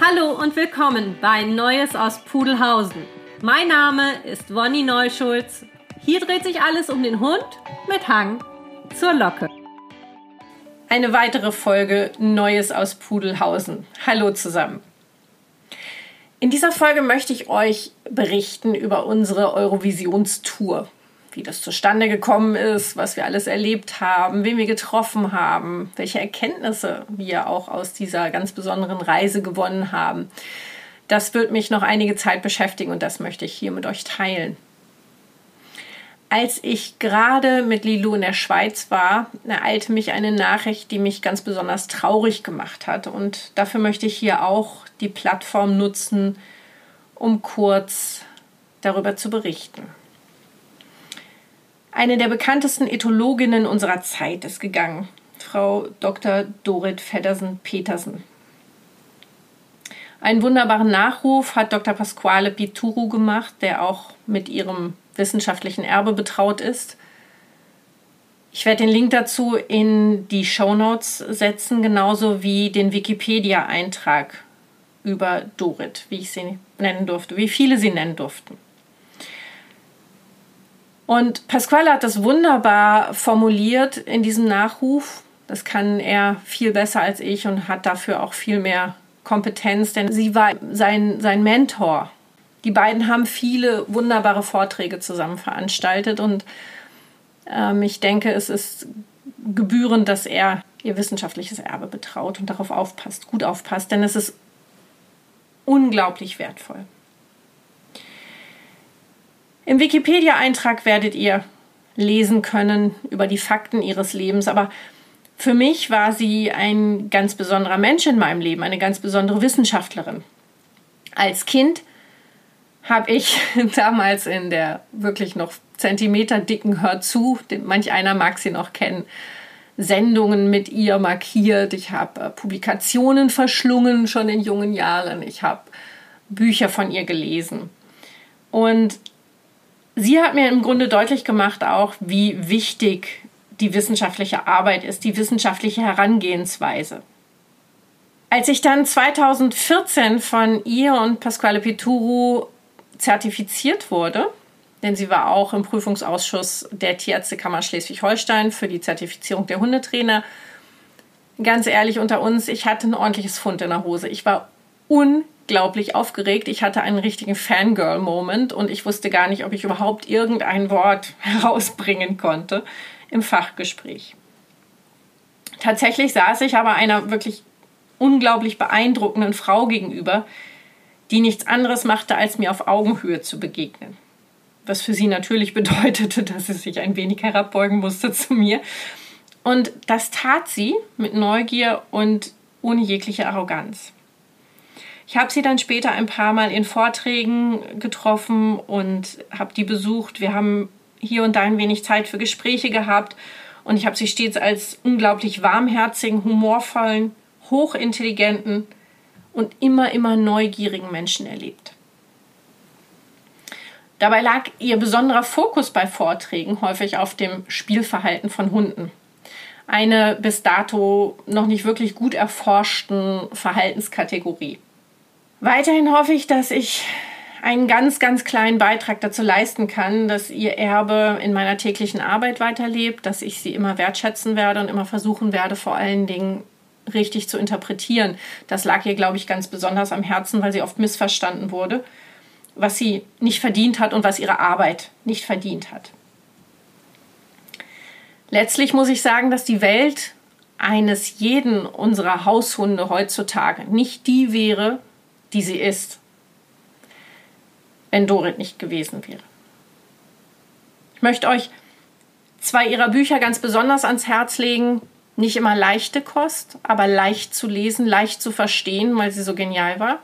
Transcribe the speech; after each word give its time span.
Hallo 0.00 0.30
und 0.30 0.54
willkommen 0.54 1.16
bei 1.20 1.42
Neues 1.42 1.96
aus 1.96 2.24
Pudelhausen. 2.24 3.02
Mein 3.42 3.66
Name 3.66 4.22
ist 4.24 4.54
Wonny 4.54 4.84
Neuschulz. 4.84 5.64
Hier 6.00 6.20
dreht 6.20 6.44
sich 6.44 6.60
alles 6.60 6.88
um 6.88 7.02
den 7.02 7.18
Hund 7.18 7.44
mit 7.88 8.06
Hang 8.06 8.44
zur 8.94 9.12
Locke. 9.12 9.48
Eine 10.88 11.12
weitere 11.12 11.50
Folge 11.50 12.12
Neues 12.20 12.70
aus 12.70 12.94
Pudelhausen. 12.94 13.88
Hallo 14.06 14.30
zusammen. 14.30 14.84
In 16.38 16.50
dieser 16.50 16.70
Folge 16.70 17.02
möchte 17.02 17.32
ich 17.32 17.48
euch 17.48 17.90
berichten 18.08 18.76
über 18.76 19.04
unsere 19.04 19.52
Eurovisionstour 19.52 20.88
wie 21.38 21.44
das 21.44 21.62
zustande 21.62 22.08
gekommen 22.08 22.56
ist, 22.56 22.96
was 22.96 23.16
wir 23.16 23.24
alles 23.24 23.46
erlebt 23.46 24.00
haben, 24.00 24.44
wen 24.44 24.56
wir 24.56 24.66
getroffen 24.66 25.30
haben, 25.30 25.92
welche 25.94 26.18
Erkenntnisse 26.18 27.06
wir 27.08 27.46
auch 27.46 27.68
aus 27.68 27.92
dieser 27.92 28.30
ganz 28.30 28.50
besonderen 28.50 29.00
Reise 29.00 29.40
gewonnen 29.40 29.92
haben. 29.92 30.32
Das 31.06 31.34
wird 31.34 31.52
mich 31.52 31.70
noch 31.70 31.82
einige 31.82 32.16
Zeit 32.16 32.42
beschäftigen 32.42 32.90
und 32.90 33.04
das 33.04 33.20
möchte 33.20 33.44
ich 33.44 33.52
hier 33.52 33.70
mit 33.70 33.86
euch 33.86 34.02
teilen. 34.02 34.56
Als 36.28 36.58
ich 36.62 36.98
gerade 36.98 37.62
mit 37.62 37.84
Lilou 37.84 38.16
in 38.16 38.20
der 38.20 38.32
Schweiz 38.32 38.90
war, 38.90 39.30
ereilte 39.46 39.92
mich 39.92 40.10
eine 40.10 40.32
Nachricht, 40.32 40.90
die 40.90 40.98
mich 40.98 41.22
ganz 41.22 41.40
besonders 41.40 41.86
traurig 41.86 42.42
gemacht 42.42 42.88
hat. 42.88 43.06
Und 43.06 43.52
dafür 43.54 43.80
möchte 43.80 44.06
ich 44.06 44.16
hier 44.16 44.44
auch 44.44 44.84
die 45.00 45.08
Plattform 45.08 45.78
nutzen, 45.78 46.36
um 47.14 47.42
kurz 47.42 48.22
darüber 48.80 49.14
zu 49.14 49.30
berichten. 49.30 49.86
Eine 51.92 52.18
der 52.18 52.28
bekanntesten 52.28 52.86
Ethologinnen 52.86 53.66
unserer 53.66 54.02
Zeit 54.02 54.44
ist 54.44 54.60
gegangen, 54.60 55.08
Frau 55.38 55.88
Dr. 56.00 56.44
Dorit 56.62 57.00
Feddersen-Petersen. 57.00 58.22
Einen 60.20 60.42
wunderbaren 60.42 60.90
Nachruf 60.90 61.54
hat 61.54 61.72
Dr. 61.72 61.94
Pasquale 61.94 62.50
Pituru 62.50 63.08
gemacht, 63.08 63.54
der 63.60 63.82
auch 63.82 64.12
mit 64.26 64.48
ihrem 64.48 64.94
wissenschaftlichen 65.14 65.84
Erbe 65.84 66.12
betraut 66.12 66.60
ist. 66.60 66.96
Ich 68.52 68.66
werde 68.66 68.84
den 68.84 68.92
Link 68.92 69.10
dazu 69.10 69.56
in 69.56 70.26
die 70.28 70.44
Show 70.44 70.74
Notes 70.74 71.18
setzen, 71.18 71.82
genauso 71.82 72.42
wie 72.42 72.70
den 72.70 72.92
Wikipedia-Eintrag 72.92 74.42
über 75.04 75.44
Dorit, 75.56 76.06
wie 76.08 76.18
ich 76.18 76.30
sie 76.32 76.58
nennen 76.78 77.06
durfte, 77.06 77.36
wie 77.36 77.48
viele 77.48 77.78
sie 77.78 77.90
nennen 77.90 78.16
durften. 78.16 78.56
Und 81.08 81.48
Pasquale 81.48 81.90
hat 81.90 82.04
das 82.04 82.22
wunderbar 82.22 83.14
formuliert 83.14 83.96
in 83.96 84.22
diesem 84.22 84.44
Nachruf. 84.44 85.22
Das 85.46 85.64
kann 85.64 86.00
er 86.00 86.36
viel 86.44 86.72
besser 86.72 87.00
als 87.00 87.20
ich 87.20 87.46
und 87.46 87.66
hat 87.66 87.86
dafür 87.86 88.22
auch 88.22 88.34
viel 88.34 88.60
mehr 88.60 88.94
Kompetenz, 89.24 89.94
denn 89.94 90.12
sie 90.12 90.34
war 90.34 90.50
sein, 90.70 91.18
sein 91.22 91.42
Mentor. 91.42 92.10
Die 92.64 92.70
beiden 92.70 93.08
haben 93.08 93.24
viele 93.24 93.86
wunderbare 93.88 94.42
Vorträge 94.42 95.00
zusammen 95.00 95.38
veranstaltet 95.38 96.20
und 96.20 96.44
ähm, 97.50 97.82
ich 97.82 98.00
denke, 98.00 98.30
es 98.30 98.50
ist 98.50 98.86
gebührend, 99.54 100.10
dass 100.10 100.26
er 100.26 100.62
ihr 100.82 100.98
wissenschaftliches 100.98 101.58
Erbe 101.58 101.86
betraut 101.86 102.38
und 102.38 102.50
darauf 102.50 102.70
aufpasst, 102.70 103.28
gut 103.28 103.44
aufpasst, 103.44 103.90
denn 103.90 104.02
es 104.02 104.14
ist 104.14 104.34
unglaublich 105.64 106.38
wertvoll. 106.38 106.84
Im 109.68 109.80
Wikipedia-Eintrag 109.80 110.86
werdet 110.86 111.14
ihr 111.14 111.44
lesen 111.94 112.40
können 112.40 112.94
über 113.10 113.26
die 113.26 113.36
Fakten 113.36 113.82
ihres 113.82 114.14
Lebens, 114.14 114.48
aber 114.48 114.70
für 115.36 115.52
mich 115.52 115.90
war 115.90 116.14
sie 116.14 116.50
ein 116.50 117.10
ganz 117.10 117.34
besonderer 117.34 117.76
Mensch 117.76 118.06
in 118.06 118.18
meinem 118.18 118.40
Leben, 118.40 118.62
eine 118.62 118.78
ganz 118.78 118.98
besondere 118.98 119.42
Wissenschaftlerin. 119.42 120.24
Als 121.14 121.44
Kind 121.44 121.82
habe 122.82 123.12
ich 123.12 123.38
damals 123.76 124.26
in 124.26 124.48
der 124.48 124.84
wirklich 124.92 125.36
noch 125.36 125.52
zentimeterdicken 125.76 126.80
Hör 126.80 127.02
zu, 127.02 127.38
manch 127.62 127.92
einer 127.92 128.14
mag 128.14 128.38
sie 128.38 128.50
noch 128.50 128.72
kennen, 128.72 129.04
Sendungen 129.76 130.48
mit 130.48 130.70
ihr 130.70 130.98
markiert. 130.98 131.74
Ich 131.74 131.90
habe 131.90 132.20
äh, 132.22 132.30
Publikationen 132.30 133.28
verschlungen 133.28 134.06
schon 134.06 134.30
in 134.30 134.40
jungen 134.40 134.72
Jahren. 134.72 135.22
Ich 135.22 135.42
habe 135.42 135.60
Bücher 136.30 136.70
von 136.70 136.90
ihr 136.90 137.04
gelesen. 137.04 137.68
Und 138.50 138.98
sie 139.98 140.20
hat 140.20 140.34
mir 140.34 140.48
im 140.48 140.62
Grunde 140.62 140.88
deutlich 140.88 141.24
gemacht 141.24 141.64
auch, 141.64 141.94
wie 142.00 142.48
wichtig 142.48 143.22
die 143.60 143.74
wissenschaftliche 143.74 144.46
Arbeit 144.46 144.84
ist, 144.84 145.04
die 145.04 145.16
wissenschaftliche 145.16 145.82
Herangehensweise. 145.82 147.02
Als 148.30 148.48
ich 148.48 148.60
dann 148.60 148.84
2014 148.84 150.20
von 150.20 150.64
ihr 150.64 150.94
und 150.94 151.20
Pasquale 151.20 151.60
Pituru 151.60 152.46
zertifiziert 152.98 153.90
wurde, 153.90 154.28
denn 154.82 154.94
sie 154.94 155.10
war 155.10 155.30
auch 155.30 155.54
im 155.54 155.62
Prüfungsausschuss 155.62 156.68
der 156.70 156.96
Tierärztekammer 156.96 157.62
Schleswig-Holstein 157.62 158.52
für 158.52 158.68
die 158.68 158.80
Zertifizierung 158.80 159.46
der 159.46 159.60
Hundetrainer. 159.60 160.22
Ganz 161.42 161.66
ehrlich 161.66 161.98
unter 161.98 162.20
uns, 162.20 162.48
ich 162.48 162.66
hatte 162.66 162.86
ein 162.86 162.94
ordentliches 162.94 163.38
Fund 163.38 163.62
in 163.62 163.70
der 163.70 163.82
Hose. 163.82 164.08
Ich 164.08 164.24
war 164.24 164.48
un 164.88 165.24
unglaublich 165.48 165.94
aufgeregt. 165.94 166.46
Ich 166.46 166.62
hatte 166.62 166.82
einen 166.82 166.98
richtigen 166.98 167.34
Fangirl-Moment 167.34 168.52
und 168.52 168.70
ich 168.70 168.84
wusste 168.84 169.08
gar 169.08 169.28
nicht, 169.28 169.46
ob 169.46 169.54
ich 169.54 169.64
überhaupt 169.64 170.08
irgendein 170.08 170.68
Wort 170.68 171.14
herausbringen 171.20 172.18
konnte 172.18 172.64
im 173.10 173.22
Fachgespräch. 173.22 174.14
Tatsächlich 175.58 176.12
saß 176.12 176.42
ich 176.42 176.56
aber 176.56 176.74
einer 176.74 177.10
wirklich 177.10 177.42
unglaublich 177.98 178.58
beeindruckenden 178.58 179.32
Frau 179.32 179.66
gegenüber, 179.66 180.26
die 181.10 181.20
nichts 181.20 181.46
anderes 181.46 181.84
machte, 181.84 182.16
als 182.16 182.36
mir 182.36 182.50
auf 182.50 182.68
Augenhöhe 182.68 183.22
zu 183.22 183.40
begegnen. 183.40 183.96
Was 184.66 184.82
für 184.82 184.92
sie 184.92 185.06
natürlich 185.06 185.54
bedeutete, 185.54 186.24
dass 186.24 186.48
sie 186.48 186.52
sich 186.52 186.78
ein 186.78 186.94
wenig 186.94 187.22
herabbeugen 187.22 187.78
musste 187.78 188.12
zu 188.12 188.34
mir. 188.34 188.60
Und 189.44 189.72
das 189.86 190.10
tat 190.10 190.48
sie 190.48 190.74
mit 190.98 191.14
Neugier 191.14 191.82
und 191.90 192.32
ohne 192.60 192.82
jegliche 192.82 193.26
Arroganz. 193.26 193.94
Ich 195.10 195.16
habe 195.16 195.32
sie 195.32 195.40
dann 195.40 195.56
später 195.56 195.90
ein 195.90 196.04
paar 196.04 196.34
Mal 196.34 196.52
in 196.52 196.64
Vorträgen 196.64 197.80
getroffen 197.80 198.58
und 198.58 199.24
habe 199.30 199.54
die 199.54 199.64
besucht. 199.64 200.20
Wir 200.20 200.34
haben 200.34 200.68
hier 201.00 201.24
und 201.24 201.34
da 201.34 201.40
ein 201.40 201.56
wenig 201.56 201.82
Zeit 201.82 202.06
für 202.06 202.18
Gespräche 202.18 202.68
gehabt 202.68 203.16
und 203.64 203.78
ich 203.78 203.86
habe 203.86 203.96
sie 203.96 204.06
stets 204.06 204.36
als 204.36 204.78
unglaublich 204.84 205.40
warmherzigen, 205.42 206.24
humorvollen, 206.24 207.16
hochintelligenten 207.48 208.66
und 209.32 209.56
immer, 209.60 209.92
immer 209.92 210.14
neugierigen 210.14 210.92
Menschen 210.92 211.24
erlebt. 211.24 211.72
Dabei 213.98 214.20
lag 214.20 214.50
ihr 214.58 214.76
besonderer 214.76 215.22
Fokus 215.22 215.70
bei 215.70 215.86
Vorträgen 215.86 216.60
häufig 216.60 216.98
auf 216.98 217.14
dem 217.14 217.44
Spielverhalten 217.48 218.28
von 218.28 218.50
Hunden. 218.50 218.90
Eine 219.66 220.18
bis 220.20 220.42
dato 220.42 221.16
noch 221.24 221.46
nicht 221.46 221.64
wirklich 221.64 221.94
gut 221.94 222.12
erforschten 222.12 223.28
Verhaltenskategorie. 223.32 224.58
Weiterhin 225.40 225.92
hoffe 225.92 226.12
ich, 226.12 226.26
dass 226.26 226.50
ich 226.50 226.84
einen 227.42 227.68
ganz, 227.68 228.00
ganz 228.00 228.24
kleinen 228.24 228.58
Beitrag 228.58 229.00
dazu 229.00 229.22
leisten 229.22 229.68
kann, 229.68 230.08
dass 230.08 230.30
ihr 230.30 230.58
Erbe 230.58 231.20
in 231.22 231.32
meiner 231.32 231.56
täglichen 231.56 232.00
Arbeit 232.00 232.40
weiterlebt, 232.40 233.06
dass 233.06 233.22
ich 233.22 233.40
sie 233.40 233.54
immer 233.54 233.78
wertschätzen 233.78 234.34
werde 234.34 234.60
und 234.60 234.68
immer 234.68 234.84
versuchen 234.84 235.32
werde, 235.32 235.54
vor 235.54 235.76
allen 235.76 236.06
Dingen 236.06 236.42
richtig 236.92 237.28
zu 237.28 237.38
interpretieren. 237.38 238.18
Das 238.48 238.64
lag 238.64 238.84
ihr, 238.86 238.94
glaube 238.94 239.16
ich, 239.16 239.26
ganz 239.26 239.46
besonders 239.46 239.92
am 239.92 240.02
Herzen, 240.02 240.42
weil 240.42 240.52
sie 240.52 240.62
oft 240.62 240.78
missverstanden 240.78 241.52
wurde, 241.52 241.84
was 242.56 242.76
sie 242.76 243.04
nicht 243.20 243.38
verdient 243.38 243.78
hat 243.78 243.94
und 243.94 244.02
was 244.02 244.18
ihre 244.18 244.40
Arbeit 244.40 244.90
nicht 245.04 245.24
verdient 245.24 245.70
hat. 245.70 245.92
Letztlich 248.30 248.74
muss 248.74 248.88
ich 248.88 249.00
sagen, 249.00 249.30
dass 249.30 249.44
die 249.44 249.60
Welt 249.60 250.12
eines 250.58 251.20
jeden 251.20 251.64
unserer 251.64 252.24
Haushunde 252.24 252.88
heutzutage 252.88 253.64
nicht 253.64 254.06
die 254.08 254.32
wäre, 254.32 254.80
die 255.32 255.42
sie 255.42 255.58
ist, 255.58 255.98
wenn 257.90 258.06
Dorit 258.06 258.38
nicht 258.38 258.58
gewesen 258.58 259.06
wäre. 259.06 259.20
Ich 260.94 261.02
möchte 261.02 261.28
euch 261.28 261.50
zwei 262.40 262.66
ihrer 262.66 262.88
Bücher 262.88 263.18
ganz 263.18 263.38
besonders 263.38 263.84
ans 263.84 264.06
Herz 264.06 264.38
legen. 264.38 264.82
Nicht 265.16 265.36
immer 265.36 265.56
leichte 265.56 266.00
Kost, 266.00 266.58
aber 266.62 266.86
leicht 266.86 267.34
zu 267.34 267.48
lesen, 267.48 267.86
leicht 267.86 268.22
zu 268.22 268.30
verstehen, 268.30 268.96
weil 268.96 269.10
sie 269.10 269.22
so 269.22 269.34
genial 269.34 269.80
war. 269.80 269.98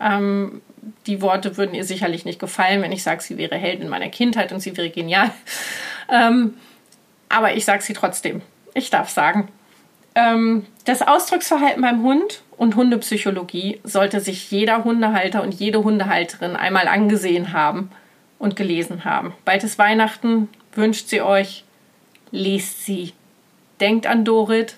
Ähm, 0.00 0.62
die 1.06 1.22
Worte 1.22 1.56
würden 1.56 1.74
ihr 1.74 1.84
sicherlich 1.84 2.24
nicht 2.24 2.40
gefallen, 2.40 2.82
wenn 2.82 2.92
ich 2.92 3.02
sage, 3.02 3.22
sie 3.22 3.36
wäre 3.36 3.56
Heldin 3.56 3.88
meiner 3.88 4.08
Kindheit 4.08 4.52
und 4.52 4.60
sie 4.60 4.76
wäre 4.76 4.90
genial. 4.90 5.30
Ähm, 6.10 6.54
aber 7.28 7.54
ich 7.54 7.66
sage 7.66 7.82
sie 7.82 7.92
trotzdem. 7.92 8.40
Ich 8.72 8.88
darf 8.88 9.10
sagen. 9.10 9.48
Ähm, 10.14 10.64
das 10.86 11.02
Ausdrucksverhalten 11.02 11.82
beim 11.82 12.02
Hund 12.02 12.40
und 12.58 12.74
Hundepsychologie 12.74 13.80
sollte 13.84 14.20
sich 14.20 14.50
jeder 14.50 14.84
Hundehalter 14.84 15.42
und 15.42 15.54
jede 15.54 15.84
Hundehalterin 15.84 16.56
einmal 16.56 16.88
angesehen 16.88 17.52
haben 17.52 17.90
und 18.38 18.56
gelesen 18.56 19.04
haben. 19.04 19.32
Bald 19.44 19.62
ist 19.64 19.78
Weihnachten, 19.78 20.48
wünscht 20.72 21.08
sie 21.08 21.22
euch, 21.22 21.64
lest 22.32 22.84
sie, 22.84 23.14
denkt 23.80 24.06
an 24.06 24.24
Dorit 24.24 24.76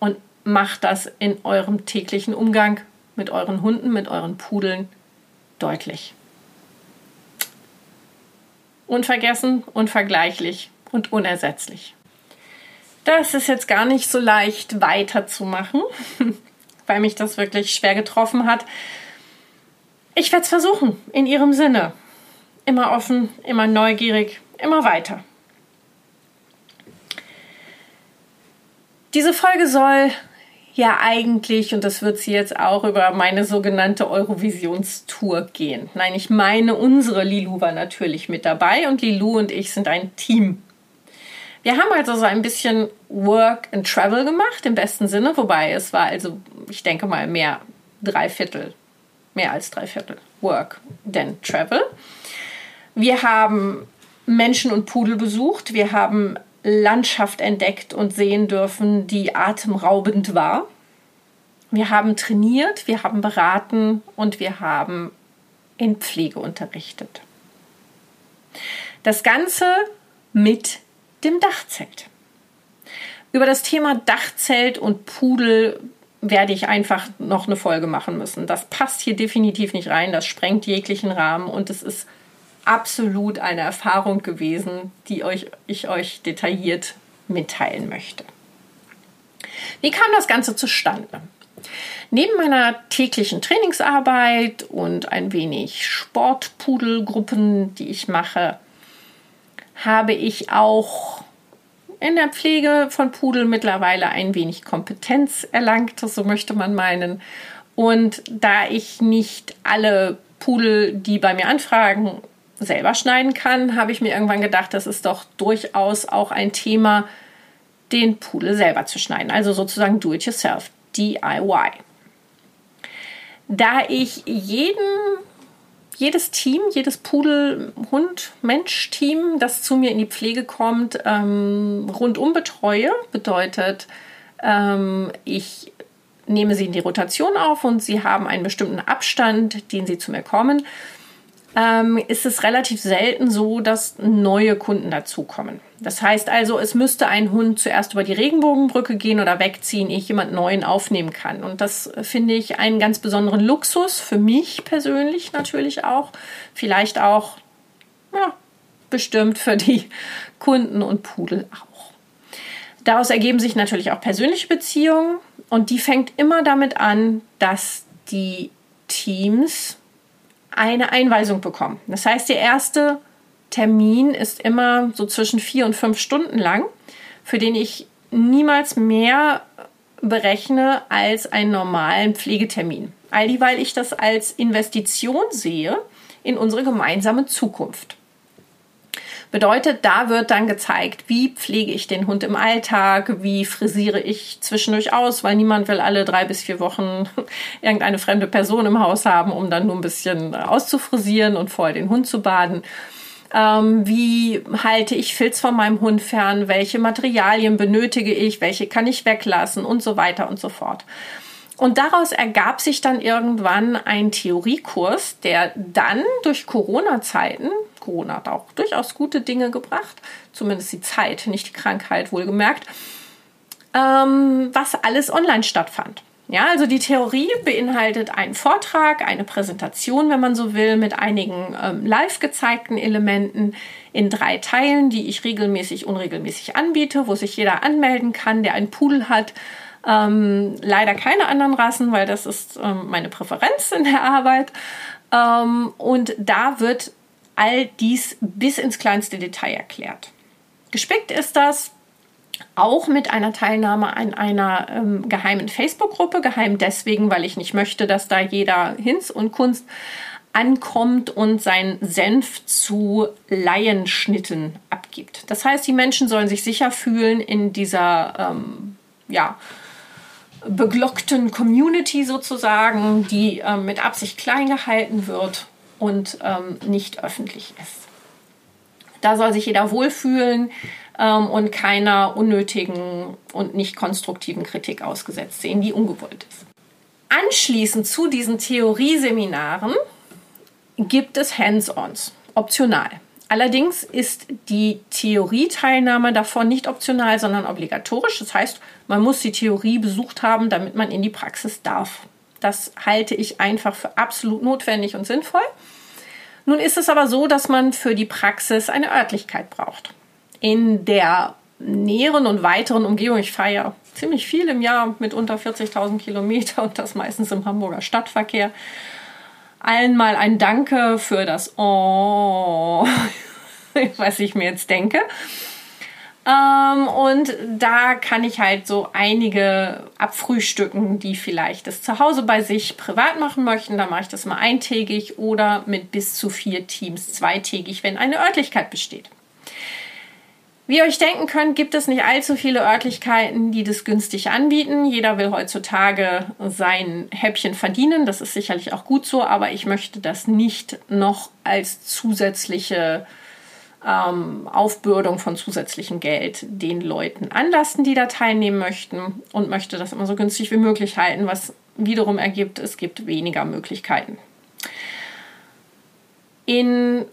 und 0.00 0.16
macht 0.44 0.84
das 0.84 1.12
in 1.18 1.36
eurem 1.44 1.84
täglichen 1.84 2.34
Umgang 2.34 2.80
mit 3.14 3.28
euren 3.28 3.60
Hunden, 3.60 3.92
mit 3.92 4.08
euren 4.08 4.38
Pudeln 4.38 4.88
deutlich. 5.58 6.14
Unvergessen, 8.86 9.64
unvergleichlich 9.74 10.70
und 10.92 11.12
unersetzlich. 11.12 11.94
Das 13.04 13.34
ist 13.34 13.48
jetzt 13.48 13.68
gar 13.68 13.84
nicht 13.84 14.10
so 14.10 14.18
leicht 14.18 14.80
weiterzumachen, 14.80 15.82
weil 16.86 17.00
mich 17.00 17.14
das 17.14 17.36
wirklich 17.36 17.74
schwer 17.74 17.94
getroffen 17.94 18.46
hat. 18.46 18.64
Ich 20.14 20.32
werde 20.32 20.44
es 20.44 20.48
versuchen, 20.48 20.96
in 21.12 21.26
ihrem 21.26 21.52
Sinne. 21.52 21.92
Immer 22.64 22.92
offen, 22.92 23.28
immer 23.44 23.66
neugierig, 23.66 24.40
immer 24.58 24.84
weiter. 24.84 25.22
Diese 29.14 29.32
Folge 29.32 29.68
soll 29.68 30.10
ja 30.74 30.98
eigentlich, 31.00 31.72
und 31.72 31.84
das 31.84 32.02
wird 32.02 32.18
sie 32.18 32.32
jetzt 32.32 32.58
auch, 32.58 32.84
über 32.84 33.10
meine 33.12 33.44
sogenannte 33.44 34.10
Eurovisionstour 34.10 35.48
gehen. 35.52 35.88
Nein, 35.94 36.14
ich 36.14 36.28
meine, 36.28 36.74
unsere 36.74 37.24
Lilu 37.24 37.60
war 37.60 37.72
natürlich 37.72 38.28
mit 38.28 38.44
dabei 38.44 38.88
und 38.88 39.00
Lilu 39.00 39.38
und 39.38 39.50
ich 39.50 39.72
sind 39.72 39.88
ein 39.88 40.14
Team. 40.16 40.62
Wir 41.66 41.76
haben 41.78 41.90
also 41.90 42.14
so 42.14 42.24
ein 42.24 42.42
bisschen 42.42 42.90
Work 43.08 43.66
and 43.72 43.84
Travel 43.84 44.24
gemacht, 44.24 44.64
im 44.66 44.76
besten 44.76 45.08
Sinne, 45.08 45.36
wobei 45.36 45.72
es 45.72 45.92
war 45.92 46.04
also, 46.04 46.38
ich 46.70 46.84
denke 46.84 47.06
mal, 47.08 47.26
mehr 47.26 47.60
drei 48.02 48.28
Viertel, 48.28 48.72
mehr 49.34 49.50
als 49.50 49.72
drei 49.72 49.88
Viertel 49.88 50.16
Work 50.42 50.80
than 51.12 51.42
Travel. 51.42 51.80
Wir 52.94 53.20
haben 53.24 53.88
Menschen 54.26 54.70
und 54.70 54.86
Pudel 54.86 55.16
besucht, 55.16 55.74
wir 55.74 55.90
haben 55.90 56.38
Landschaft 56.62 57.40
entdeckt 57.40 57.92
und 57.92 58.14
sehen 58.14 58.46
dürfen, 58.46 59.08
die 59.08 59.34
atemraubend 59.34 60.36
war. 60.36 60.68
Wir 61.72 61.90
haben 61.90 62.14
trainiert, 62.14 62.86
wir 62.86 63.02
haben 63.02 63.22
beraten 63.22 64.04
und 64.14 64.38
wir 64.38 64.60
haben 64.60 65.10
in 65.78 65.96
Pflege 65.96 66.38
unterrichtet. 66.38 67.22
Das 69.02 69.24
Ganze 69.24 69.66
mit 70.32 70.78
dem 71.24 71.40
Dachzelt. 71.40 72.06
Über 73.32 73.46
das 73.46 73.62
Thema 73.62 73.96
Dachzelt 73.96 74.78
und 74.78 75.06
Pudel 75.06 75.80
werde 76.20 76.52
ich 76.52 76.68
einfach 76.68 77.08
noch 77.18 77.46
eine 77.46 77.56
Folge 77.56 77.86
machen 77.86 78.18
müssen. 78.18 78.46
Das 78.46 78.64
passt 78.66 79.00
hier 79.00 79.14
definitiv 79.14 79.72
nicht 79.72 79.88
rein, 79.88 80.12
das 80.12 80.26
sprengt 80.26 80.66
jeglichen 80.66 81.10
Rahmen 81.10 81.48
und 81.48 81.70
es 81.70 81.82
ist 81.82 82.06
absolut 82.64 83.38
eine 83.38 83.60
Erfahrung 83.60 84.22
gewesen, 84.22 84.92
die 85.08 85.24
euch, 85.24 85.46
ich 85.66 85.88
euch 85.88 86.22
detailliert 86.22 86.94
mitteilen 87.28 87.88
möchte. 87.88 88.24
Wie 89.80 89.90
kam 89.90 90.06
das 90.14 90.26
Ganze 90.26 90.56
zustande? 90.56 91.20
Neben 92.10 92.36
meiner 92.36 92.88
täglichen 92.88 93.42
Trainingsarbeit 93.42 94.64
und 94.64 95.10
ein 95.10 95.32
wenig 95.32 95.86
Sportpudelgruppen, 95.86 97.74
die 97.74 97.88
ich 97.88 98.08
mache, 98.08 98.58
habe 99.84 100.12
ich 100.12 100.50
auch 100.50 101.22
in 102.00 102.16
der 102.16 102.28
Pflege 102.28 102.88
von 102.90 103.10
Pudeln 103.10 103.48
mittlerweile 103.48 104.08
ein 104.08 104.34
wenig 104.34 104.64
Kompetenz 104.64 105.46
erlangt, 105.52 106.00
so 106.00 106.24
möchte 106.24 106.54
man 106.54 106.74
meinen. 106.74 107.22
Und 107.74 108.22
da 108.30 108.68
ich 108.68 109.00
nicht 109.00 109.54
alle 109.62 110.18
Pudel, 110.38 110.94
die 110.94 111.18
bei 111.18 111.34
mir 111.34 111.48
anfragen, 111.48 112.22
selber 112.58 112.94
schneiden 112.94 113.34
kann, 113.34 113.76
habe 113.76 113.92
ich 113.92 114.00
mir 114.00 114.14
irgendwann 114.14 114.40
gedacht, 114.40 114.72
das 114.72 114.86
ist 114.86 115.04
doch 115.04 115.24
durchaus 115.36 116.08
auch 116.08 116.30
ein 116.30 116.52
Thema, 116.52 117.06
den 117.92 118.16
Pudel 118.18 118.54
selber 118.54 118.86
zu 118.86 118.98
schneiden. 118.98 119.30
Also 119.30 119.52
sozusagen 119.52 120.00
Do-it-yourself, 120.00 120.70
DIY. 120.96 121.70
Da 123.48 123.82
ich 123.88 124.22
jeden 124.26 124.78
jedes 125.96 126.30
Team, 126.30 126.60
jedes 126.72 126.96
Pudel, 126.96 127.72
Hund, 127.90 128.32
Mensch-Team, 128.42 129.38
das 129.38 129.62
zu 129.62 129.76
mir 129.76 129.90
in 129.90 129.98
die 129.98 130.06
Pflege 130.06 130.44
kommt, 130.44 130.98
ähm, 131.04 131.90
rundum 131.98 132.32
betreue. 132.32 132.90
Bedeutet, 133.12 133.86
ähm, 134.42 135.10
ich 135.24 135.72
nehme 136.26 136.54
sie 136.54 136.66
in 136.66 136.72
die 136.72 136.80
Rotation 136.80 137.36
auf 137.36 137.64
und 137.64 137.82
sie 137.82 138.02
haben 138.02 138.26
einen 138.26 138.42
bestimmten 138.42 138.80
Abstand, 138.80 139.72
den 139.72 139.86
sie 139.86 139.98
zu 139.98 140.10
mir 140.10 140.22
kommen 140.22 140.64
ähm, 141.56 141.98
ist 142.06 142.26
es 142.26 142.42
relativ 142.42 142.80
selten 142.80 143.30
so, 143.30 143.60
dass 143.60 143.98
neue 143.98 144.56
Kunden 144.56 144.90
dazukommen. 144.90 145.60
Das 145.78 146.00
heißt 146.00 146.28
also, 146.30 146.58
es 146.58 146.74
müsste 146.74 147.08
ein 147.08 147.32
Hund 147.32 147.58
zuerst 147.58 147.92
über 147.92 148.02
die 148.02 148.14
Regenbogenbrücke 148.14 148.96
gehen 148.96 149.20
oder 149.20 149.38
wegziehen, 149.38 149.90
ehe 149.90 149.98
ich 149.98 150.08
jemand 150.08 150.32
Neuen 150.32 150.64
aufnehmen 150.64 151.12
kann. 151.12 151.44
Und 151.44 151.60
das 151.60 151.90
finde 152.02 152.34
ich 152.34 152.58
einen 152.58 152.78
ganz 152.78 152.98
besonderen 152.98 153.40
Luxus, 153.40 154.00
für 154.00 154.18
mich 154.18 154.64
persönlich 154.64 155.32
natürlich 155.32 155.84
auch. 155.84 156.12
Vielleicht 156.54 156.98
auch, 156.98 157.36
ja, 158.14 158.32
bestimmt 158.88 159.38
für 159.38 159.56
die 159.56 159.88
Kunden 160.38 160.82
und 160.82 161.02
Pudel 161.02 161.46
auch. 161.52 161.90
Daraus 162.84 163.10
ergeben 163.10 163.40
sich 163.40 163.56
natürlich 163.56 163.90
auch 163.90 164.00
persönliche 164.00 164.46
Beziehungen 164.46 165.16
und 165.50 165.70
die 165.70 165.78
fängt 165.78 166.12
immer 166.16 166.42
damit 166.42 166.78
an, 166.78 167.20
dass 167.38 167.84
die 168.10 168.50
Teams 168.88 169.76
eine 170.52 170.92
Einweisung 170.92 171.40
bekommen. 171.40 171.80
Das 171.86 172.06
heißt, 172.06 172.28
der 172.28 172.38
erste 172.38 172.98
Termin 173.50 174.14
ist 174.14 174.40
immer 174.40 174.90
so 174.94 175.06
zwischen 175.06 175.40
vier 175.40 175.66
und 175.66 175.74
fünf 175.74 175.98
Stunden 175.98 176.38
lang, 176.38 176.64
für 177.24 177.38
den 177.38 177.54
ich 177.54 177.86
niemals 178.10 178.76
mehr 178.76 179.42
berechne 180.02 180.82
als 180.88 181.30
einen 181.30 181.50
normalen 181.50 182.14
Pflegetermin. 182.14 182.92
All 183.10 183.28
die, 183.28 183.40
weil 183.40 183.60
ich 183.60 183.72
das 183.72 183.92
als 183.92 184.32
Investition 184.32 185.24
sehe 185.30 185.78
in 186.22 186.36
unsere 186.36 186.64
gemeinsame 186.64 187.26
Zukunft. 187.26 187.96
Bedeutet, 189.32 189.84
da 189.84 190.08
wird 190.08 190.30
dann 190.30 190.46
gezeigt, 190.46 191.04
wie 191.08 191.30
pflege 191.30 191.72
ich 191.72 191.88
den 191.88 192.06
Hund 192.06 192.22
im 192.22 192.36
Alltag, 192.36 193.22
wie 193.22 193.44
frisiere 193.44 194.00
ich 194.00 194.38
zwischendurch 194.40 194.92
aus, 194.92 195.24
weil 195.24 195.34
niemand 195.34 195.68
will 195.68 195.80
alle 195.80 196.04
drei 196.04 196.24
bis 196.24 196.42
vier 196.42 196.60
Wochen 196.60 197.08
irgendeine 197.60 197.98
fremde 197.98 198.28
Person 198.28 198.66
im 198.66 198.78
Haus 198.78 199.04
haben, 199.04 199.32
um 199.32 199.50
dann 199.50 199.66
nur 199.66 199.74
ein 199.74 199.80
bisschen 199.80 200.34
auszufrisieren 200.34 201.36
und 201.36 201.50
vorher 201.50 201.74
den 201.74 201.90
Hund 201.90 202.06
zu 202.06 202.22
baden. 202.22 202.62
Ähm, 203.32 203.86
wie 203.86 204.42
halte 204.62 204.94
ich 204.94 205.14
Filz 205.14 205.40
von 205.40 205.56
meinem 205.56 205.80
Hund 205.80 206.02
fern? 206.02 206.48
Welche 206.48 206.78
Materialien 206.78 207.56
benötige 207.56 208.12
ich? 208.12 208.40
Welche 208.40 208.66
kann 208.66 208.86
ich 208.86 209.04
weglassen? 209.04 209.64
Und 209.64 209.82
so 209.82 209.96
weiter 209.96 210.28
und 210.28 210.38
so 210.38 210.48
fort. 210.48 210.84
Und 211.56 211.78
daraus 211.78 212.12
ergab 212.12 212.60
sich 212.60 212.82
dann 212.82 213.00
irgendwann 213.00 213.76
ein 213.76 214.12
Theoriekurs, 214.12 215.20
der 215.20 215.52
dann 215.56 216.02
durch 216.22 216.46
Corona-Zeiten, 216.46 217.48
Corona 217.80 218.16
hat 218.16 218.28
auch 218.28 218.52
durchaus 218.52 218.94
gute 218.94 219.22
Dinge 219.22 219.50
gebracht, 219.50 220.02
zumindest 220.32 220.72
die 220.72 220.80
Zeit, 220.82 221.26
nicht 221.26 221.48
die 221.48 221.52
Krankheit 221.52 222.12
wohlgemerkt, 222.12 222.66
ähm, 223.72 224.50
was 224.52 224.74
alles 224.74 225.10
online 225.10 225.44
stattfand. 225.44 226.02
Ja, 226.28 226.46
also 226.50 226.66
die 226.66 226.80
Theorie 226.80 227.30
beinhaltet 227.44 228.10
einen 228.10 228.34
Vortrag, 228.34 229.06
eine 229.06 229.22
Präsentation, 229.22 230.10
wenn 230.10 230.18
man 230.18 230.34
so 230.34 230.54
will, 230.54 230.76
mit 230.76 230.98
einigen 230.98 231.56
ähm, 231.62 231.86
live 231.86 232.18
gezeigten 232.18 232.78
Elementen 232.78 233.54
in 233.92 234.10
drei 234.10 234.38
Teilen, 234.38 234.90
die 234.90 235.08
ich 235.08 235.22
regelmäßig, 235.22 235.86
unregelmäßig 235.86 236.56
anbiete, 236.56 237.06
wo 237.06 237.14
sich 237.14 237.36
jeder 237.36 237.62
anmelden 237.62 238.12
kann, 238.12 238.42
der 238.42 238.54
einen 238.54 238.70
Pudel 238.70 239.08
hat 239.08 239.34
ähm, 239.86 240.56
leider 240.60 240.94
keine 240.94 241.26
anderen 241.26 241.54
Rassen, 241.54 241.92
weil 241.92 242.06
das 242.06 242.26
ist 242.26 242.58
ähm, 242.60 242.88
meine 242.88 243.08
Präferenz 243.08 243.70
in 243.70 243.84
der 243.84 244.02
Arbeit. 244.02 244.52
Ähm, 245.12 245.72
und 245.78 246.14
da 246.18 246.58
wird 246.58 246.90
all 247.36 247.66
dies 247.78 248.16
bis 248.20 248.58
ins 248.58 248.78
kleinste 248.78 249.18
Detail 249.18 249.54
erklärt. 249.54 250.10
Gespickt 250.72 251.12
ist 251.12 251.36
das 251.36 251.70
auch 252.54 252.88
mit 252.88 253.10
einer 253.10 253.32
Teilnahme 253.32 253.96
an 253.96 254.14
einer 254.14 254.68
ähm, 254.70 255.08
geheimen 255.08 255.48
Facebook-Gruppe. 255.48 256.20
Geheim 256.20 256.58
deswegen, 256.58 257.10
weil 257.10 257.24
ich 257.24 257.36
nicht 257.36 257.54
möchte, 257.54 257.86
dass 257.86 258.08
da 258.08 258.20
jeder 258.20 258.74
Hinz 258.78 259.10
und 259.10 259.32
Kunst 259.32 259.64
ankommt 260.32 261.08
und 261.08 261.40
seinen 261.42 261.78
Senf 261.80 262.44
zu 262.44 263.08
Laienschnitten 263.28 264.56
abgibt. 264.68 265.30
Das 265.30 265.46
heißt, 265.46 265.66
die 265.66 265.72
Menschen 265.72 266.08
sollen 266.08 266.28
sich 266.28 266.44
sicher 266.44 266.70
fühlen 266.70 267.20
in 267.20 267.54
dieser 267.54 268.32
ähm, 268.32 268.76
ja, 269.08 269.36
beglockten 270.46 271.30
Community 271.30 272.04
sozusagen, 272.04 273.06
die 273.08 273.38
ähm, 273.38 273.64
mit 273.64 273.84
Absicht 273.84 274.18
klein 274.18 274.48
gehalten 274.48 275.06
wird 275.06 275.46
und 275.78 276.18
ähm, 276.22 276.58
nicht 276.66 277.02
öffentlich 277.02 277.54
ist. 277.62 277.86
Da 279.00 279.16
soll 279.16 279.32
sich 279.32 279.46
jeder 279.46 279.70
wohlfühlen 279.70 280.50
ähm, 280.98 281.28
und 281.28 281.52
keiner 281.52 282.16
unnötigen 282.16 283.16
und 283.32 283.54
nicht 283.54 283.76
konstruktiven 283.76 284.42
Kritik 284.42 284.82
ausgesetzt 284.82 285.42
sehen, 285.42 285.60
die 285.60 285.72
ungewollt 285.72 286.26
ist. 286.28 286.46
Anschließend 287.08 287.86
zu 287.86 288.08
diesen 288.08 288.38
Theorieseminaren 288.38 289.74
gibt 290.78 291.16
es 291.16 291.38
Hands-ons, 291.38 292.12
optional. 292.34 292.90
Allerdings 293.28 293.82
ist 293.82 294.26
die 294.48 294.80
Theorieteilnahme 294.90 296.12
davon 296.12 296.46
nicht 296.46 296.68
optional, 296.68 297.18
sondern 297.18 297.44
obligatorisch. 297.44 298.20
Das 298.20 298.34
heißt, 298.34 298.60
man 298.86 299.02
muss 299.02 299.20
die 299.20 299.32
Theorie 299.32 299.78
besucht 299.78 300.22
haben, 300.22 300.48
damit 300.48 300.76
man 300.76 300.92
in 300.92 301.02
die 301.02 301.10
Praxis 301.10 301.62
darf. 301.62 302.06
Das 302.40 302.72
halte 302.84 303.16
ich 303.16 303.40
einfach 303.40 303.74
für 303.74 303.98
absolut 303.98 304.42
notwendig 304.42 304.94
und 304.94 305.06
sinnvoll. 305.06 305.42
Nun 306.44 306.60
ist 306.60 306.76
es 306.76 306.88
aber 306.88 307.08
so, 307.08 307.26
dass 307.26 307.48
man 307.48 307.72
für 307.72 307.96
die 307.96 308.04
Praxis 308.04 308.70
eine 308.70 308.92
Örtlichkeit 308.92 309.50
braucht. 309.50 309.92
In 310.40 310.84
der 310.84 311.34
näheren 311.58 312.26
und 312.26 312.42
weiteren 312.42 312.84
Umgebung, 312.84 313.18
ich 313.18 313.32
fahre 313.32 313.52
ja 313.52 313.74
ziemlich 313.94 314.26
viel 314.26 314.48
im 314.48 314.60
Jahr 314.60 314.94
mit 314.98 315.14
unter 315.14 315.36
40.000 315.36 315.98
Kilometer 315.98 316.62
und 316.62 316.78
das 316.78 316.94
meistens 316.94 317.32
im 317.32 317.44
Hamburger 317.44 317.80
Stadtverkehr. 317.80 318.50
Allen 319.58 319.96
mal 319.96 320.16
ein 320.16 320.38
Danke 320.38 320.98
für 320.98 321.24
das 321.24 321.58
Oh, 321.58 322.86
was 323.96 324.18
ich 324.18 324.34
mir 324.34 324.44
jetzt 324.44 324.70
denke. 324.70 324.98
Ähm, 326.26 326.88
und 326.88 327.36
da 327.56 327.94
kann 327.94 328.24
ich 328.24 328.40
halt 328.40 328.66
so 328.66 328.88
einige 328.92 329.84
abfrühstücken, 329.96 330.98
die 330.98 331.14
vielleicht 331.14 331.68
das 331.68 331.82
zu 331.82 332.00
Hause 332.00 332.24
bei 332.24 332.42
sich 332.42 332.76
privat 332.76 333.20
machen 333.20 333.44
möchten. 333.44 333.78
Da 333.78 333.86
mache 333.86 334.02
ich 334.02 334.08
das 334.08 334.26
mal 334.26 334.36
eintägig 334.36 335.18
oder 335.18 335.62
mit 335.66 335.92
bis 335.92 336.14
zu 336.14 336.28
vier 336.28 336.66
Teams 336.66 337.12
zweitägig, 337.12 337.84
wenn 337.84 337.96
eine 337.96 338.18
Örtlichkeit 338.18 338.70
besteht. 338.70 339.08
Wie 340.68 340.78
ihr 340.78 340.84
euch 340.84 340.98
denken 340.98 341.26
könnt, 341.26 341.54
gibt 341.54 341.74
es 341.74 341.86
nicht 341.86 342.02
allzu 342.02 342.34
viele 342.34 342.60
Örtlichkeiten, 342.60 343.52
die 343.52 343.62
das 343.62 343.84
günstig 343.84 344.30
anbieten. 344.30 344.84
Jeder 344.84 345.16
will 345.16 345.30
heutzutage 345.30 346.26
sein 346.40 347.08
Häppchen 347.12 347.54
verdienen. 347.54 348.04
Das 348.04 348.20
ist 348.20 348.34
sicherlich 348.34 348.72
auch 348.72 348.84
gut 348.84 349.06
so, 349.06 349.22
aber 349.22 349.52
ich 349.52 349.64
möchte 349.64 350.00
das 350.00 350.26
nicht 350.26 350.78
noch 350.88 351.30
als 351.44 351.86
zusätzliche 351.86 353.06
ähm, 353.86 354.48
Aufbürdung 354.48 355.20
von 355.20 355.36
zusätzlichem 355.36 356.00
Geld 356.00 356.44
den 356.48 356.80
Leuten 356.80 357.30
anlasten, 357.30 357.84
die 357.84 357.94
da 357.94 358.06
teilnehmen 358.06 358.58
möchten 358.58 359.22
und 359.32 359.48
möchte 359.48 359.78
das 359.78 359.92
immer 359.92 360.06
so 360.06 360.16
günstig 360.16 360.50
wie 360.50 360.56
möglich 360.56 360.96
halten, 360.96 361.28
was 361.28 361.54
wiederum 361.76 362.18
ergibt, 362.18 362.58
es 362.58 362.76
gibt 362.76 363.06
weniger 363.06 363.44
Möglichkeiten. 363.44 364.18
In 366.46 367.04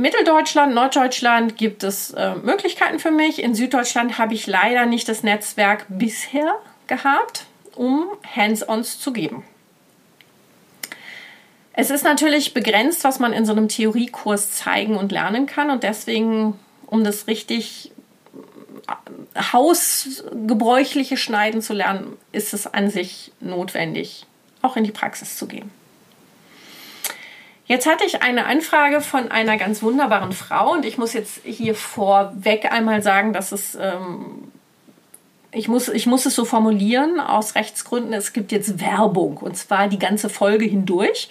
Mitteldeutschland, 0.00 0.74
Norddeutschland 0.74 1.56
gibt 1.58 1.82
es 1.82 2.12
äh, 2.12 2.34
Möglichkeiten 2.36 2.98
für 2.98 3.10
mich. 3.10 3.42
In 3.42 3.54
Süddeutschland 3.54 4.18
habe 4.18 4.32
ich 4.32 4.46
leider 4.46 4.86
nicht 4.86 5.08
das 5.08 5.22
Netzwerk 5.22 5.84
bisher 5.88 6.54
gehabt, 6.86 7.44
um 7.76 8.08
Hands-ons 8.34 8.98
zu 8.98 9.12
geben. 9.12 9.44
Es 11.74 11.90
ist 11.90 12.02
natürlich 12.02 12.54
begrenzt, 12.54 13.04
was 13.04 13.18
man 13.18 13.32
in 13.32 13.44
so 13.44 13.52
einem 13.52 13.68
Theoriekurs 13.68 14.52
zeigen 14.52 14.96
und 14.96 15.12
lernen 15.12 15.46
kann 15.46 15.70
und 15.70 15.82
deswegen, 15.82 16.58
um 16.86 17.04
das 17.04 17.26
richtig 17.26 17.92
äh, 18.88 19.42
hausgebräuchliche 19.52 21.18
Schneiden 21.18 21.60
zu 21.60 21.74
lernen, 21.74 22.16
ist 22.32 22.54
es 22.54 22.66
an 22.66 22.88
sich 22.88 23.32
notwendig, 23.40 24.24
auch 24.62 24.76
in 24.76 24.84
die 24.84 24.92
Praxis 24.92 25.36
zu 25.36 25.46
gehen. 25.46 25.70
Jetzt 27.70 27.86
hatte 27.86 28.04
ich 28.04 28.20
eine 28.20 28.46
Anfrage 28.46 29.00
von 29.00 29.30
einer 29.30 29.56
ganz 29.56 29.80
wunderbaren 29.80 30.32
Frau 30.32 30.72
und 30.72 30.84
ich 30.84 30.98
muss 30.98 31.12
jetzt 31.12 31.42
hier 31.44 31.76
vorweg 31.76 32.72
einmal 32.72 33.00
sagen, 33.00 33.32
dass 33.32 33.52
es, 33.52 33.76
ähm, 33.80 34.50
ich, 35.52 35.68
muss, 35.68 35.88
ich 35.88 36.04
muss 36.04 36.26
es 36.26 36.34
so 36.34 36.44
formulieren, 36.44 37.20
aus 37.20 37.54
Rechtsgründen, 37.54 38.12
es 38.12 38.32
gibt 38.32 38.50
jetzt 38.50 38.80
Werbung 38.80 39.36
und 39.36 39.56
zwar 39.56 39.86
die 39.86 40.00
ganze 40.00 40.28
Folge 40.28 40.64
hindurch. 40.64 41.28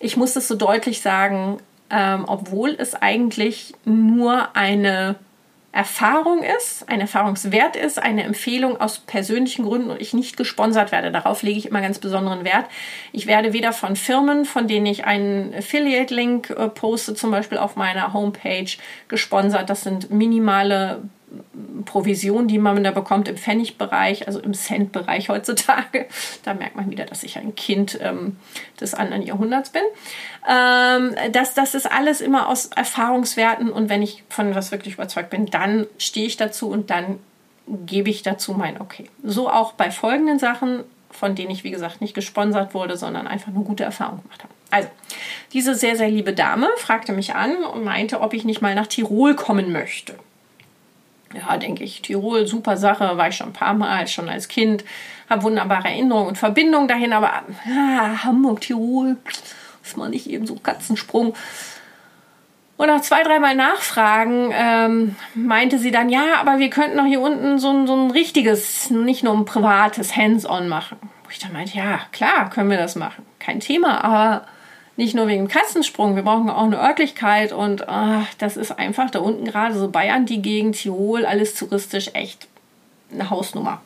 Ich 0.00 0.16
muss 0.16 0.34
es 0.34 0.48
so 0.48 0.56
deutlich 0.56 1.00
sagen, 1.00 1.58
ähm, 1.90 2.24
obwohl 2.26 2.74
es 2.76 2.96
eigentlich 2.96 3.72
nur 3.84 4.56
eine 4.56 5.14
Erfahrung 5.70 6.42
ist, 6.42 6.88
ein 6.88 7.00
Erfahrungswert 7.00 7.76
ist, 7.76 7.98
eine 7.98 8.22
Empfehlung 8.24 8.80
aus 8.80 9.00
persönlichen 9.00 9.66
Gründen 9.66 9.90
und 9.90 10.00
ich 10.00 10.14
nicht 10.14 10.36
gesponsert 10.36 10.92
werde. 10.92 11.12
Darauf 11.12 11.42
lege 11.42 11.58
ich 11.58 11.66
immer 11.66 11.82
ganz 11.82 11.98
besonderen 11.98 12.44
Wert. 12.44 12.66
Ich 13.12 13.26
werde 13.26 13.52
weder 13.52 13.72
von 13.72 13.94
Firmen, 13.94 14.46
von 14.46 14.66
denen 14.66 14.86
ich 14.86 15.04
einen 15.04 15.54
Affiliate-Link 15.54 16.50
äh, 16.50 16.68
poste, 16.68 17.14
zum 17.14 17.30
Beispiel 17.30 17.58
auf 17.58 17.76
meiner 17.76 18.14
Homepage, 18.14 18.70
gesponsert. 19.08 19.68
Das 19.68 19.82
sind 19.82 20.10
minimale 20.10 21.02
Provision, 21.84 22.48
die 22.48 22.58
man 22.58 22.82
da 22.82 22.90
bekommt 22.90 23.28
im 23.28 23.36
Pfennigbereich, 23.36 24.26
also 24.26 24.40
im 24.40 24.54
Cent-Bereich 24.54 25.28
heutzutage. 25.28 26.06
Da 26.44 26.54
merkt 26.54 26.76
man 26.76 26.90
wieder, 26.90 27.04
dass 27.04 27.24
ich 27.24 27.36
ein 27.36 27.54
Kind 27.54 27.98
ähm, 28.00 28.36
des 28.80 28.94
anderen 28.94 29.22
Jahrhunderts 29.22 29.70
bin. 29.70 29.82
Ähm, 30.48 31.14
das, 31.32 31.54
das 31.54 31.74
ist 31.74 31.90
alles 31.90 32.20
immer 32.20 32.48
aus 32.48 32.66
Erfahrungswerten 32.66 33.70
und 33.70 33.88
wenn 33.88 34.02
ich 34.02 34.24
von 34.28 34.48
etwas 34.48 34.72
wirklich 34.72 34.94
überzeugt 34.94 35.30
bin, 35.30 35.46
dann 35.46 35.86
stehe 35.98 36.26
ich 36.26 36.36
dazu 36.36 36.68
und 36.68 36.90
dann 36.90 37.18
gebe 37.66 38.08
ich 38.08 38.22
dazu 38.22 38.52
mein 38.52 38.80
Okay. 38.80 39.10
So 39.22 39.50
auch 39.50 39.72
bei 39.72 39.90
folgenden 39.90 40.38
Sachen, 40.38 40.84
von 41.10 41.34
denen 41.34 41.50
ich, 41.50 41.64
wie 41.64 41.70
gesagt, 41.70 42.00
nicht 42.00 42.14
gesponsert 42.14 42.72
wurde, 42.72 42.96
sondern 42.96 43.26
einfach 43.26 43.52
nur 43.52 43.64
gute 43.64 43.84
Erfahrungen 43.84 44.22
gemacht 44.22 44.42
habe. 44.42 44.54
Also, 44.70 44.88
diese 45.52 45.74
sehr, 45.74 45.96
sehr 45.96 46.10
liebe 46.10 46.32
Dame 46.32 46.68
fragte 46.76 47.12
mich 47.12 47.34
an 47.34 47.64
und 47.64 47.84
meinte, 47.84 48.20
ob 48.20 48.32
ich 48.32 48.44
nicht 48.44 48.62
mal 48.62 48.74
nach 48.74 48.86
Tirol 48.86 49.34
kommen 49.34 49.72
möchte 49.72 50.14
ja, 51.34 51.56
denke 51.56 51.84
ich, 51.84 52.02
Tirol, 52.02 52.46
super 52.46 52.76
Sache, 52.76 53.16
war 53.16 53.28
ich 53.28 53.36
schon 53.36 53.48
ein 53.48 53.52
paar 53.52 53.74
Mal, 53.74 54.06
schon 54.06 54.28
als 54.28 54.48
Kind, 54.48 54.84
habe 55.28 55.42
wunderbare 55.42 55.88
Erinnerungen 55.88 56.28
und 56.28 56.38
Verbindungen 56.38 56.88
dahin, 56.88 57.12
aber 57.12 57.42
ah, 57.66 58.24
Hamburg, 58.24 58.62
Tirol, 58.62 59.16
ist 59.82 59.96
mal 59.96 60.08
nicht 60.08 60.28
eben 60.28 60.46
so 60.46 60.56
Katzensprung. 60.56 61.34
Und 62.76 62.86
nach 62.86 63.00
zwei, 63.00 63.24
dreimal 63.24 63.56
Nachfragen 63.56 64.50
ähm, 64.52 65.16
meinte 65.34 65.78
sie 65.78 65.90
dann, 65.90 66.08
ja, 66.10 66.36
aber 66.40 66.60
wir 66.60 66.70
könnten 66.70 66.96
doch 66.96 67.06
hier 67.06 67.20
unten 67.20 67.58
so 67.58 67.70
ein, 67.70 67.88
so 67.88 67.94
ein 67.94 68.12
richtiges, 68.12 68.88
nicht 68.90 69.24
nur 69.24 69.34
ein 69.34 69.44
privates 69.44 70.14
Hands-on 70.14 70.68
machen. 70.68 70.96
Wo 71.24 71.30
ich 71.30 71.40
dann 71.40 71.52
meinte, 71.52 71.76
ja, 71.76 72.00
klar, 72.12 72.50
können 72.50 72.70
wir 72.70 72.78
das 72.78 72.94
machen. 72.94 73.26
Kein 73.40 73.58
Thema, 73.58 74.04
aber 74.04 74.46
nicht 74.98 75.14
nur 75.14 75.28
wegen 75.28 75.46
Katzensprung, 75.46 76.16
wir 76.16 76.24
brauchen 76.24 76.50
auch 76.50 76.64
eine 76.64 76.82
Örtlichkeit 76.82 77.52
und 77.52 77.88
ach, 77.88 78.26
das 78.38 78.56
ist 78.56 78.72
einfach 78.72 79.10
da 79.10 79.20
unten 79.20 79.44
gerade 79.44 79.78
so 79.78 79.88
Bayern, 79.88 80.26
die 80.26 80.42
Gegend, 80.42 80.74
Tirol, 80.74 81.24
alles 81.24 81.54
touristisch 81.54 82.10
echt 82.14 82.48
eine 83.12 83.30
Hausnummer. 83.30 83.80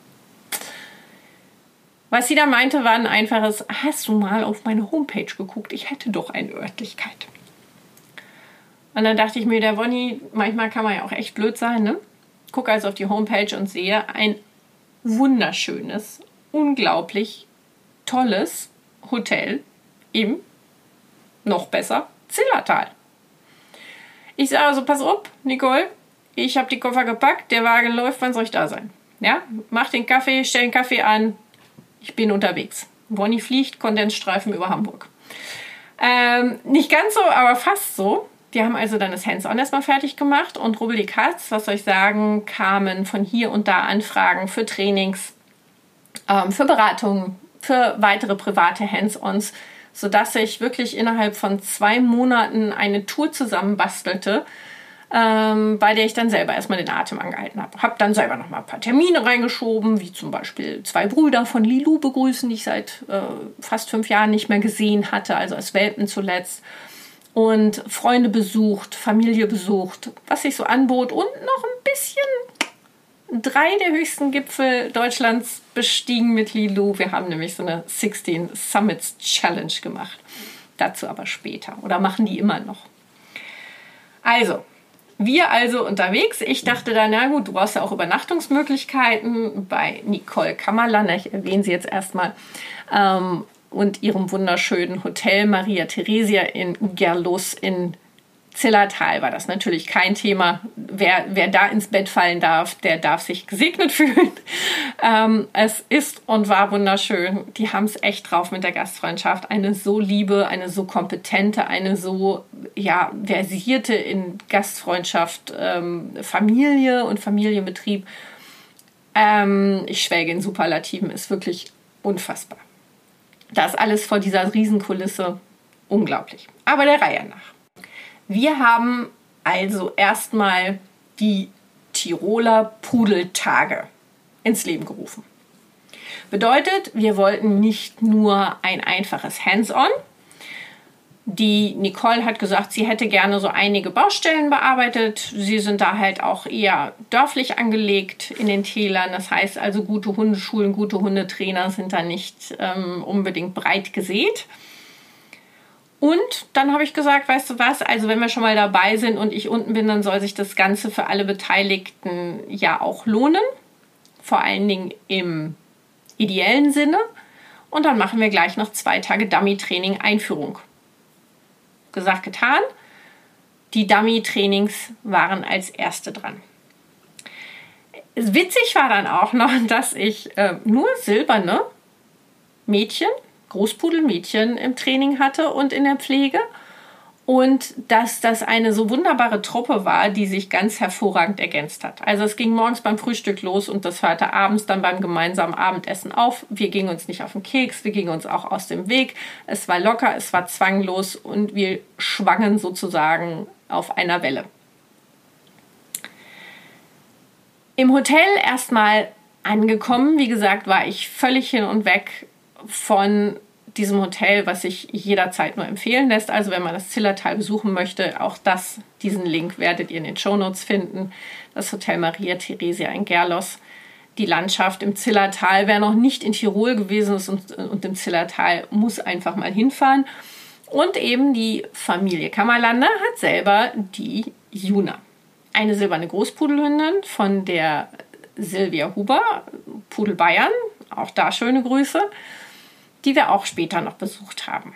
Was 2.09 2.27
sie 2.27 2.33
da 2.33 2.47
meinte, 2.47 2.83
war 2.83 2.93
ein 2.93 3.05
einfaches, 3.05 3.63
hast 3.69 4.07
du 4.07 4.17
mal 4.17 4.43
auf 4.43 4.65
meine 4.65 4.91
Homepage 4.91 5.27
geguckt? 5.37 5.71
Ich 5.71 5.91
hätte 5.91 6.09
doch 6.09 6.31
eine 6.31 6.51
Örtlichkeit. 6.51 7.27
Und 8.95 9.03
dann 9.03 9.15
dachte 9.15 9.37
ich 9.37 9.45
mir, 9.45 9.61
der 9.61 9.77
Wonny, 9.77 10.19
manchmal 10.33 10.71
kann 10.71 10.83
man 10.83 10.95
ja 10.95 11.03
auch 11.05 11.11
echt 11.11 11.35
blöd 11.35 11.59
sein, 11.59 11.83
ne? 11.83 11.99
Gucke 12.51 12.71
also 12.71 12.87
auf 12.87 12.95
die 12.95 13.07
Homepage 13.07 13.55
und 13.55 13.69
sehe 13.69 14.09
ein 14.09 14.35
wunderschönes, 15.03 16.21
unglaublich 16.51 17.45
tolles 18.07 18.69
Hotel 19.11 19.61
im 20.11 20.39
noch 21.43 21.67
besser, 21.67 22.07
Zillertal. 22.29 22.87
Ich 24.35 24.49
sage 24.49 24.65
also, 24.65 24.85
pass 24.85 25.01
auf, 25.01 25.23
Nicole, 25.43 25.87
ich 26.35 26.57
habe 26.57 26.69
die 26.69 26.79
Koffer 26.79 27.03
gepackt, 27.03 27.51
der 27.51 27.63
Wagen 27.63 27.93
läuft, 27.93 28.21
wann 28.21 28.33
soll 28.33 28.43
ich 28.43 28.51
da 28.51 28.67
sein? 28.67 28.89
Ja, 29.19 29.41
mach 29.69 29.89
den 29.89 30.05
Kaffee, 30.05 30.43
stell 30.43 30.63
den 30.63 30.71
Kaffee 30.71 31.01
an, 31.01 31.37
ich 32.01 32.15
bin 32.15 32.31
unterwegs. 32.31 32.87
Bonnie 33.09 33.41
fliegt, 33.41 33.79
Kondensstreifen 33.79 34.53
über 34.53 34.69
Hamburg. 34.69 35.07
Ähm, 36.01 36.59
nicht 36.63 36.91
ganz 36.91 37.13
so, 37.13 37.21
aber 37.21 37.55
fast 37.55 37.95
so. 37.95 38.27
Die 38.53 38.61
haben 38.61 38.75
also 38.75 38.97
dann 38.97 39.11
das 39.11 39.25
Hands-on 39.25 39.57
erstmal 39.57 39.81
fertig 39.81 40.15
gemacht 40.15 40.57
und 40.57 40.79
rubbel 40.79 40.95
die 40.95 41.05
Katz, 41.05 41.51
was 41.51 41.65
soll 41.65 41.75
ich 41.75 41.83
sagen, 41.83 42.45
kamen 42.45 43.05
von 43.05 43.23
hier 43.23 43.51
und 43.51 43.67
da 43.67 43.81
Anfragen 43.81 44.47
für 44.47 44.65
Trainings, 44.65 45.33
ähm, 46.29 46.51
für 46.51 46.65
Beratungen, 46.65 47.39
für 47.61 47.95
weitere 47.99 48.35
private 48.35 48.89
Hands-ons 48.89 49.53
sodass 49.93 50.35
ich 50.35 50.59
wirklich 50.59 50.97
innerhalb 50.97 51.35
von 51.35 51.61
zwei 51.61 51.99
Monaten 51.99 52.73
eine 52.73 53.05
Tour 53.05 53.31
zusammenbastelte, 53.31 54.45
ähm, 55.13 55.77
bei 55.77 55.93
der 55.93 56.05
ich 56.05 56.15
dann 56.15 56.31
selber 56.31 56.55
erstmal 56.55 56.79
den 56.79 56.89
Atem 56.89 57.19
angehalten 57.19 57.61
habe. 57.61 57.81
Habe 57.81 57.95
dann 57.99 58.15
selber 58.15 58.35
noch 58.35 58.49
mal 58.49 58.57
ein 58.57 58.65
paar 58.65 58.81
Termine 58.81 59.23
reingeschoben, 59.23 60.01
wie 60.01 60.11
zum 60.11 60.31
Beispiel 60.31 60.81
zwei 60.83 61.05
Brüder 61.05 61.45
von 61.45 61.63
Lilu 61.63 61.99
begrüßen, 61.99 62.49
die 62.49 62.55
ich 62.55 62.63
seit 62.63 63.03
äh, 63.07 63.21
fast 63.59 63.91
fünf 63.91 64.09
Jahren 64.09 64.31
nicht 64.31 64.49
mehr 64.49 64.59
gesehen 64.59 65.11
hatte, 65.11 65.37
also 65.37 65.55
als 65.55 65.75
Welpen 65.75 66.07
zuletzt. 66.07 66.63
Und 67.35 67.83
Freunde 67.87 68.29
besucht, 68.29 68.93
Familie 68.93 69.47
besucht, 69.47 70.11
was 70.27 70.43
sich 70.43 70.55
so 70.55 70.63
anbot 70.65 71.11
und 71.11 71.25
noch 71.25 71.63
ein 71.63 71.83
bisschen 71.83 72.23
drei 73.41 73.77
der 73.79 73.91
höchsten 73.91 74.31
Gipfel 74.31 74.91
Deutschlands 74.91 75.61
bestiegen 75.73 76.33
mit 76.33 76.53
Lilu. 76.53 76.97
Wir 76.97 77.11
haben 77.11 77.29
nämlich 77.29 77.55
so 77.55 77.63
eine 77.63 77.83
16 77.87 78.51
Summits 78.53 79.17
Challenge 79.17 79.73
gemacht. 79.81 80.19
Dazu 80.77 81.07
aber 81.07 81.25
später. 81.25 81.77
Oder 81.81 81.99
machen 81.99 82.25
die 82.25 82.39
immer 82.39 82.59
noch. 82.59 82.85
Also, 84.21 84.63
wir 85.17 85.51
also 85.51 85.85
unterwegs. 85.85 86.41
Ich 86.41 86.63
dachte 86.63 86.93
dann, 86.93 87.11
na 87.11 87.27
gut, 87.27 87.47
du 87.47 87.53
brauchst 87.53 87.75
ja 87.75 87.81
auch 87.81 87.91
Übernachtungsmöglichkeiten 87.91 89.67
bei 89.67 90.01
Nicole 90.05 90.55
Kammerlander. 90.55 91.13
Ne, 91.13 91.17
ich 91.17 91.33
erwähne 91.33 91.63
sie 91.63 91.71
jetzt 91.71 91.87
erstmal. 91.87 92.33
Ähm, 92.91 93.45
und 93.69 94.03
ihrem 94.03 94.31
wunderschönen 94.31 95.03
Hotel 95.03 95.47
Maria 95.47 95.85
Theresia 95.85 96.43
in 96.43 96.77
Gerlos 96.95 97.53
in 97.53 97.97
Zillertal 98.53 99.21
war 99.21 99.31
das 99.31 99.47
natürlich 99.47 99.87
kein 99.87 100.15
Thema. 100.15 100.61
Wer, 100.75 101.25
wer 101.29 101.47
da 101.47 101.67
ins 101.67 101.87
Bett 101.87 102.07
fallen 102.07 102.39
darf, 102.39 102.75
der 102.75 102.97
darf 102.97 103.21
sich 103.21 103.47
gesegnet 103.47 103.91
fühlen. 103.93 104.31
Ähm, 105.01 105.47
es 105.53 105.83
ist 105.89 106.21
und 106.27 106.47
war 106.49 106.71
wunderschön. 106.71 107.45
Die 107.57 107.69
haben 107.69 107.85
es 107.85 108.01
echt 108.01 108.29
drauf 108.29 108.51
mit 108.51 108.63
der 108.63 108.71
Gastfreundschaft. 108.71 109.49
Eine 109.49 109.73
so 109.73 109.99
liebe, 109.99 110.47
eine 110.47 110.69
so 110.69 110.83
kompetente, 110.83 111.67
eine 111.67 111.97
so 111.97 112.45
ja, 112.75 113.11
versierte 113.25 113.95
in 113.95 114.37
Gastfreundschaft 114.49 115.53
ähm, 115.57 116.11
Familie 116.21 117.05
und 117.05 117.19
Familienbetrieb. 117.19 118.05
Ähm, 119.15 119.83
ich 119.87 120.03
schwelge 120.03 120.31
in 120.31 120.41
Superlativen, 120.41 121.09
ist 121.09 121.29
wirklich 121.29 121.71
unfassbar. 122.01 122.59
Das 123.51 123.75
alles 123.75 124.05
vor 124.05 124.19
dieser 124.19 124.53
Riesenkulisse 124.53 125.39
unglaublich. 125.89 126.47
Aber 126.65 126.85
der 126.85 127.01
Reihe 127.01 127.25
nach. 127.25 127.52
Wir 128.33 128.57
haben 128.57 129.09
also 129.43 129.91
erstmal 129.95 130.79
die 131.19 131.49
Tiroler 131.93 132.73
Pudeltage 132.81 133.83
ins 134.43 134.65
Leben 134.65 134.85
gerufen. 134.85 135.23
Bedeutet, 136.31 136.89
wir 136.95 137.15
wollten 137.15 137.59
nicht 137.59 138.01
nur 138.01 138.57
ein 138.63 138.81
einfaches 138.81 139.45
Hands-on. 139.45 139.89
Die 141.25 141.75
Nicole 141.75 142.25
hat 142.25 142.39
gesagt, 142.39 142.71
sie 142.71 142.87
hätte 142.87 143.07
gerne 143.07 143.39
so 143.39 143.49
einige 143.49 143.91
Baustellen 143.91 144.49
bearbeitet. 144.49 145.19
Sie 145.19 145.59
sind 145.59 145.79
da 145.79 145.99
halt 145.99 146.23
auch 146.23 146.47
eher 146.47 146.93
dörflich 147.11 147.59
angelegt 147.59 148.31
in 148.31 148.47
den 148.47 148.63
Tälern. 148.63 149.11
Das 149.11 149.29
heißt 149.29 149.59
also, 149.59 149.83
gute 149.83 150.17
Hundeschulen, 150.17 150.73
gute 150.73 150.99
Hundetrainer 150.99 151.69
sind 151.69 151.93
da 151.93 152.01
nicht 152.01 152.55
ähm, 152.57 153.03
unbedingt 153.03 153.53
breit 153.53 153.93
gesät. 153.93 154.47
Und 156.03 156.47
dann 156.51 156.73
habe 156.73 156.83
ich 156.83 156.93
gesagt, 156.93 157.29
weißt 157.29 157.49
du 157.49 157.59
was, 157.59 157.81
also 157.81 158.09
wenn 158.09 158.19
wir 158.19 158.27
schon 158.27 158.43
mal 158.43 158.57
dabei 158.57 158.97
sind 158.97 159.17
und 159.17 159.31
ich 159.31 159.47
unten 159.47 159.71
bin, 159.71 159.87
dann 159.87 160.03
soll 160.03 160.19
sich 160.19 160.33
das 160.33 160.57
Ganze 160.57 160.91
für 160.91 161.07
alle 161.07 161.23
Beteiligten 161.23 162.41
ja 162.49 162.81
auch 162.81 163.05
lohnen. 163.05 163.41
Vor 164.21 164.41
allen 164.41 164.67
Dingen 164.67 164.93
im 165.07 165.55
ideellen 166.17 166.73
Sinne. 166.73 166.99
Und 167.69 167.85
dann 167.85 167.97
machen 167.97 168.19
wir 168.19 168.27
gleich 168.27 168.57
noch 168.57 168.73
zwei 168.73 168.99
Tage 168.99 169.27
Dummy-Training 169.27 170.01
Einführung. 170.01 170.59
Gesagt, 171.93 172.23
getan. 172.23 172.59
Die 173.73 173.87
Dummy-Trainings 173.87 174.91
waren 175.03 175.45
als 175.45 175.69
erste 175.69 176.11
dran. 176.11 176.41
Witzig 178.15 178.75
war 178.75 178.89
dann 178.89 179.07
auch 179.07 179.31
noch, 179.31 179.51
dass 179.67 179.93
ich 179.93 180.37
äh, 180.37 180.57
nur 180.65 180.89
silberne 180.97 181.61
Mädchen 182.65 183.07
Großpudelmädchen 183.53 184.57
im 184.57 184.75
Training 184.75 185.19
hatte 185.19 185.53
und 185.53 185.73
in 185.73 185.83
der 185.83 185.95
Pflege. 185.95 186.39
Und 187.25 187.75
dass 187.87 188.19
das 188.19 188.43
eine 188.43 188.73
so 188.73 188.89
wunderbare 188.89 189.41
Truppe 189.41 189.85
war, 189.85 190.09
die 190.09 190.25
sich 190.25 190.49
ganz 190.49 190.81
hervorragend 190.81 191.39
ergänzt 191.39 191.85
hat. 191.85 192.05
Also 192.05 192.25
es 192.25 192.35
ging 192.35 192.49
morgens 192.49 192.81
beim 192.81 192.97
Frühstück 192.97 193.41
los 193.43 193.69
und 193.69 193.85
das 193.85 194.01
hörte 194.01 194.33
abends 194.33 194.65
dann 194.65 194.81
beim 194.81 194.99
gemeinsamen 194.99 195.53
Abendessen 195.53 196.11
auf. 196.11 196.45
Wir 196.49 196.69
gingen 196.69 196.89
uns 196.89 197.07
nicht 197.07 197.23
auf 197.23 197.31
den 197.31 197.43
Keks, 197.43 197.85
wir 197.85 197.91
gingen 197.91 198.09
uns 198.09 198.25
auch 198.25 198.51
aus 198.51 198.67
dem 198.67 198.89
Weg. 198.89 199.15
Es 199.47 199.69
war 199.69 199.79
locker, 199.79 200.13
es 200.17 200.33
war 200.33 200.47
zwanglos 200.47 201.15
und 201.15 201.55
wir 201.55 201.79
schwangen 201.97 202.57
sozusagen 202.57 203.47
auf 203.69 203.95
einer 203.95 204.21
Welle. 204.21 204.43
Im 207.77 207.93
Hotel 207.93 208.27
erstmal 208.43 209.07
angekommen, 209.43 210.17
wie 210.17 210.27
gesagt, 210.27 210.67
war 210.67 210.85
ich 210.87 211.07
völlig 211.07 211.49
hin 211.49 211.63
und 211.63 211.85
weg 211.85 212.27
von 212.67 213.37
diesem 213.77 214.01
Hotel, 214.01 214.45
was 214.45 214.61
sich 214.61 214.87
jederzeit 214.91 215.57
nur 215.57 215.65
empfehlen 215.65 216.09
lässt. 216.09 216.29
Also 216.29 216.51
wenn 216.51 216.63
man 216.63 216.73
das 216.73 216.89
Zillertal 216.89 217.35
besuchen 217.35 217.73
möchte, 217.73 218.21
auch 218.21 218.37
das, 218.37 218.79
diesen 219.01 219.25
Link 219.25 219.57
werdet 219.57 219.91
ihr 219.91 219.97
in 219.97 220.03
den 220.03 220.17
Shownotes 220.17 220.63
finden. 220.63 221.11
Das 221.53 221.71
Hotel 221.71 221.97
Maria 221.97 222.35
Theresia 222.35 222.89
in 222.89 223.05
Gerlos. 223.05 223.59
Die 224.19 224.27
Landschaft 224.27 224.83
im 224.83 224.95
Zillertal, 224.95 225.65
wer 225.65 225.79
noch 225.79 225.95
nicht 225.95 226.23
in 226.23 226.33
Tirol 226.33 226.75
gewesen 226.75 227.15
ist 227.15 227.29
und, 227.29 227.51
und 227.53 227.83
im 227.83 227.95
Zillertal, 227.95 228.67
muss 228.69 228.99
einfach 228.99 229.35
mal 229.35 229.51
hinfahren. 229.51 230.05
Und 230.69 230.97
eben 230.97 231.33
die 231.33 231.65
Familie 231.73 232.29
Kammerlander 232.29 232.87
hat 232.87 233.17
selber 233.17 233.71
die 233.75 234.31
Juna. 234.51 234.99
Eine 235.53 235.73
silberne 235.73 236.07
Großpudelhündin 236.07 237.03
von 237.03 237.45
der 237.45 237.89
Silvia 238.35 238.95
Huber, 238.95 239.43
Pudel 239.89 240.15
Bayern. 240.15 240.51
Auch 240.95 241.09
da 241.09 241.31
schöne 241.31 241.63
Grüße 241.63 242.01
die 243.05 243.15
wir 243.15 243.31
auch 243.31 243.45
später 243.45 243.81
noch 243.81 243.93
besucht 243.93 244.47
haben. 244.47 244.73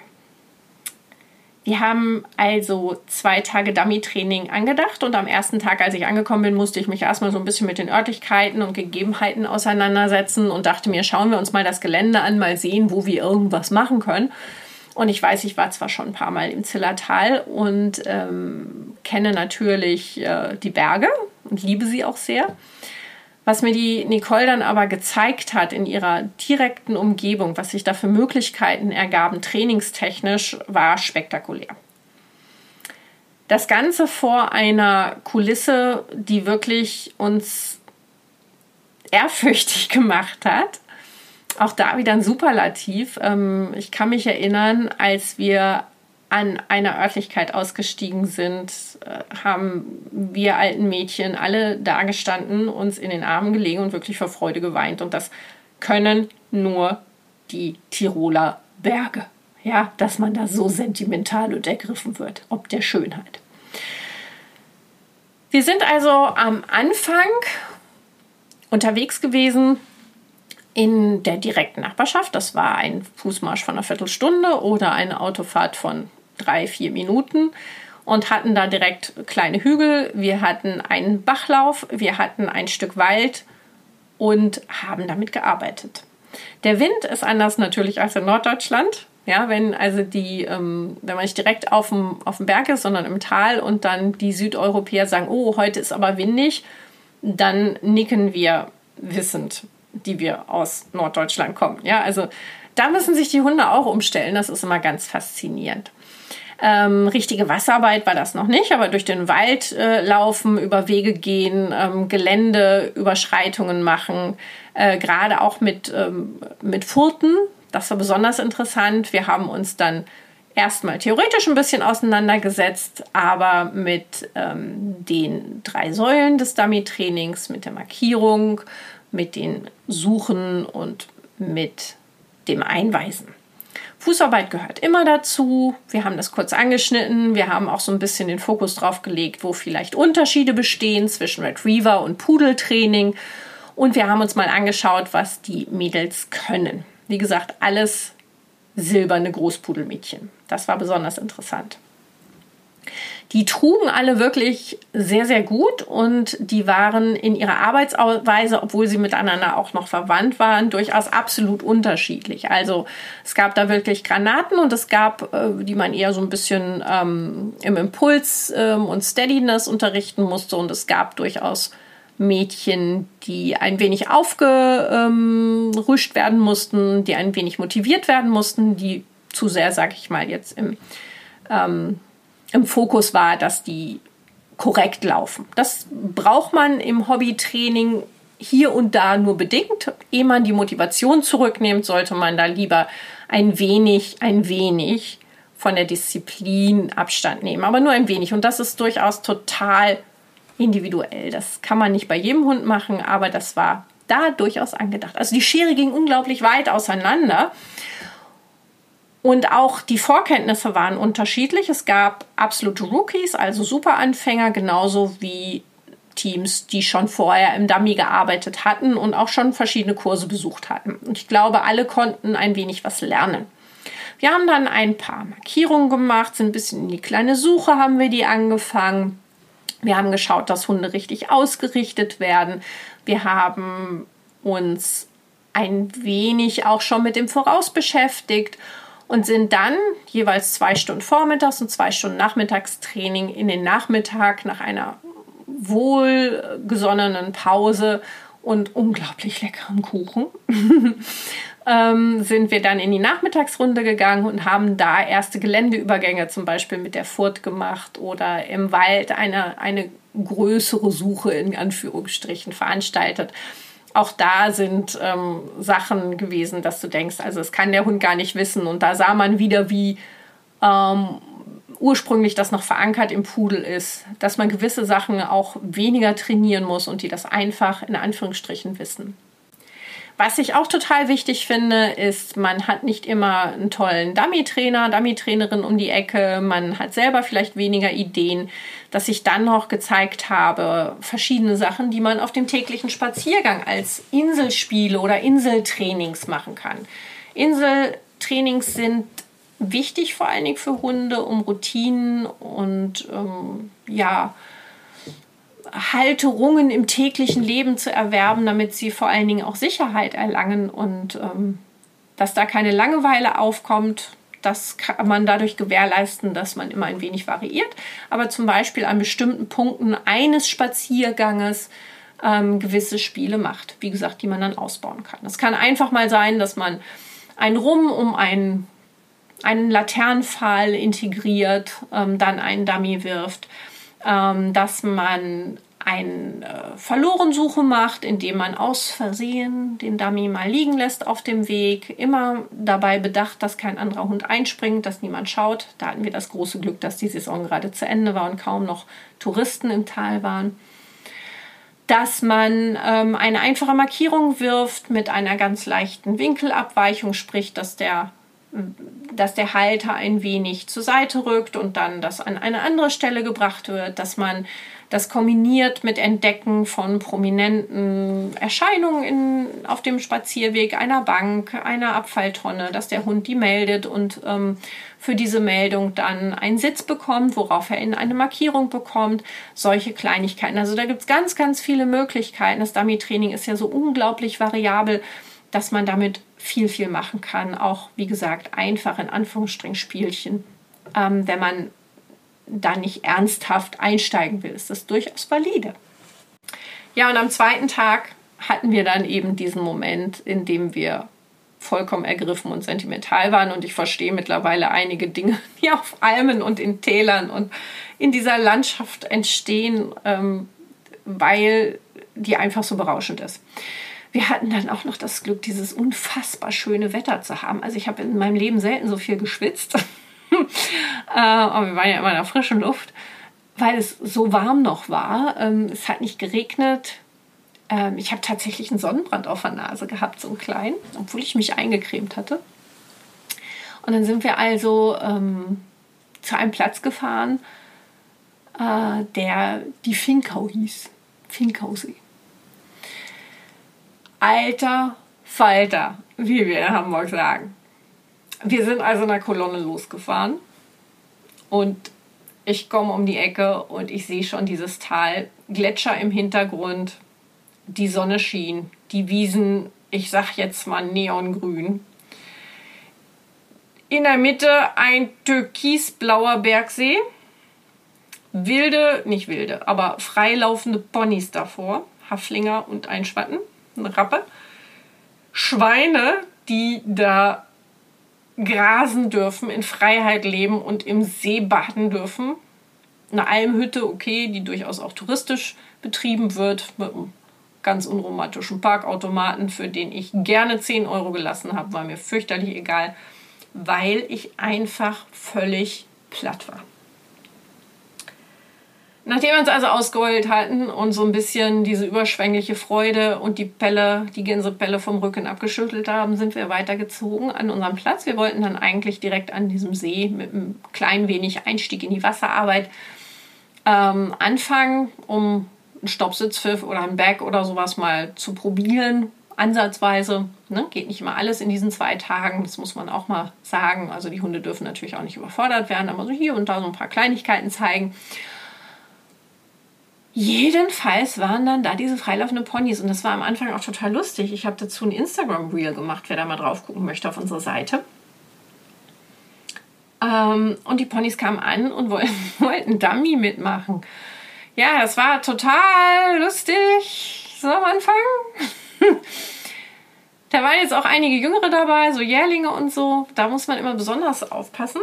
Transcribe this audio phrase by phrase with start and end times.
[1.68, 6.56] Wir haben also zwei Tage Dummy-Training angedacht und am ersten Tag, als ich angekommen bin,
[6.56, 10.90] musste ich mich erstmal so ein bisschen mit den Örtlichkeiten und Gegebenheiten auseinandersetzen und dachte
[10.90, 14.32] mir, schauen wir uns mal das Gelände an, mal sehen, wo wir irgendwas machen können.
[14.96, 19.34] Und ich weiß, ich war zwar schon ein paar Mal im Zillertal und ähm, kenne
[19.34, 21.10] natürlich äh, die Berge
[21.44, 22.56] und liebe sie auch sehr.
[23.48, 27.94] Was mir die Nicole dann aber gezeigt hat in ihrer direkten Umgebung, was sich da
[27.94, 31.70] für Möglichkeiten ergaben, trainingstechnisch, war spektakulär.
[33.48, 37.80] Das Ganze vor einer Kulisse, die wirklich uns
[39.12, 40.82] ehrfürchtig gemacht hat.
[41.58, 43.18] Auch da wieder ein Superlativ.
[43.22, 45.86] Ähm, ich kann mich erinnern, als wir
[46.30, 48.74] an einer Örtlichkeit ausgestiegen sind,
[49.06, 54.28] äh, haben wir alten Mädchen alle dagestanden, uns in den Armen gelegen und wirklich vor
[54.28, 55.02] Freude geweint.
[55.02, 55.32] Und das
[55.80, 57.02] können nur
[57.52, 59.26] die Tiroler Berge.
[59.63, 63.40] Ja, dass man da so sentimental und ergriffen wird, ob der Schönheit.
[65.50, 67.28] Wir sind also am Anfang
[68.70, 69.78] unterwegs gewesen
[70.74, 72.36] in der direkten Nachbarschaft.
[72.36, 77.52] Das war ein Fußmarsch von einer Viertelstunde oder eine Autofahrt von drei, vier Minuten
[78.06, 80.12] und hatten da direkt kleine Hügel.
[80.13, 83.43] Wir hatten einen Bachlauf, wir hatten ein Stück Wald
[84.17, 86.04] und haben damit gearbeitet.
[86.63, 89.08] Der Wind ist anders natürlich als in Norddeutschland.
[89.26, 92.84] Ja, wenn also die, ähm, wenn man nicht direkt auf dem, auf dem Berg ist,
[92.84, 96.63] sondern im Tal und dann die Südeuropäer sagen, oh, heute ist aber windig,
[97.21, 101.80] dann nicken wir wissend, die wir aus Norddeutschland kommen.
[101.84, 102.30] Ja, also
[102.76, 104.34] da müssen sich die Hunde auch umstellen.
[104.34, 105.91] Das ist immer ganz faszinierend.
[106.60, 111.13] Ähm, richtige Wasserarbeit war das noch nicht, aber durch den Wald äh, laufen, über Wege
[111.13, 114.38] gehen, ähm, Geländeüberschreitungen machen,
[114.74, 117.36] äh, gerade auch mit, ähm, mit Furten.
[117.72, 119.13] Das war besonders interessant.
[119.13, 120.06] Wir haben uns dann
[120.56, 127.72] erstmal theoretisch ein bisschen auseinandergesetzt, aber mit ähm, den drei Säulen des Dummy-Trainings, mit der
[127.72, 128.62] Markierung,
[129.12, 131.96] mit den Suchen und mit
[132.48, 133.37] dem Einweisen.
[134.00, 135.76] Fußarbeit gehört immer dazu.
[135.90, 137.36] Wir haben das kurz angeschnitten.
[137.36, 141.44] Wir haben auch so ein bisschen den Fokus drauf gelegt, wo vielleicht Unterschiede bestehen zwischen
[141.44, 143.16] Retriever und Pudeltraining.
[143.76, 146.86] Und wir haben uns mal angeschaut, was die Mädels können.
[147.08, 148.14] Wie gesagt, alles
[148.76, 150.30] silberne Großpudelmädchen.
[150.48, 151.78] Das war besonders interessant.
[153.34, 158.98] Die trugen alle wirklich sehr, sehr gut und die waren in ihrer Arbeitsweise, obwohl sie
[158.98, 162.50] miteinander auch noch verwandt waren, durchaus absolut unterschiedlich.
[162.50, 162.86] Also
[163.26, 166.82] es gab da wirklich Granaten und es gab, äh, die man eher so ein bisschen
[166.90, 171.72] ähm, im Impuls ähm, und Steadiness unterrichten musste und es gab durchaus
[172.18, 179.50] Mädchen, die ein wenig aufgerüscht werden mussten, die ein wenig motiviert werden mussten, die zu
[179.50, 180.78] sehr, sag ich mal, jetzt im
[181.50, 182.00] ähm,
[182.52, 184.00] im Fokus war, dass die
[184.58, 185.46] korrekt laufen.
[185.56, 188.04] Das braucht man im Hobbytraining
[188.40, 189.92] hier und da nur bedingt.
[190.12, 192.88] Ehe man die Motivation zurücknimmt, sollte man da lieber
[193.28, 195.20] ein wenig, ein wenig
[195.58, 197.64] von der Disziplin Abstand nehmen.
[197.64, 198.34] Aber nur ein wenig.
[198.34, 199.98] Und das ist durchaus total
[200.58, 201.32] individuell.
[201.32, 205.18] Das kann man nicht bei jedem Hund machen, aber das war da durchaus angedacht.
[205.18, 207.52] Also die Schere ging unglaublich weit auseinander.
[209.21, 211.69] Und auch die Vorkenntnisse waren unterschiedlich.
[211.69, 215.63] Es gab absolute Rookies, also Superanfänger, genauso wie
[216.15, 220.95] Teams, die schon vorher im Dummy gearbeitet hatten und auch schon verschiedene Kurse besucht hatten.
[221.06, 223.45] Und ich glaube, alle konnten ein wenig was lernen.
[224.19, 227.99] Wir haben dann ein paar Markierungen gemacht, sind ein bisschen in die kleine Suche haben
[227.99, 229.19] wir die angefangen.
[229.82, 232.63] Wir haben geschaut, dass Hunde richtig ausgerichtet werden.
[233.06, 234.08] Wir haben
[234.41, 235.08] uns
[235.53, 238.58] ein wenig auch schon mit dem Voraus beschäftigt
[239.08, 239.76] und sind dann
[240.08, 244.98] jeweils zwei Stunden Vormittags und zwei Stunden Nachmittagstraining in den Nachmittag nach einer
[245.46, 248.02] wohlgesonnenen Pause
[248.41, 250.28] und unglaublich leckerem Kuchen.
[251.70, 256.78] Ähm, sind wir dann in die Nachmittagsrunde gegangen und haben da erste Geländeübergänge zum Beispiel
[256.78, 263.34] mit der Furt gemacht oder im Wald eine, eine größere Suche in Anführungsstrichen veranstaltet
[263.98, 268.16] auch da sind ähm, Sachen gewesen, dass du denkst, also es kann der Hund gar
[268.16, 268.68] nicht wissen.
[268.68, 269.98] Und da sah man wieder, wie
[270.62, 271.18] ähm,
[271.80, 276.88] ursprünglich das noch verankert im Pudel ist, dass man gewisse Sachen auch weniger trainieren muss
[276.88, 279.18] und die das einfach in Anführungsstrichen wissen.
[280.17, 285.63] Was ich auch total wichtig finde, ist, man hat nicht immer einen tollen Dummy-Trainer, Dummy-Trainerin
[285.63, 286.41] um die Ecke.
[286.41, 288.49] Man hat selber vielleicht weniger Ideen,
[288.89, 294.03] dass ich dann noch gezeigt habe, verschiedene Sachen, die man auf dem täglichen Spaziergang als
[294.10, 296.77] Inselspiele oder Inseltrainings machen kann.
[297.36, 299.06] Inseltrainings sind
[299.60, 304.34] wichtig vor allen Dingen für Hunde, um Routinen und ähm, ja,
[305.71, 311.15] Halterungen im täglichen Leben zu erwerben, damit sie vor allen Dingen auch Sicherheit erlangen und
[311.15, 311.60] ähm,
[312.15, 314.12] dass da keine Langeweile aufkommt.
[314.41, 317.69] Das kann man dadurch gewährleisten, dass man immer ein wenig variiert,
[318.10, 321.69] aber zum Beispiel an bestimmten Punkten eines Spazierganges
[322.23, 325.19] ähm, gewisse Spiele macht, wie gesagt, die man dann ausbauen kann.
[325.25, 326.80] Es kann einfach mal sein, dass man
[327.36, 328.67] ein Rum um einen,
[329.43, 333.47] einen Laternenpfahl integriert, ähm, dann einen Dummy wirft
[334.06, 335.58] ähm, dass man
[335.88, 341.48] eine äh, Verlorensuche macht, indem man aus Versehen den Dummy mal liegen lässt auf dem
[341.48, 341.98] Weg.
[341.98, 345.68] Immer dabei bedacht, dass kein anderer Hund einspringt, dass niemand schaut.
[345.78, 348.66] Da hatten wir das große Glück, dass die Saison gerade zu Ende war und kaum
[348.66, 348.86] noch
[349.20, 350.60] Touristen im Tal waren.
[351.88, 358.12] Dass man ähm, eine einfache Markierung wirft mit einer ganz leichten Winkelabweichung, sprich, dass der
[359.13, 363.24] dass der Halter ein wenig zur Seite rückt und dann das an eine andere Stelle
[363.24, 364.46] gebracht wird, dass man
[364.89, 372.70] das kombiniert mit Entdecken von prominenten Erscheinungen in, auf dem Spazierweg, einer Bank, einer Abfalltonne,
[372.72, 374.58] dass der Hund die meldet und ähm,
[374.98, 379.24] für diese Meldung dann einen Sitz bekommt, worauf er in eine Markierung bekommt.
[379.54, 380.58] Solche Kleinigkeiten.
[380.58, 382.62] Also da gibt es ganz, ganz viele Möglichkeiten.
[382.62, 385.04] Das Dummy-Training ist ja so unglaublich variabel,
[385.52, 387.56] dass man damit viel, viel machen kann.
[387.56, 390.44] Auch, wie gesagt, einfach in Anführungsstrichen Spielchen.
[390.96, 391.72] Ähm, wenn man
[392.48, 395.74] da nicht ernsthaft einsteigen will, ist das durchaus valide.
[396.96, 401.10] Ja, und am zweiten Tag hatten wir dann eben diesen Moment, in dem wir
[401.60, 403.52] vollkommen ergriffen und sentimental waren.
[403.52, 407.52] Und ich verstehe mittlerweile einige Dinge, die auf Almen und in Tälern und
[408.00, 410.48] in dieser Landschaft entstehen, ähm,
[411.04, 411.80] weil
[412.16, 413.42] die einfach so berauschend ist
[414.12, 417.63] wir hatten dann auch noch das Glück, dieses unfassbar schöne Wetter zu haben.
[417.63, 419.76] Also ich habe in meinem Leben selten so viel geschwitzt.
[420.36, 422.93] äh, aber wir waren ja immer in der frischen Luft,
[423.58, 425.36] weil es so warm noch war.
[425.39, 426.96] Ähm, es hat nicht geregnet.
[427.70, 431.36] Ähm, ich habe tatsächlich einen Sonnenbrand auf der Nase gehabt, so einen kleinen, obwohl ich
[431.36, 432.39] mich eingecremt hatte.
[433.86, 435.62] Und dann sind wir also ähm,
[436.22, 437.39] zu einem Platz gefahren,
[438.58, 440.89] äh, der die Finkau hieß.
[441.30, 441.96] Finkausee
[444.19, 447.56] alter Falter, wie wir in Hamburg sagen.
[448.43, 450.36] Wir sind also in der Kolonne losgefahren
[451.49, 451.91] und
[452.45, 456.97] ich komme um die Ecke und ich sehe schon dieses Tal, Gletscher im Hintergrund,
[457.67, 461.86] die Sonne schien, die Wiesen, ich sag jetzt mal neongrün.
[463.89, 466.97] In der Mitte ein türkisblauer Bergsee,
[468.32, 473.39] wilde, nicht wilde, aber freilaufende Ponys davor, Haflinger und ein Schwatten,
[473.78, 474.24] eine Rappe.
[475.32, 477.46] Schweine, die da
[478.44, 482.36] grasen dürfen, in Freiheit leben und im See baden dürfen.
[483.12, 487.13] Eine Almhütte, okay, die durchaus auch touristisch betrieben wird, mit einem
[487.63, 492.96] ganz unromantischen Parkautomaten, für den ich gerne 10 Euro gelassen habe, war mir fürchterlich egal,
[493.54, 496.63] weil ich einfach völlig platt war.
[499.10, 503.46] Nachdem wir uns also ausgeheult hatten und so ein bisschen diese überschwängliche Freude und die
[503.46, 508.06] Pelle, die Gänsepelle vom Rücken abgeschüttelt haben, sind wir weitergezogen an unserem Platz.
[508.06, 512.04] Wir wollten dann eigentlich direkt an diesem See mit einem klein wenig Einstieg in die
[512.04, 512.70] Wasserarbeit
[513.65, 515.48] ähm, anfangen, um
[515.80, 519.10] einen Stoppsitzpfiff oder ein Back oder sowas mal zu probieren.
[519.38, 520.26] Ansatzweise.
[520.50, 520.65] Ne?
[520.70, 523.89] Geht nicht immer alles in diesen zwei Tagen, das muss man auch mal sagen.
[523.89, 526.65] Also die Hunde dürfen natürlich auch nicht überfordert werden, aber so hier und da so
[526.65, 527.96] ein paar Kleinigkeiten zeigen.
[530.19, 534.34] Jedenfalls waren dann da diese freilaufenden Ponys und das war am Anfang auch total lustig.
[534.34, 537.84] Ich habe dazu ein Instagram-Reel gemacht, wer da mal drauf gucken möchte auf unserer Seite.
[540.01, 543.82] Ähm, und die Ponys kamen an und wollten, wollten Dummy mitmachen.
[544.56, 547.93] Ja, das war total lustig so am Anfang.
[550.32, 553.08] da waren jetzt auch einige Jüngere dabei, so Jährlinge und so.
[553.13, 554.82] Da muss man immer besonders aufpassen.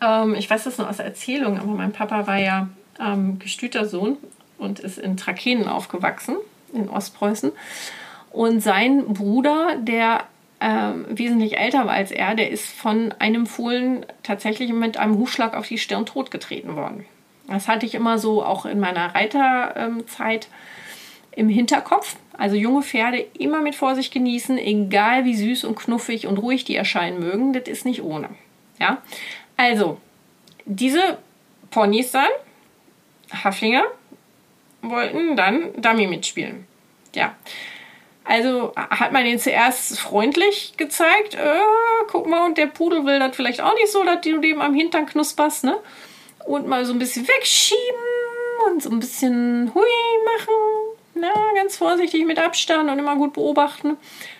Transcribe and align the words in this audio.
Ähm, 0.00 0.34
ich 0.34 0.50
weiß 0.50 0.64
das 0.64 0.78
nur 0.78 0.90
aus 0.90 0.98
Erzählung, 0.98 1.60
aber 1.60 1.70
mein 1.70 1.92
Papa 1.92 2.26
war 2.26 2.38
ja 2.38 2.66
ähm, 3.02 3.38
gestüter 3.38 3.86
Sohn 3.86 4.16
und 4.58 4.80
ist 4.80 4.98
in 4.98 5.16
Trakehnen 5.16 5.68
aufgewachsen, 5.68 6.36
in 6.72 6.88
Ostpreußen. 6.88 7.52
Und 8.30 8.60
sein 8.60 9.04
Bruder, 9.06 9.76
der 9.78 10.24
ähm, 10.60 11.06
wesentlich 11.08 11.58
älter 11.58 11.86
war 11.86 11.92
als 11.92 12.10
er, 12.12 12.34
der 12.34 12.50
ist 12.50 12.66
von 12.66 13.12
einem 13.18 13.46
Fohlen 13.46 14.06
tatsächlich 14.22 14.72
mit 14.72 14.96
einem 14.96 15.18
Hufschlag 15.18 15.54
auf 15.54 15.66
die 15.66 15.78
Stirn 15.78 16.06
totgetreten 16.06 16.76
worden. 16.76 17.04
Das 17.48 17.68
hatte 17.68 17.84
ich 17.84 17.94
immer 17.94 18.18
so 18.18 18.44
auch 18.44 18.64
in 18.64 18.78
meiner 18.78 19.14
Reiterzeit 19.14 20.48
im 21.32 21.48
Hinterkopf. 21.48 22.16
Also 22.38 22.56
junge 22.56 22.82
Pferde 22.82 23.26
immer 23.38 23.60
mit 23.60 23.74
Vorsicht 23.74 24.12
genießen, 24.12 24.56
egal 24.58 25.24
wie 25.24 25.34
süß 25.34 25.64
und 25.64 25.76
knuffig 25.76 26.26
und 26.26 26.38
ruhig 26.38 26.64
die 26.64 26.76
erscheinen 26.76 27.18
mögen, 27.18 27.52
das 27.52 27.64
ist 27.64 27.84
nicht 27.84 28.02
ohne. 28.02 28.28
Ja, 28.78 28.98
also 29.56 29.98
diese 30.64 31.18
Ponys 31.70 32.12
dann 32.12 32.30
Haflinger 33.32 33.84
wollten 34.82 35.36
dann 35.36 35.70
Dummy 35.80 36.06
mitspielen. 36.06 36.66
Ja. 37.14 37.34
Also 38.24 38.72
hat 38.76 39.12
man 39.12 39.24
den 39.24 39.38
zuerst 39.38 39.98
freundlich 39.98 40.74
gezeigt, 40.76 41.34
äh, 41.34 41.60
guck 42.08 42.28
mal, 42.28 42.46
und 42.46 42.56
der 42.56 42.66
Pudel 42.66 43.04
will 43.04 43.18
das 43.18 43.34
vielleicht 43.34 43.60
auch 43.60 43.74
nicht 43.74 43.90
so, 43.90 44.04
dass 44.04 44.20
du 44.20 44.38
dem 44.38 44.60
am 44.60 44.74
Hintern 44.74 45.06
knusperst, 45.06 45.64
ne? 45.64 45.76
Und 46.46 46.68
mal 46.68 46.84
so 46.84 46.92
ein 46.92 46.98
bisschen 46.98 47.26
wegschieben 47.26 47.80
und 48.66 48.82
so 48.82 48.90
ein 48.90 49.00
bisschen 49.00 49.72
hui 49.74 49.82
machen. 50.24 50.54
Na, 51.14 51.32
ganz 51.56 51.76
vorsichtig 51.76 52.24
mit 52.24 52.38
Abstand 52.38 52.88
und 52.90 52.98
immer 52.98 53.16
gut 53.16 53.32
beobachten. 53.32 53.96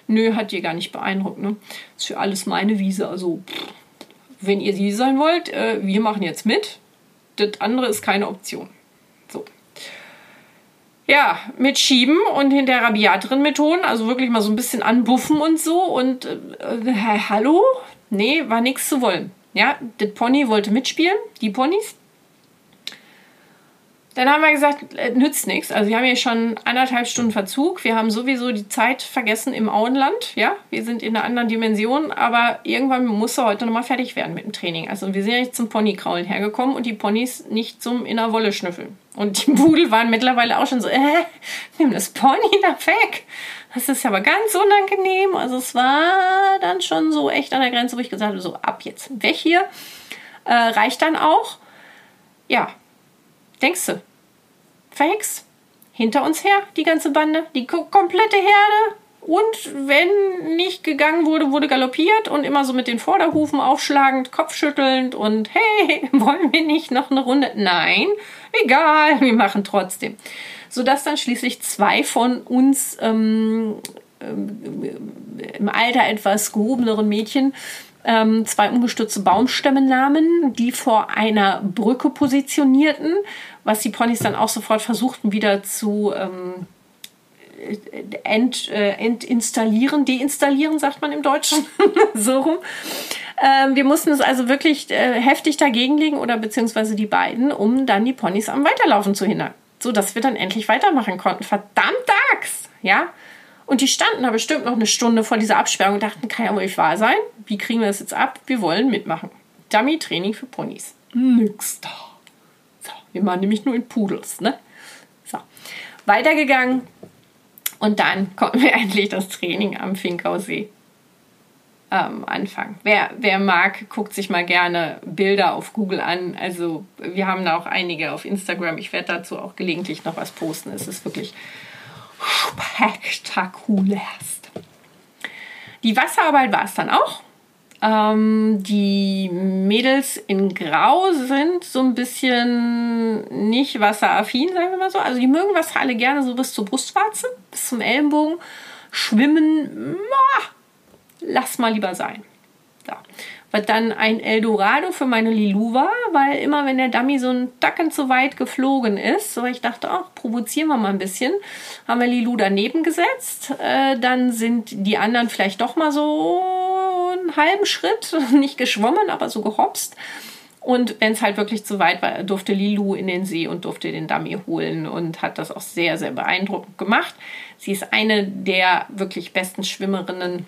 Nö, 0.06 0.34
hat 0.34 0.52
dir 0.52 0.60
gar 0.60 0.74
nicht 0.74 0.92
beeindruckt, 0.92 1.38
ne? 1.38 1.56
Ist 1.96 2.06
für 2.06 2.18
alles 2.18 2.46
meine 2.46 2.78
Wiese, 2.78 3.08
also 3.08 3.40
pff, 3.46 3.66
wenn 4.40 4.60
ihr 4.60 4.74
sie 4.74 4.92
sein 4.92 5.18
wollt, 5.18 5.48
äh, 5.48 5.80
wir 5.82 6.00
machen 6.00 6.22
jetzt 6.22 6.46
mit. 6.46 6.78
Das 7.36 7.60
andere 7.60 7.86
ist 7.86 8.02
keine 8.02 8.28
Option. 8.28 8.68
Ja, 11.06 11.38
mit 11.58 11.78
Schieben 11.78 12.18
und 12.36 12.52
hinter 12.52 12.80
rabiateren 12.80 13.42
Methoden, 13.42 13.84
also 13.84 14.06
wirklich 14.06 14.30
mal 14.30 14.40
so 14.40 14.50
ein 14.50 14.56
bisschen 14.56 14.82
anbuffen 14.82 15.40
und 15.40 15.58
so. 15.58 15.82
Und 15.82 16.24
äh, 16.24 16.36
äh, 16.60 17.18
hallo? 17.28 17.62
Nee, 18.10 18.44
war 18.48 18.60
nichts 18.60 18.88
zu 18.88 19.00
wollen. 19.00 19.32
Ja, 19.54 19.76
das 19.98 20.12
Pony 20.14 20.48
wollte 20.48 20.70
mitspielen, 20.70 21.16
die 21.40 21.50
Ponys. 21.50 21.96
Dann 24.14 24.28
haben 24.28 24.42
wir 24.42 24.52
gesagt, 24.52 24.94
äh, 24.94 25.10
nützt 25.10 25.46
nichts. 25.46 25.72
Also 25.72 25.88
wir 25.88 25.96
haben 25.96 26.04
ja 26.04 26.16
schon 26.16 26.56
anderthalb 26.64 27.06
Stunden 27.06 27.32
Verzug. 27.32 27.82
Wir 27.84 27.96
haben 27.96 28.10
sowieso 28.10 28.52
die 28.52 28.68
Zeit 28.68 29.02
vergessen 29.02 29.54
im 29.54 29.68
Auenland. 29.68 30.34
Ja, 30.34 30.54
wir 30.70 30.84
sind 30.84 31.02
in 31.02 31.16
einer 31.16 31.24
anderen 31.24 31.48
Dimension, 31.48 32.12
aber 32.12 32.60
irgendwann 32.64 33.06
muss 33.06 33.38
er 33.38 33.46
heute 33.46 33.64
nochmal 33.64 33.82
fertig 33.82 34.14
werden 34.14 34.34
mit 34.34 34.44
dem 34.44 34.52
Training. 34.52 34.90
Also 34.90 35.14
wir 35.14 35.22
sind 35.22 35.32
ja 35.32 35.40
nicht 35.40 35.56
zum 35.56 35.68
Ponykraulen 35.68 36.26
hergekommen 36.26 36.76
und 36.76 36.84
die 36.84 36.92
Ponys 36.92 37.46
nicht 37.48 37.82
zum 37.82 38.04
Innerwolle 38.04 38.52
schnüffeln. 38.52 38.98
Und 39.16 39.46
die 39.46 39.52
Pudel 39.52 39.90
waren 39.90 40.10
mittlerweile 40.10 40.58
auch 40.58 40.66
schon 40.66 40.80
so, 40.80 40.88
äh, 40.88 40.98
nimm 41.78 41.92
das 41.92 42.10
Pony 42.10 42.60
da 42.62 42.76
weg. 42.86 43.24
Das 43.74 43.88
ist 43.88 44.04
aber 44.04 44.20
ganz 44.20 44.54
unangenehm. 44.54 45.34
Also 45.36 45.56
es 45.56 45.74
war 45.74 46.58
dann 46.60 46.82
schon 46.82 47.12
so 47.12 47.30
echt 47.30 47.54
an 47.54 47.62
der 47.62 47.70
Grenze, 47.70 47.96
wo 47.96 48.00
ich 48.00 48.10
gesagt 48.10 48.30
habe, 48.30 48.40
so 48.40 48.56
ab 48.56 48.82
jetzt 48.82 49.22
weg 49.22 49.36
hier. 49.36 49.64
Äh, 50.44 50.52
reicht 50.52 51.00
dann 51.00 51.16
auch. 51.16 51.56
Ja, 52.48 52.68
Denkst 53.62 53.86
du? 53.86 54.02
Verhext. 54.90 55.46
Hinter 55.92 56.24
uns 56.24 56.42
her, 56.42 56.62
die 56.76 56.82
ganze 56.82 57.10
Bande, 57.10 57.44
die 57.54 57.66
komplette 57.66 58.36
Herde. 58.36 58.96
Und 59.20 59.86
wenn 59.86 60.56
nicht 60.56 60.82
gegangen 60.82 61.26
wurde, 61.26 61.52
wurde 61.52 61.68
galoppiert 61.68 62.26
und 62.28 62.42
immer 62.42 62.64
so 62.64 62.72
mit 62.72 62.88
den 62.88 62.98
Vorderhufen 62.98 63.60
aufschlagend, 63.60 64.32
kopfschüttelnd 64.32 65.14
und 65.14 65.48
hey, 65.54 66.08
wollen 66.12 66.52
wir 66.52 66.64
nicht 66.64 66.90
noch 66.90 67.10
eine 67.10 67.22
Runde? 67.22 67.52
Nein, 67.54 68.08
egal, 68.64 69.20
wir 69.20 69.32
machen 69.32 69.62
trotzdem. 69.62 70.16
Sodass 70.68 71.04
dann 71.04 71.18
schließlich 71.18 71.62
zwei 71.62 72.02
von 72.02 72.40
uns 72.40 72.96
ähm, 73.00 73.76
ähm, 74.20 74.82
im 75.56 75.68
Alter 75.68 76.08
etwas 76.08 76.50
gehobeneren 76.50 77.08
Mädchen 77.08 77.54
ähm, 78.04 78.44
zwei 78.46 78.70
umgestürzte 78.70 79.20
Baumstämme 79.20 79.80
nahmen, 79.80 80.52
die 80.54 80.72
vor 80.72 81.10
einer 81.10 81.62
Brücke 81.62 82.10
positionierten, 82.10 83.14
was 83.64 83.80
die 83.80 83.90
Ponys 83.90 84.20
dann 84.20 84.34
auch 84.34 84.48
sofort 84.48 84.82
versuchten 84.82 85.32
wieder 85.32 85.62
zu 85.62 86.12
ähm, 86.14 86.66
ent, 88.24 88.68
äh, 88.70 88.92
entinstallieren, 88.92 90.04
deinstallieren, 90.04 90.78
sagt 90.78 91.00
man 91.00 91.12
im 91.12 91.22
Deutschen, 91.22 91.66
so 92.14 92.40
rum. 92.40 92.58
Ähm, 93.42 93.76
wir 93.76 93.84
mussten 93.84 94.10
es 94.10 94.20
also 94.20 94.48
wirklich 94.48 94.90
äh, 94.90 95.20
heftig 95.20 95.56
dagegenlegen 95.56 96.18
oder 96.18 96.36
beziehungsweise 96.36 96.94
die 96.94 97.06
beiden, 97.06 97.52
um 97.52 97.86
dann 97.86 98.04
die 98.04 98.12
Ponys 98.12 98.48
am 98.48 98.64
Weiterlaufen 98.64 99.14
zu 99.14 99.26
hindern, 99.26 99.54
so 99.78 99.92
dass 99.92 100.14
wir 100.14 100.22
dann 100.22 100.36
endlich 100.36 100.68
weitermachen 100.68 101.18
konnten. 101.18 101.44
Verdammt 101.44 102.06
Axt, 102.32 102.68
ja. 102.82 103.08
Und 103.66 103.80
die 103.80 103.88
standen 103.88 104.24
da 104.24 104.30
bestimmt 104.30 104.64
noch 104.64 104.72
eine 104.72 104.86
Stunde 104.86 105.24
vor 105.24 105.38
dieser 105.38 105.56
Absperrung 105.56 105.94
und 105.94 106.02
dachten, 106.02 106.28
kann 106.28 106.46
ja 106.46 106.54
wohl 106.54 106.62
nicht 106.62 106.76
wahr 106.76 106.96
sein. 106.96 107.16
Wie 107.46 107.58
kriegen 107.58 107.80
wir 107.80 107.86
das 107.86 108.00
jetzt 108.00 108.12
ab? 108.12 108.40
Wir 108.46 108.60
wollen 108.60 108.90
mitmachen. 108.90 109.30
Dummy-Training 109.70 110.34
für 110.34 110.46
Ponys. 110.46 110.94
Nix 111.14 111.80
da. 111.80 112.11
Wir 113.12 113.22
machen 113.22 113.40
nämlich 113.40 113.64
nur 113.64 113.74
in 113.74 113.86
Pudels, 113.86 114.40
ne? 114.40 114.58
So, 115.24 115.38
weitergegangen. 116.06 116.82
Und 117.78 118.00
dann 118.00 118.34
konnten 118.36 118.62
wir 118.62 118.72
endlich 118.72 119.08
das 119.08 119.28
Training 119.28 119.76
am 119.76 119.96
Finkausee 119.96 120.68
ähm, 121.90 122.24
anfangen. 122.26 122.78
Wer, 122.84 123.10
wer 123.18 123.38
mag, 123.38 123.88
guckt 123.90 124.14
sich 124.14 124.30
mal 124.30 124.46
gerne 124.46 124.98
Bilder 125.04 125.54
auf 125.54 125.72
Google 125.74 126.00
an. 126.00 126.36
Also 126.40 126.86
wir 126.98 127.26
haben 127.26 127.44
da 127.44 127.56
auch 127.56 127.66
einige 127.66 128.12
auf 128.12 128.24
Instagram. 128.24 128.78
Ich 128.78 128.92
werde 128.92 129.08
dazu 129.08 129.38
auch 129.38 129.56
gelegentlich 129.56 130.04
noch 130.04 130.16
was 130.16 130.30
posten. 130.30 130.70
Es 130.70 130.88
ist 130.88 131.04
wirklich 131.04 131.34
spektakulärst. 132.74 134.50
Die 135.82 135.96
Wasserarbeit 135.96 136.52
war 136.52 136.64
es 136.64 136.74
dann 136.74 136.88
auch. 136.88 137.21
Ähm, 137.82 138.62
die 138.62 139.28
Mädels 139.28 140.16
in 140.28 140.54
Grau 140.54 141.10
sind 141.12 141.64
so 141.64 141.80
ein 141.80 141.94
bisschen 141.94 143.50
nicht 143.50 143.80
wasseraffin, 143.80 144.50
sagen 144.54 144.70
wir 144.70 144.78
mal 144.78 144.90
so. 144.90 145.00
Also 145.00 145.18
die 145.18 145.26
mögen 145.26 145.52
Wasser 145.54 145.80
alle 145.80 145.96
gerne 145.96 146.22
so 146.22 146.34
bis 146.36 146.54
zur 146.54 146.64
Brustwarze, 146.64 147.26
bis 147.50 147.68
zum 147.68 147.80
Ellenbogen. 147.80 148.38
Schwimmen, 148.92 149.94
ma, 149.94 150.44
lass 151.20 151.58
mal 151.58 151.72
lieber 151.72 151.94
sein. 151.96 152.22
So. 152.86 152.92
Was 153.50 153.66
dann 153.66 153.92
ein 153.92 154.20
Eldorado 154.20 154.92
für 154.92 155.04
meine 155.04 155.30
Lilou 155.30 155.74
war, 155.74 155.92
weil 156.12 156.38
immer 156.38 156.64
wenn 156.64 156.78
der 156.78 156.88
Dummy 156.88 157.18
so 157.18 157.30
ein 157.30 157.52
Dacken 157.58 157.90
zu 157.90 158.08
weit 158.08 158.36
geflogen 158.36 158.96
ist, 158.96 159.34
so 159.34 159.44
ich 159.44 159.60
dachte, 159.60 159.90
ach, 159.90 160.14
provozieren 160.14 160.68
wir 160.68 160.76
mal 160.76 160.88
ein 160.88 160.98
bisschen, 160.98 161.32
haben 161.88 162.00
wir 162.00 162.06
Lilou 162.06 162.36
daneben 162.36 162.82
gesetzt. 162.82 163.52
Äh, 163.60 163.98
dann 163.98 164.30
sind 164.30 164.68
die 164.70 164.98
anderen 164.98 165.28
vielleicht 165.28 165.60
doch 165.60 165.76
mal 165.76 165.90
so 165.90 166.61
halben 167.36 167.66
Schritt, 167.66 168.16
nicht 168.32 168.58
geschwommen, 168.58 169.10
aber 169.10 169.28
so 169.28 169.42
gehopst. 169.42 169.96
Und 170.60 171.00
wenn 171.00 171.12
es 171.12 171.22
halt 171.22 171.36
wirklich 171.36 171.64
zu 171.64 171.80
weit 171.80 172.02
war, 172.02 172.22
durfte 172.22 172.52
Lilu 172.52 172.94
in 172.94 173.08
den 173.08 173.24
See 173.24 173.48
und 173.48 173.64
durfte 173.64 173.90
den 173.90 174.06
Dummy 174.06 174.38
holen 174.46 174.86
und 174.86 175.20
hat 175.20 175.38
das 175.38 175.50
auch 175.50 175.60
sehr, 175.60 175.98
sehr 175.98 176.12
beeindruckend 176.12 176.78
gemacht. 176.78 177.14
Sie 177.58 177.72
ist 177.72 177.92
eine 177.92 178.24
der 178.24 178.86
wirklich 178.88 179.32
besten 179.32 179.64
Schwimmerinnen, 179.64 180.46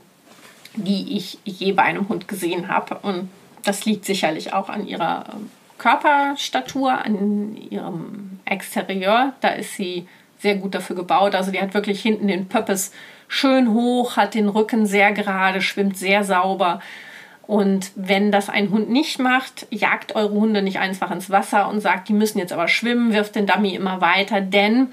die 0.76 1.16
ich 1.16 1.38
je 1.44 1.72
bei 1.72 1.82
einem 1.82 2.08
Hund 2.08 2.28
gesehen 2.28 2.68
habe. 2.68 2.98
Und 3.02 3.28
das 3.64 3.84
liegt 3.84 4.04
sicherlich 4.04 4.52
auch 4.52 4.68
an 4.68 4.86
ihrer 4.86 5.24
ähm, 5.32 5.50
Körperstatur, 5.78 6.92
an 6.92 7.56
ihrem 7.70 8.38
Exterieur. 8.44 9.32
Da 9.40 9.48
ist 9.48 9.74
sie 9.74 10.06
sehr 10.38 10.56
gut 10.56 10.74
dafür 10.76 10.94
gebaut. 10.94 11.34
Also 11.34 11.50
die 11.50 11.60
hat 11.60 11.74
wirklich 11.74 12.00
hinten 12.00 12.28
den 12.28 12.46
Pöppes 12.46 12.92
schön 13.34 13.72
hoch, 13.74 14.16
hat 14.16 14.34
den 14.34 14.48
Rücken 14.48 14.86
sehr 14.86 15.12
gerade, 15.12 15.60
schwimmt 15.60 15.96
sehr 15.96 16.22
sauber. 16.22 16.80
Und 17.46 17.90
wenn 17.96 18.30
das 18.30 18.48
ein 18.48 18.70
Hund 18.70 18.88
nicht 18.88 19.18
macht, 19.18 19.66
jagt 19.70 20.14
eure 20.14 20.30
Hunde 20.30 20.62
nicht 20.62 20.78
einfach 20.78 21.10
ins 21.10 21.30
Wasser 21.30 21.68
und 21.68 21.80
sagt, 21.80 22.08
die 22.08 22.14
müssen 22.14 22.38
jetzt 22.38 22.52
aber 22.52 22.68
schwimmen, 22.68 23.12
wirft 23.12 23.34
den 23.34 23.46
Dummy 23.46 23.74
immer 23.74 24.00
weiter, 24.00 24.40
denn 24.40 24.92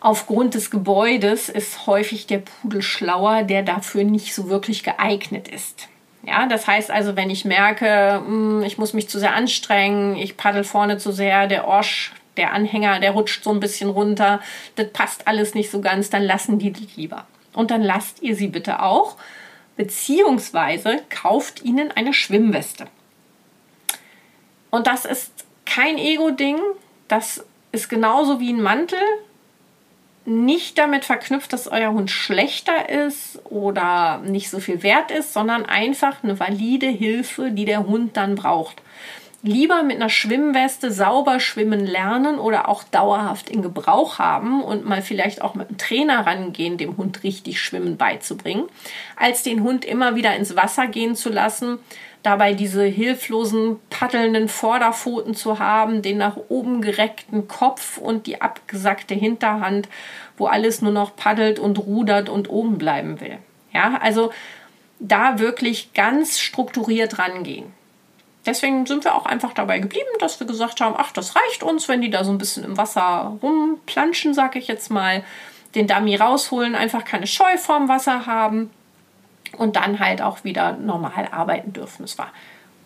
aufgrund 0.00 0.54
des 0.54 0.70
Gebäudes 0.70 1.48
ist 1.48 1.86
häufig 1.86 2.26
der 2.26 2.38
Pudel 2.38 2.82
schlauer, 2.82 3.42
der 3.42 3.62
dafür 3.62 4.04
nicht 4.04 4.34
so 4.34 4.48
wirklich 4.48 4.82
geeignet 4.82 5.46
ist. 5.46 5.88
Ja, 6.26 6.46
das 6.46 6.66
heißt 6.66 6.90
also, 6.90 7.14
wenn 7.14 7.30
ich 7.30 7.44
merke, 7.44 8.22
hm, 8.26 8.62
ich 8.62 8.78
muss 8.78 8.94
mich 8.94 9.08
zu 9.08 9.18
sehr 9.18 9.34
anstrengen, 9.34 10.16
ich 10.16 10.36
paddel 10.36 10.64
vorne 10.64 10.98
zu 10.98 11.12
sehr, 11.12 11.46
der 11.46 11.68
Orsch 11.68 12.12
der 12.36 12.52
Anhänger, 12.52 13.00
der 13.00 13.12
rutscht 13.12 13.44
so 13.44 13.50
ein 13.50 13.60
bisschen 13.60 13.90
runter, 13.90 14.40
das 14.76 14.88
passt 14.92 15.28
alles 15.28 15.54
nicht 15.54 15.70
so 15.70 15.80
ganz, 15.80 16.10
dann 16.10 16.22
lassen 16.22 16.58
die 16.58 16.72
die 16.72 16.88
lieber. 16.96 17.26
Und 17.52 17.70
dann 17.70 17.82
lasst 17.82 18.22
ihr 18.22 18.36
sie 18.36 18.48
bitte 18.48 18.82
auch, 18.82 19.16
beziehungsweise 19.76 21.02
kauft 21.08 21.62
ihnen 21.62 21.90
eine 21.90 22.12
Schwimmweste. 22.12 22.86
Und 24.70 24.86
das 24.86 25.04
ist 25.04 25.32
kein 25.66 25.98
Ego-Ding, 25.98 26.58
das 27.08 27.44
ist 27.72 27.88
genauso 27.88 28.40
wie 28.40 28.52
ein 28.52 28.62
Mantel, 28.62 29.00
nicht 30.26 30.78
damit 30.78 31.04
verknüpft, 31.04 31.52
dass 31.52 31.66
euer 31.66 31.92
Hund 31.92 32.10
schlechter 32.10 32.88
ist 32.88 33.40
oder 33.46 34.18
nicht 34.18 34.50
so 34.50 34.60
viel 34.60 34.82
wert 34.82 35.10
ist, 35.10 35.32
sondern 35.32 35.64
einfach 35.64 36.22
eine 36.22 36.38
valide 36.38 36.88
Hilfe, 36.88 37.50
die 37.50 37.64
der 37.64 37.86
Hund 37.86 38.16
dann 38.16 38.34
braucht 38.34 38.82
lieber 39.42 39.82
mit 39.82 39.96
einer 39.96 40.10
Schwimmweste 40.10 40.92
sauber 40.92 41.40
schwimmen 41.40 41.86
lernen 41.86 42.38
oder 42.38 42.68
auch 42.68 42.82
dauerhaft 42.84 43.48
in 43.48 43.62
Gebrauch 43.62 44.18
haben 44.18 44.62
und 44.62 44.86
mal 44.86 45.02
vielleicht 45.02 45.40
auch 45.40 45.54
mit 45.54 45.68
einem 45.68 45.78
Trainer 45.78 46.26
rangehen, 46.26 46.76
dem 46.76 46.96
Hund 46.96 47.22
richtig 47.22 47.60
Schwimmen 47.60 47.96
beizubringen, 47.96 48.64
als 49.16 49.42
den 49.42 49.62
Hund 49.62 49.84
immer 49.84 50.14
wieder 50.14 50.36
ins 50.36 50.56
Wasser 50.56 50.86
gehen 50.86 51.16
zu 51.16 51.30
lassen, 51.30 51.78
dabei 52.22 52.52
diese 52.52 52.84
hilflosen, 52.84 53.78
paddelnden 53.88 54.48
Vorderpfoten 54.48 55.34
zu 55.34 55.58
haben, 55.58 56.02
den 56.02 56.18
nach 56.18 56.36
oben 56.48 56.82
gereckten 56.82 57.48
Kopf 57.48 57.96
und 57.96 58.26
die 58.26 58.42
abgesackte 58.42 59.14
Hinterhand, 59.14 59.88
wo 60.36 60.46
alles 60.46 60.82
nur 60.82 60.92
noch 60.92 61.16
paddelt 61.16 61.58
und 61.58 61.78
rudert 61.78 62.28
und 62.28 62.50
oben 62.50 62.76
bleiben 62.76 63.20
will. 63.22 63.38
Ja, 63.72 63.98
also 64.02 64.32
da 64.98 65.38
wirklich 65.38 65.94
ganz 65.94 66.38
strukturiert 66.38 67.18
rangehen 67.18 67.72
deswegen 68.46 68.86
sind 68.86 69.04
wir 69.04 69.14
auch 69.14 69.26
einfach 69.26 69.52
dabei 69.52 69.78
geblieben, 69.78 70.08
dass 70.18 70.40
wir 70.40 70.46
gesagt 70.46 70.80
haben, 70.80 70.94
ach, 70.96 71.12
das 71.12 71.36
reicht 71.36 71.62
uns, 71.62 71.88
wenn 71.88 72.00
die 72.00 72.10
da 72.10 72.24
so 72.24 72.30
ein 72.30 72.38
bisschen 72.38 72.64
im 72.64 72.76
Wasser 72.76 73.38
rumplanschen, 73.42 74.34
sag 74.34 74.56
ich 74.56 74.66
jetzt 74.68 74.90
mal, 74.90 75.24
den 75.74 75.86
Dummy 75.86 76.16
rausholen, 76.16 76.74
einfach 76.74 77.04
keine 77.04 77.26
Scheu 77.26 77.56
vorm 77.56 77.88
Wasser 77.88 78.26
haben 78.26 78.70
und 79.56 79.76
dann 79.76 80.00
halt 80.00 80.22
auch 80.22 80.44
wieder 80.44 80.72
normal 80.72 81.28
arbeiten 81.30 81.72
dürfen. 81.72 82.04
Es 82.04 82.18
war 82.18 82.32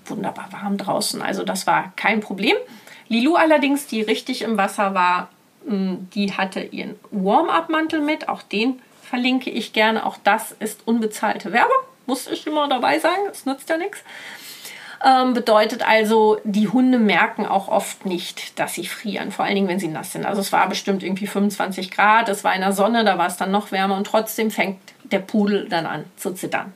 wunderbar 0.06 0.48
warm 0.52 0.76
draußen, 0.76 1.22
also 1.22 1.44
das 1.44 1.66
war 1.66 1.92
kein 1.96 2.20
Problem. 2.20 2.56
Lilu 3.08 3.36
allerdings, 3.36 3.86
die 3.86 4.02
richtig 4.02 4.42
im 4.42 4.56
Wasser 4.56 4.94
war, 4.94 5.28
hm, 5.66 6.08
die 6.14 6.32
hatte 6.32 6.60
ihren 6.60 6.96
Warm-up-Mantel 7.10 8.00
mit, 8.00 8.28
auch 8.28 8.42
den 8.42 8.80
verlinke 9.02 9.50
ich 9.50 9.72
gerne. 9.72 10.04
Auch 10.04 10.16
das 10.24 10.52
ist 10.52 10.86
unbezahlte 10.86 11.52
Werbung, 11.52 11.76
muss 12.06 12.26
ich 12.26 12.46
immer 12.46 12.68
dabei 12.68 12.98
sagen, 12.98 13.22
es 13.30 13.46
nützt 13.46 13.68
ja 13.68 13.76
nichts. 13.76 14.02
Ähm, 15.04 15.34
bedeutet 15.34 15.86
also, 15.86 16.40
die 16.44 16.68
Hunde 16.68 16.98
merken 16.98 17.44
auch 17.44 17.68
oft 17.68 18.06
nicht, 18.06 18.58
dass 18.58 18.72
sie 18.72 18.86
frieren, 18.86 19.32
vor 19.32 19.44
allen 19.44 19.54
Dingen, 19.54 19.68
wenn 19.68 19.78
sie 19.78 19.88
nass 19.88 20.12
sind. 20.12 20.24
Also 20.24 20.40
es 20.40 20.50
war 20.50 20.66
bestimmt 20.66 21.02
irgendwie 21.02 21.26
25 21.26 21.90
Grad, 21.90 22.30
es 22.30 22.42
war 22.42 22.54
in 22.54 22.62
der 22.62 22.72
Sonne, 22.72 23.04
da 23.04 23.18
war 23.18 23.26
es 23.26 23.36
dann 23.36 23.50
noch 23.50 23.70
wärmer 23.70 23.98
und 23.98 24.06
trotzdem 24.06 24.50
fängt 24.50 24.78
der 25.04 25.18
Pudel 25.18 25.68
dann 25.68 25.84
an 25.84 26.04
zu 26.16 26.32
zittern. 26.32 26.72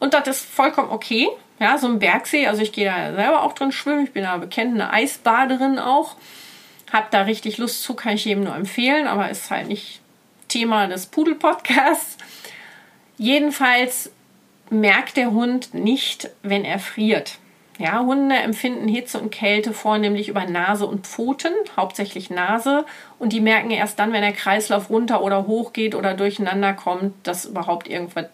Und 0.00 0.12
das 0.12 0.26
ist 0.26 0.44
vollkommen 0.44 0.90
okay. 0.90 1.28
Ja, 1.60 1.78
so 1.78 1.86
ein 1.86 2.00
Bergsee, 2.00 2.48
also 2.48 2.62
ich 2.62 2.72
gehe 2.72 2.86
da 2.86 3.14
selber 3.14 3.44
auch 3.44 3.52
drin 3.52 3.70
schwimmen, 3.70 4.04
ich 4.04 4.12
bin 4.12 4.24
da 4.24 4.36
bekennende 4.36 4.90
Eisbaderin 4.90 5.78
auch. 5.78 6.16
Hab 6.92 7.12
da 7.12 7.22
richtig 7.22 7.58
Lust 7.58 7.84
zu, 7.84 7.94
kann 7.94 8.14
ich 8.14 8.24
jedem 8.24 8.42
nur 8.42 8.56
empfehlen, 8.56 9.06
aber 9.06 9.30
ist 9.30 9.52
halt 9.52 9.68
nicht 9.68 10.00
Thema 10.48 10.88
des 10.88 11.06
Pudel-Podcasts. 11.06 12.18
Jedenfalls 13.18 14.10
merkt 14.74 15.16
der 15.16 15.30
Hund 15.30 15.74
nicht, 15.74 16.30
wenn 16.42 16.64
er 16.64 16.78
friert. 16.78 17.38
Ja, 17.78 18.00
Hunde 18.00 18.36
empfinden 18.36 18.86
Hitze 18.86 19.18
und 19.18 19.30
Kälte 19.30 19.72
vornehmlich 19.72 20.28
über 20.28 20.44
Nase 20.46 20.86
und 20.86 21.06
Pfoten, 21.06 21.52
hauptsächlich 21.76 22.30
Nase. 22.30 22.84
Und 23.18 23.32
die 23.32 23.40
merken 23.40 23.70
erst 23.70 23.98
dann, 23.98 24.12
wenn 24.12 24.22
der 24.22 24.32
Kreislauf 24.32 24.90
runter 24.90 25.22
oder 25.22 25.46
hoch 25.46 25.72
geht 25.72 25.94
oder 25.96 26.14
durcheinander 26.14 26.72
kommt, 26.72 27.14
dass 27.26 27.46
überhaupt 27.46 27.88
irgendwas 27.88 28.26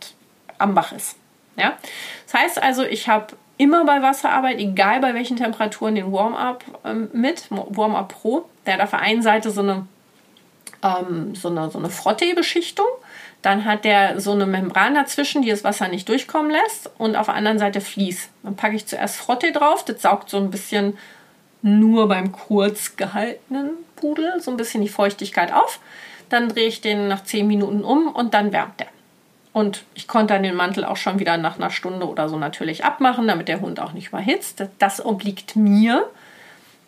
am 0.58 0.74
Bach 0.74 0.92
ist. 0.92 1.16
Ja? 1.56 1.78
Das 2.26 2.42
heißt 2.42 2.62
also, 2.62 2.84
ich 2.84 3.08
habe 3.08 3.28
immer 3.56 3.84
bei 3.86 4.02
Wasserarbeit, 4.02 4.58
egal 4.58 5.00
bei 5.00 5.14
welchen 5.14 5.36
Temperaturen, 5.36 5.94
den 5.94 6.12
Warm-up 6.12 6.64
ähm, 6.84 7.08
mit, 7.12 7.46
Warm-up 7.50 8.08
Pro. 8.20 8.44
Der 8.66 8.74
hat 8.74 8.80
auf 8.82 8.90
der 8.90 9.00
einen 9.00 9.22
Seite 9.22 9.50
so 9.50 9.62
eine, 9.62 9.86
ähm, 10.82 11.34
so 11.34 11.48
eine, 11.48 11.70
so 11.70 11.78
eine 11.78 11.88
Frottee-Beschichtung 11.88 12.86
dann 13.42 13.64
hat 13.64 13.84
der 13.84 14.20
so 14.20 14.32
eine 14.32 14.46
Membran 14.46 14.94
dazwischen, 14.94 15.42
die 15.42 15.50
das 15.50 15.64
Wasser 15.64 15.88
nicht 15.88 16.08
durchkommen 16.08 16.50
lässt. 16.50 16.90
Und 16.98 17.16
auf 17.16 17.26
der 17.26 17.36
anderen 17.36 17.58
Seite 17.58 17.80
Vlies. 17.80 18.28
Dann 18.42 18.56
packe 18.56 18.76
ich 18.76 18.86
zuerst 18.86 19.16
Frotte 19.16 19.52
drauf. 19.52 19.84
Das 19.84 20.02
saugt 20.02 20.28
so 20.28 20.36
ein 20.36 20.50
bisschen 20.50 20.98
nur 21.62 22.08
beim 22.08 22.32
kurz 22.32 22.96
gehaltenen 22.96 23.70
Pudel 23.96 24.40
so 24.40 24.50
ein 24.50 24.56
bisschen 24.56 24.82
die 24.82 24.88
Feuchtigkeit 24.88 25.52
auf. 25.52 25.80
Dann 26.28 26.48
drehe 26.48 26.68
ich 26.68 26.80
den 26.80 27.08
nach 27.08 27.24
10 27.24 27.46
Minuten 27.46 27.82
um 27.82 28.08
und 28.08 28.34
dann 28.34 28.52
wärmt 28.52 28.80
der. 28.80 28.86
Und 29.52 29.84
ich 29.94 30.06
konnte 30.06 30.34
dann 30.34 30.42
den 30.42 30.54
Mantel 30.54 30.84
auch 30.84 30.96
schon 30.96 31.18
wieder 31.18 31.36
nach 31.36 31.56
einer 31.56 31.70
Stunde 31.70 32.08
oder 32.08 32.28
so 32.28 32.38
natürlich 32.38 32.84
abmachen, 32.84 33.26
damit 33.26 33.48
der 33.48 33.60
Hund 33.60 33.80
auch 33.80 33.92
nicht 33.92 34.08
überhitzt. 34.08 34.64
Das 34.78 35.04
obliegt 35.04 35.56
mir, 35.56 36.08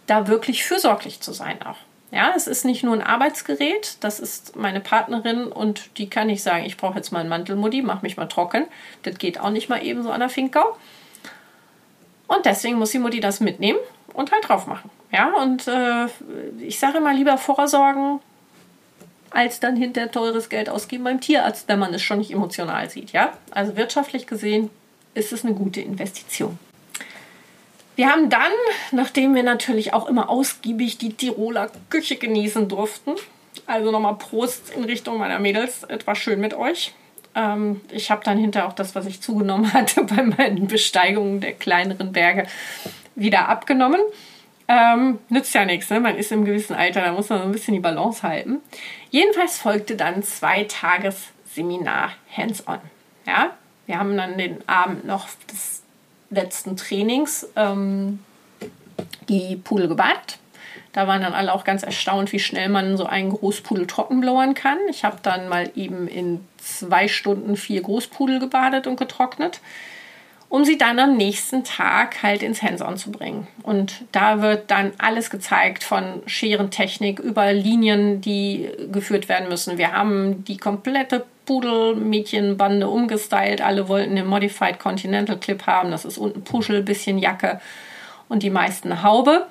da 0.06 0.28
wirklich 0.28 0.64
fürsorglich 0.64 1.20
zu 1.20 1.32
sein 1.32 1.60
auch. 1.62 1.76
Ja, 2.12 2.34
es 2.36 2.46
ist 2.46 2.66
nicht 2.66 2.84
nur 2.84 2.92
ein 2.94 3.00
Arbeitsgerät, 3.00 3.96
das 4.00 4.20
ist 4.20 4.54
meine 4.54 4.80
Partnerin 4.80 5.46
und 5.46 5.98
die 5.98 6.10
kann 6.10 6.26
nicht 6.26 6.42
sagen, 6.42 6.66
ich 6.66 6.76
brauche 6.76 6.96
jetzt 6.96 7.10
mal 7.10 7.20
einen 7.20 7.30
Mantelmodi, 7.30 7.80
mach 7.80 8.02
mich 8.02 8.18
mal 8.18 8.26
trocken. 8.26 8.66
Das 9.02 9.16
geht 9.16 9.40
auch 9.40 9.48
nicht 9.48 9.70
mal 9.70 9.82
eben 9.82 10.02
so 10.02 10.10
an 10.10 10.20
der 10.20 10.28
Finkau. 10.28 10.76
Und 12.26 12.44
deswegen 12.44 12.76
muss 12.78 12.90
die 12.90 12.98
Mutti 12.98 13.20
das 13.20 13.40
mitnehmen 13.40 13.78
und 14.12 14.30
halt 14.30 14.46
drauf 14.46 14.66
machen. 14.66 14.90
Ja, 15.10 15.32
und 15.32 15.66
äh, 15.66 16.06
ich 16.60 16.78
sage 16.78 16.98
immer 16.98 17.14
lieber 17.14 17.38
vorsorgen, 17.38 18.20
als 19.30 19.60
dann 19.60 19.76
hinter 19.76 20.10
teures 20.10 20.50
Geld 20.50 20.68
ausgeben 20.68 21.04
beim 21.04 21.20
Tierarzt, 21.20 21.66
wenn 21.68 21.78
man 21.78 21.94
es 21.94 22.02
schon 22.02 22.18
nicht 22.18 22.30
emotional 22.30 22.90
sieht. 22.90 23.12
Ja, 23.12 23.32
also 23.52 23.74
wirtschaftlich 23.76 24.26
gesehen 24.26 24.68
ist 25.14 25.32
es 25.32 25.46
eine 25.46 25.54
gute 25.54 25.80
Investition. 25.80 26.58
Wir 27.94 28.10
haben 28.10 28.30
dann, 28.30 28.52
nachdem 28.90 29.34
wir 29.34 29.42
natürlich 29.42 29.92
auch 29.92 30.08
immer 30.08 30.30
ausgiebig 30.30 30.98
die 30.98 31.12
Tiroler 31.12 31.70
Küche 31.90 32.16
genießen 32.16 32.68
durften, 32.68 33.12
also 33.66 33.90
nochmal 33.90 34.16
Prost 34.16 34.70
in 34.74 34.84
Richtung 34.84 35.18
meiner 35.18 35.38
Mädels, 35.38 35.82
etwas 35.84 36.18
schön 36.18 36.40
mit 36.40 36.54
euch. 36.54 36.94
Ähm, 37.34 37.80
ich 37.90 38.10
habe 38.10 38.24
dann 38.24 38.38
hinterher 38.38 38.68
auch 38.68 38.72
das, 38.72 38.94
was 38.94 39.06
ich 39.06 39.20
zugenommen 39.20 39.72
hatte 39.74 40.04
bei 40.04 40.22
meinen 40.22 40.68
Besteigungen 40.68 41.40
der 41.40 41.52
kleineren 41.52 42.12
Berge, 42.12 42.46
wieder 43.14 43.48
abgenommen. 43.48 44.00
Ähm, 44.68 45.18
nützt 45.28 45.54
ja 45.54 45.66
nichts, 45.66 45.90
ne? 45.90 46.00
man 46.00 46.16
ist 46.16 46.32
im 46.32 46.44
gewissen 46.46 46.74
Alter, 46.74 47.02
da 47.02 47.12
muss 47.12 47.28
man 47.28 47.40
so 47.40 47.44
ein 47.44 47.52
bisschen 47.52 47.74
die 47.74 47.80
Balance 47.80 48.22
halten. 48.22 48.60
Jedenfalls 49.10 49.58
folgte 49.58 49.96
dann 49.96 50.22
zwei 50.22 50.64
Tages 50.64 51.26
Seminar 51.44 52.12
Hands-on. 52.34 52.78
Ja? 53.26 53.50
Wir 53.86 53.98
haben 53.98 54.16
dann 54.16 54.38
den 54.38 54.66
Abend 54.68 55.04
noch 55.04 55.28
des 55.50 55.82
letzten 56.32 56.76
Trainings 56.76 57.46
ähm, 57.56 58.20
die 59.28 59.56
Pudel 59.56 59.88
gebadet. 59.88 60.38
Da 60.92 61.06
waren 61.06 61.22
dann 61.22 61.32
alle 61.32 61.52
auch 61.54 61.64
ganz 61.64 61.82
erstaunt, 61.82 62.32
wie 62.32 62.38
schnell 62.38 62.68
man 62.68 62.96
so 62.98 63.06
einen 63.06 63.30
Großpudel 63.30 63.86
trockenblauern 63.86 64.54
kann. 64.54 64.76
Ich 64.90 65.04
habe 65.04 65.16
dann 65.22 65.48
mal 65.48 65.70
eben 65.74 66.06
in 66.06 66.46
zwei 66.58 67.08
Stunden 67.08 67.56
vier 67.56 67.80
Großpudel 67.80 68.38
gebadet 68.40 68.86
und 68.86 68.96
getrocknet 68.96 69.60
um 70.52 70.66
sie 70.66 70.76
dann 70.76 70.98
am 70.98 71.16
nächsten 71.16 71.64
Tag 71.64 72.22
halt 72.22 72.42
ins 72.42 72.62
Hands-on 72.62 72.98
zu 72.98 73.10
bringen. 73.10 73.46
Und 73.62 74.04
da 74.12 74.42
wird 74.42 74.70
dann 74.70 74.92
alles 74.98 75.30
gezeigt 75.30 75.82
von 75.82 76.22
Scherentechnik 76.26 77.20
über 77.20 77.54
Linien, 77.54 78.20
die 78.20 78.68
geführt 78.92 79.30
werden 79.30 79.48
müssen. 79.48 79.78
Wir 79.78 79.92
haben 79.92 80.44
die 80.44 80.58
komplette 80.58 81.24
Pudel-Mädchenbande 81.46 82.86
umgestylt. 82.86 83.62
Alle 83.62 83.88
wollten 83.88 84.14
den 84.14 84.26
Modified 84.26 84.78
Continental 84.78 85.38
Clip 85.38 85.66
haben. 85.66 85.90
Das 85.90 86.04
ist 86.04 86.18
unten 86.18 86.44
Puschel, 86.44 86.82
bisschen 86.82 87.16
Jacke 87.16 87.58
und 88.28 88.42
die 88.42 88.50
meisten 88.50 89.02
Haube. 89.02 89.46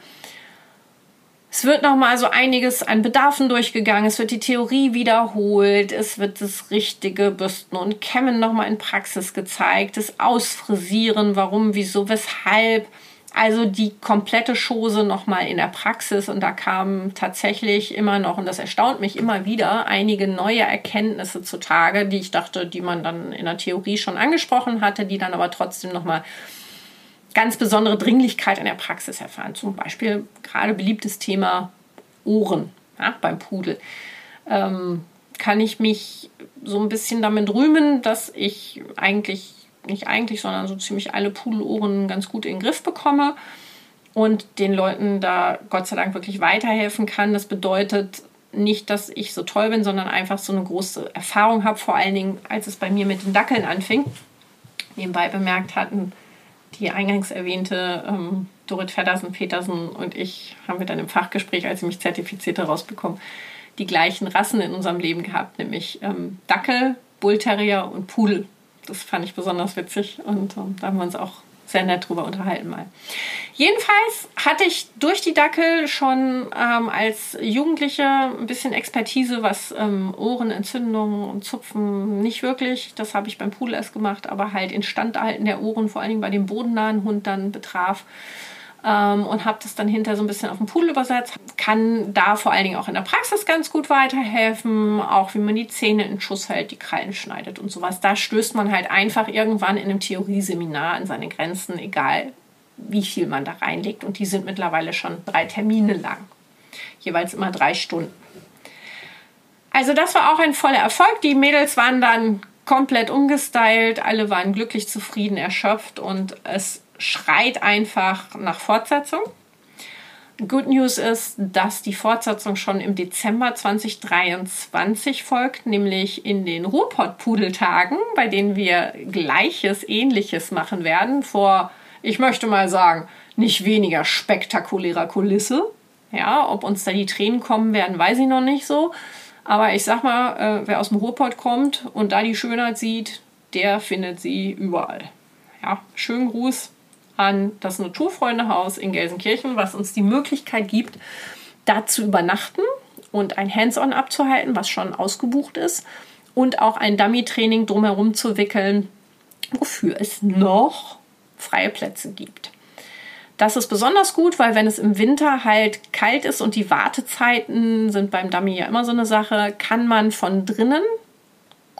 Es 1.54 1.66
wird 1.66 1.84
noch 1.84 1.98
mal 1.98 2.18
so 2.18 2.30
einiges 2.30 2.82
an 2.82 3.02
Bedarfen 3.02 3.50
durchgegangen. 3.50 4.06
Es 4.06 4.18
wird 4.18 4.32
die 4.32 4.40
Theorie 4.40 4.94
wiederholt. 4.94 5.92
Es 5.92 6.18
wird 6.18 6.40
das 6.40 6.72
richtige 6.72 7.30
Bürsten 7.30 7.76
und 7.76 8.00
Kämmen 8.00 8.40
noch 8.40 8.54
mal 8.54 8.64
in 8.64 8.78
Praxis 8.78 9.34
gezeigt. 9.34 9.98
Das 9.98 10.18
Ausfrisieren, 10.18 11.36
warum, 11.36 11.76
wieso, 11.76 12.08
weshalb. 12.08 12.88
Also 13.34 13.66
die 13.66 13.94
komplette 14.00 14.54
Chose 14.56 15.04
noch 15.04 15.28
mal 15.28 15.42
in 15.42 15.58
der 15.58 15.68
Praxis. 15.68 16.30
Und 16.30 16.40
da 16.40 16.54
kamen 16.54 17.14
tatsächlich 17.16 17.96
immer 17.96 18.18
noch, 18.18 18.38
und 18.38 18.46
das 18.46 18.58
erstaunt 18.58 19.02
mich 19.02 19.18
immer 19.18 19.44
wieder, 19.44 19.88
einige 19.88 20.30
neue 20.30 20.62
Erkenntnisse 20.62 21.42
zutage, 21.42 22.08
die 22.08 22.20
ich 22.20 22.32
dachte, 22.32 22.66
die 22.66 22.82
man 22.82 23.04
dann 23.04 23.34
in 23.34 23.44
der 23.44 23.58
Theorie 23.58 23.98
schon 23.98 24.18
angesprochen 24.18 24.80
hatte, 24.80 25.06
die 25.06 25.18
dann 25.18 25.34
aber 25.34 25.52
trotzdem 25.52 25.92
noch 25.92 26.06
mal 26.06 26.24
ganz 27.34 27.58
besondere 27.58 27.98
Dringlichkeit 27.98 28.58
in 28.58 28.66
der 28.66 28.74
Praxis 28.74 29.22
erfahren. 29.22 29.56
Zum 29.56 29.76
Beispiel 29.76 30.28
gerade 30.44 30.74
beliebtes 30.74 31.20
Thema 31.20 31.72
Ohren 32.26 32.72
ja, 33.00 33.16
beim 33.22 33.40
Pudel. 33.40 33.80
Ähm, 34.48 35.04
kann 35.38 35.60
ich 35.60 35.80
mich 35.80 36.30
so 36.64 36.80
ein 36.80 36.90
bisschen 36.90 37.22
damit 37.22 37.52
rühmen, 37.52 38.02
dass 38.02 38.32
ich 38.36 38.84
eigentlich, 38.96 39.54
nicht 39.88 40.08
eigentlich, 40.08 40.42
sondern 40.42 40.68
so 40.68 40.76
ziemlich 40.76 41.16
alle 41.16 41.32
Pudelohren 41.32 42.08
ganz 42.08 42.30
gut 42.30 42.46
in 42.46 42.54
den 42.54 42.62
Griff 42.62 42.84
bekomme 42.84 43.36
und 44.14 44.46
den 44.60 44.74
Leuten 44.74 45.20
da 45.20 45.58
Gott 45.70 45.88
sei 45.88 45.96
Dank 45.96 46.14
wirklich 46.14 46.40
weiterhelfen 46.42 47.06
kann. 47.06 47.34
Das 47.34 47.46
bedeutet 47.46 48.22
nicht, 48.52 48.90
dass 48.90 49.10
ich 49.10 49.34
so 49.34 49.44
toll 49.44 49.70
bin, 49.70 49.84
sondern 49.84 50.08
einfach 50.08 50.38
so 50.38 50.54
eine 50.54 50.64
große 50.64 51.16
Erfahrung 51.16 51.64
habe, 51.64 51.80
vor 51.80 51.96
allen 51.96 52.14
Dingen, 52.14 52.38
als 52.50 52.68
es 52.68 52.76
bei 52.76 52.92
mir 52.92 53.06
mit 53.06 53.24
den 53.24 53.34
Dackeln 53.34 53.66
anfing. 53.66 54.06
Nebenbei 54.96 55.30
bemerkt 55.30 55.76
hatten 55.76 56.12
die 56.80 56.92
eingangs 56.92 57.32
erwähnte 57.32 58.04
ähm, 58.08 58.48
Dorit 58.68 58.92
Feddersen-Petersen 58.92 59.90
und 59.90 60.16
ich 60.16 60.56
haben 60.68 60.80
wir 60.80 60.86
dann 60.86 61.00
im 61.00 61.10
Fachgespräch, 61.10 61.68
als 61.68 61.82
sie 61.82 61.86
mich 61.86 62.00
zertifizierte, 62.00 62.64
rausbekommen, 62.64 63.20
die 63.78 63.86
gleichen 63.86 64.28
Rassen 64.28 64.62
in 64.62 64.74
unserem 64.74 65.00
Leben 65.00 65.24
gehabt, 65.24 65.60
nämlich 65.60 66.00
ähm, 66.02 66.40
Dackel, 66.48 66.96
Bullterrier 67.20 67.90
und 67.92 68.08
Pudel. 68.08 68.48
Das 68.86 69.04
fand 69.04 69.26
ich 69.26 69.36
besonders 69.36 69.76
witzig 69.76 70.20
und 70.24 70.58
ähm, 70.58 70.76
da 70.80 70.88
haben 70.88 70.98
wir 70.98 71.04
uns 71.04 71.16
auch 71.16 71.34
sehr 71.72 71.84
nett 71.84 72.08
drüber 72.08 72.26
unterhalten 72.26 72.70
mal. 72.70 72.86
Jedenfalls 73.54 74.30
hatte 74.36 74.64
ich 74.64 74.88
durch 75.00 75.22
die 75.22 75.34
Dackel 75.34 75.88
schon 75.88 76.48
ähm, 76.56 76.90
als 76.90 77.38
Jugendliche 77.42 78.04
ein 78.04 78.48
bisschen 78.48 78.74
Expertise, 78.74 79.44
was 79.44 79.74
ähm, 79.78 80.14
Ohrenentzündungen 80.18 81.30
und 81.30 81.44
Zupfen 81.44 82.22
nicht 82.22 82.44
wirklich. 82.44 82.94
Das 82.96 83.14
habe 83.14 83.28
ich 83.28 83.38
beim 83.38 83.52
Pudel 83.52 83.76
erst 83.76 83.94
gemacht, 83.94 84.30
aber 84.30 84.54
halt 84.54 84.72
Instandhalten 84.72 85.46
der 85.46 85.62
Ohren, 85.62 85.90
vor 85.90 86.02
allen 86.02 86.10
Dingen 86.10 86.22
bei 86.22 86.30
dem 86.30 86.46
bodennahen 86.46 87.04
Hund 87.04 87.28
dann 87.28 87.52
betraf 87.52 88.04
ähm, 88.84 89.26
und 89.26 89.46
habe 89.46 89.60
das 89.62 89.76
dann 89.76 89.88
hinter 89.88 90.16
so 90.16 90.24
ein 90.24 90.28
bisschen 90.28 90.50
auf 90.50 90.58
den 90.58 90.66
Pudel 90.66 90.90
übersetzt. 90.90 91.36
Kann 91.58 92.14
da 92.14 92.36
vor 92.36 92.52
allen 92.52 92.64
Dingen 92.64 92.78
auch 92.78 92.88
in 92.88 92.94
der 92.94 93.02
Praxis 93.02 93.46
ganz 93.46 93.72
gut 93.72 93.90
weiterhelfen, 93.90 95.00
auch 95.02 95.34
wie 95.34 95.40
man 95.40 95.56
die 95.56 95.68
Zähne 95.68 96.06
in 96.06 96.20
Schuss 96.20 96.50
hält, 96.50 96.72
die 96.72 96.78
Krallen 96.78 97.14
schneidet 97.14 97.60
und 97.60 97.72
sowas. 97.72 98.00
Da 98.00 98.16
stößt 98.16 98.56
man 98.56 98.72
halt 98.72 98.90
einfach 98.90 99.28
irgendwann 99.28 99.78
in 99.78 99.86
einem 99.86 100.00
Theorieseminar 100.00 100.94
an 100.94 101.06
seine 101.06 101.28
Grenzen, 101.28 101.78
egal 101.78 102.34
wie 102.78 103.04
viel 103.04 103.28
man 103.28 103.46
da 103.46 103.54
reinlegt. 103.62 104.04
Und 104.04 104.20
die 104.20 104.26
sind 104.26 104.46
mittlerweile 104.46 104.94
schon 104.94 105.18
drei 105.26 105.46
Termine 105.46 105.94
lang, 105.94 106.18
jeweils 107.00 107.34
immer 107.34 107.52
drei 107.52 107.74
Stunden. 107.74 108.14
Also 109.74 109.94
das 109.94 110.16
war 110.16 110.34
auch 110.34 110.40
ein 110.40 110.54
voller 110.54 110.80
Erfolg. 110.80 111.22
Die 111.24 111.36
Mädels 111.36 111.78
waren 111.78 112.02
dann 112.02 112.42
komplett 112.66 113.10
umgestylt, 113.10 114.04
alle 114.04 114.30
waren 114.30 114.54
glücklich, 114.54 114.88
zufrieden, 114.88 115.38
erschöpft 115.38 116.00
und 116.00 116.36
es 116.44 116.81
schreit 117.02 117.64
einfach 117.64 118.36
nach 118.36 118.60
Fortsetzung. 118.60 119.22
Good 120.48 120.68
News 120.68 120.98
ist, 120.98 121.36
dass 121.38 121.82
die 121.82 121.94
Fortsetzung 121.94 122.56
schon 122.56 122.80
im 122.80 122.96
Dezember 122.96 123.54
2023 123.54 125.24
folgt, 125.24 125.66
nämlich 125.68 126.26
in 126.26 126.46
den 126.46 126.66
Ruhrpott-Pudeltagen, 126.66 127.98
bei 128.16 128.28
denen 128.28 128.56
wir 128.56 128.94
Gleiches, 129.12 129.88
Ähnliches 129.88 130.52
machen 130.52 130.84
werden, 130.84 131.22
vor, 131.22 131.72
ich 132.02 132.18
möchte 132.18 132.48
mal 132.48 132.70
sagen, 132.70 133.08
nicht 133.36 133.66
weniger 133.66 134.04
spektakulärer 134.04 135.08
Kulisse. 135.08 135.64
Ja, 136.12 136.50
ob 136.50 136.64
uns 136.64 136.84
da 136.84 136.92
die 136.92 137.06
Tränen 137.06 137.40
kommen 137.40 137.74
werden, 137.74 137.98
weiß 137.98 138.18
ich 138.18 138.28
noch 138.28 138.42
nicht 138.42 138.66
so. 138.66 138.94
Aber 139.44 139.74
ich 139.74 139.84
sag 139.84 140.04
mal, 140.04 140.38
äh, 140.38 140.68
wer 140.68 140.80
aus 140.80 140.90
dem 140.90 140.98
Ruhrpott 140.98 141.38
kommt 141.38 141.86
und 141.94 142.12
da 142.12 142.24
die 142.24 142.36
Schönheit 142.36 142.78
sieht, 142.78 143.22
der 143.54 143.80
findet 143.80 144.20
sie 144.20 144.52
überall. 144.52 145.04
Ja, 145.62 145.82
schönen 145.96 146.30
Gruß 146.30 146.72
an 147.22 147.52
das 147.60 147.80
Naturfreundehaus 147.80 148.78
in 148.78 148.92
Gelsenkirchen, 148.92 149.56
was 149.56 149.76
uns 149.76 149.94
die 149.94 150.02
Möglichkeit 150.02 150.68
gibt, 150.68 150.98
da 151.66 151.86
zu 151.86 152.04
übernachten 152.04 152.62
und 153.12 153.38
ein 153.38 153.54
Hands-on 153.54 153.94
abzuhalten, 153.94 154.56
was 154.56 154.68
schon 154.68 154.94
ausgebucht 154.96 155.58
ist, 155.58 155.86
und 156.34 156.62
auch 156.62 156.78
ein 156.78 156.98
Dummy-Training 156.98 157.66
drumherum 157.66 158.14
zu 158.14 158.38
wickeln, 158.38 158.88
wofür 159.52 160.00
es 160.00 160.22
noch 160.22 160.98
freie 161.38 161.70
Plätze 161.70 162.14
gibt. 162.14 162.52
Das 163.38 163.58
ist 163.58 163.68
besonders 163.68 164.14
gut, 164.14 164.40
weil 164.40 164.56
wenn 164.56 164.66
es 164.66 164.80
im 164.80 164.98
Winter 164.98 165.44
halt 165.44 165.92
kalt 165.92 166.26
ist 166.26 166.42
und 166.42 166.56
die 166.56 166.70
Wartezeiten 166.70 167.92
sind 167.92 168.12
beim 168.12 168.30
Dummy 168.30 168.58
ja 168.58 168.66
immer 168.66 168.86
so 168.86 168.92
eine 168.92 169.06
Sache, 169.06 169.54
kann 169.58 169.88
man 169.88 170.12
von 170.12 170.46
drinnen 170.46 170.84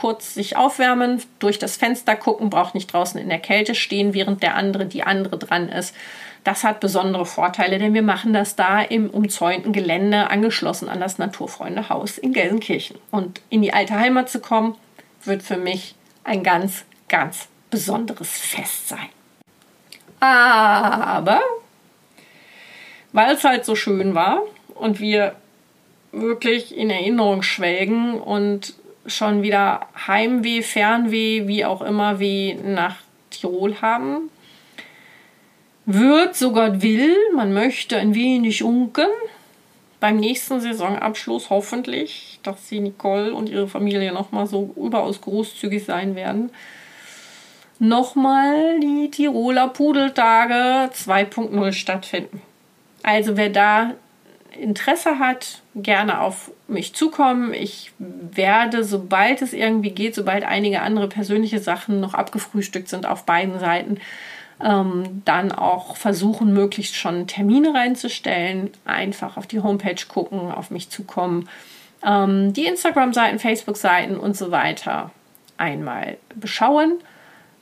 kurz 0.02 0.34
sich 0.34 0.58
aufwärmen, 0.58 1.22
durch 1.38 1.60
das 1.60 1.78
Fenster 1.78 2.16
gucken, 2.16 2.50
braucht 2.50 2.74
nicht 2.74 2.92
draußen 2.92 3.22
in 3.22 3.30
der 3.30 3.38
Kälte 3.38 3.76
stehen, 3.76 4.16
während 4.16 4.42
der 4.42 4.56
andere, 4.56 4.88
die 4.88 5.04
andere 5.04 5.38
dran 5.38 5.70
ist. 5.70 5.96
Das 6.44 6.64
hat 6.64 6.80
besondere 6.80 7.28
Vorteile, 7.28 7.78
denn 7.78 7.94
wir 7.94 8.02
machen 8.02 8.34
das 8.34 8.56
da 8.56 8.82
im 8.82 9.12
umzäunten 9.12 9.74
Gelände 9.74 10.32
angeschlossen 10.32 10.90
an 10.90 11.00
das 11.00 11.20
Naturfreundehaus 11.20 12.18
in 12.18 12.34
Gelsenkirchen. 12.34 12.98
Und 13.12 13.42
in 13.52 13.62
die 13.62 13.74
alte 13.74 13.94
Heimat 13.94 14.28
zu 14.28 14.40
kommen, 14.40 14.76
wird 15.24 15.44
für 15.44 15.58
mich 15.58 15.94
ein 16.24 16.42
ganz, 16.42 16.84
ganz 17.08 17.48
besonderes 17.70 18.40
Fest 18.40 18.90
sein. 18.90 19.10
Aber 20.20 21.42
weil 23.14 23.36
es 23.36 23.44
halt 23.44 23.66
so 23.66 23.76
schön 23.76 24.16
war 24.16 24.42
und 24.74 25.00
wir 25.00 25.36
wirklich 26.12 26.76
in 26.76 26.90
Erinnerung 26.90 27.44
schwelgen 27.44 28.20
und 28.20 28.74
schon 29.16 29.42
wieder 29.42 29.88
Heimweh, 30.08 30.62
Fernweh, 30.62 31.48
wie 31.48 31.66
auch 31.66 31.82
immer, 31.82 32.20
wie 32.20 32.54
nach 32.54 32.96
Tirol 33.30 33.82
haben. 33.82 34.30
Wird, 35.86 36.36
so 36.36 36.52
Gott 36.52 36.82
will, 36.82 37.16
man 37.36 37.54
möchte 37.54 37.98
ein 37.98 38.14
wenig 38.16 38.64
unken. 38.64 39.08
Beim 40.00 40.18
nächsten 40.18 40.60
Saisonabschluss 40.60 41.50
hoffentlich, 41.50 42.40
dass 42.44 42.68
sie 42.68 42.80
Nicole 42.80 43.34
und 43.34 43.50
ihre 43.50 43.68
Familie 43.68 44.12
nochmal 44.12 44.48
so 44.48 44.74
überaus 44.76 45.22
großzügig 45.22 45.86
sein 45.86 46.16
werden. 46.16 46.50
Nochmal 47.80 48.80
die 48.80 49.10
Tiroler 49.12 49.68
Pudeltage 49.68 50.92
2.0 50.94 51.74
stattfinden. 51.74 52.42
Also 53.04 53.38
wer 53.38 53.50
da 53.50 53.94
Interesse 54.60 55.18
hat, 55.20 55.61
gerne 55.76 56.22
auf 56.22 56.52
mich 56.68 56.94
zukommen. 56.94 57.54
Ich 57.54 57.94
werde, 57.98 58.84
sobald 58.84 59.42
es 59.42 59.54
irgendwie 59.54 59.92
geht, 59.92 60.16
sobald 60.16 60.44
einige 60.44 60.82
andere 60.82 61.08
persönliche 61.08 61.60
Sachen 61.60 62.00
noch 62.00 62.14
abgefrühstückt 62.14 62.90
sind 62.90 63.06
auf 63.06 63.26
beiden 63.26 63.60
Seiten, 63.60 64.00
ähm, 64.64 65.22
dann 65.26 65.52
auch 65.52 65.96
versuchen, 65.96 66.54
möglichst 66.54 66.96
schon 66.96 67.28
Termine 67.28 67.74
reinzustellen. 67.74 68.70
Einfach 68.86 69.38
auf 69.38 69.48
die 69.48 69.62
Homepage 69.62 70.06
gucken, 70.08 70.52
auf 70.52 70.72
mich 70.72 70.90
zukommen. 70.90 71.48
Ähm, 72.06 72.54
die 72.54 72.66
Instagram-Seiten, 72.66 73.40
Facebook-Seiten 73.40 74.18
und 74.18 74.36
so 74.36 74.52
weiter 74.52 75.12
einmal 75.58 76.18
beschauen. 76.36 77.00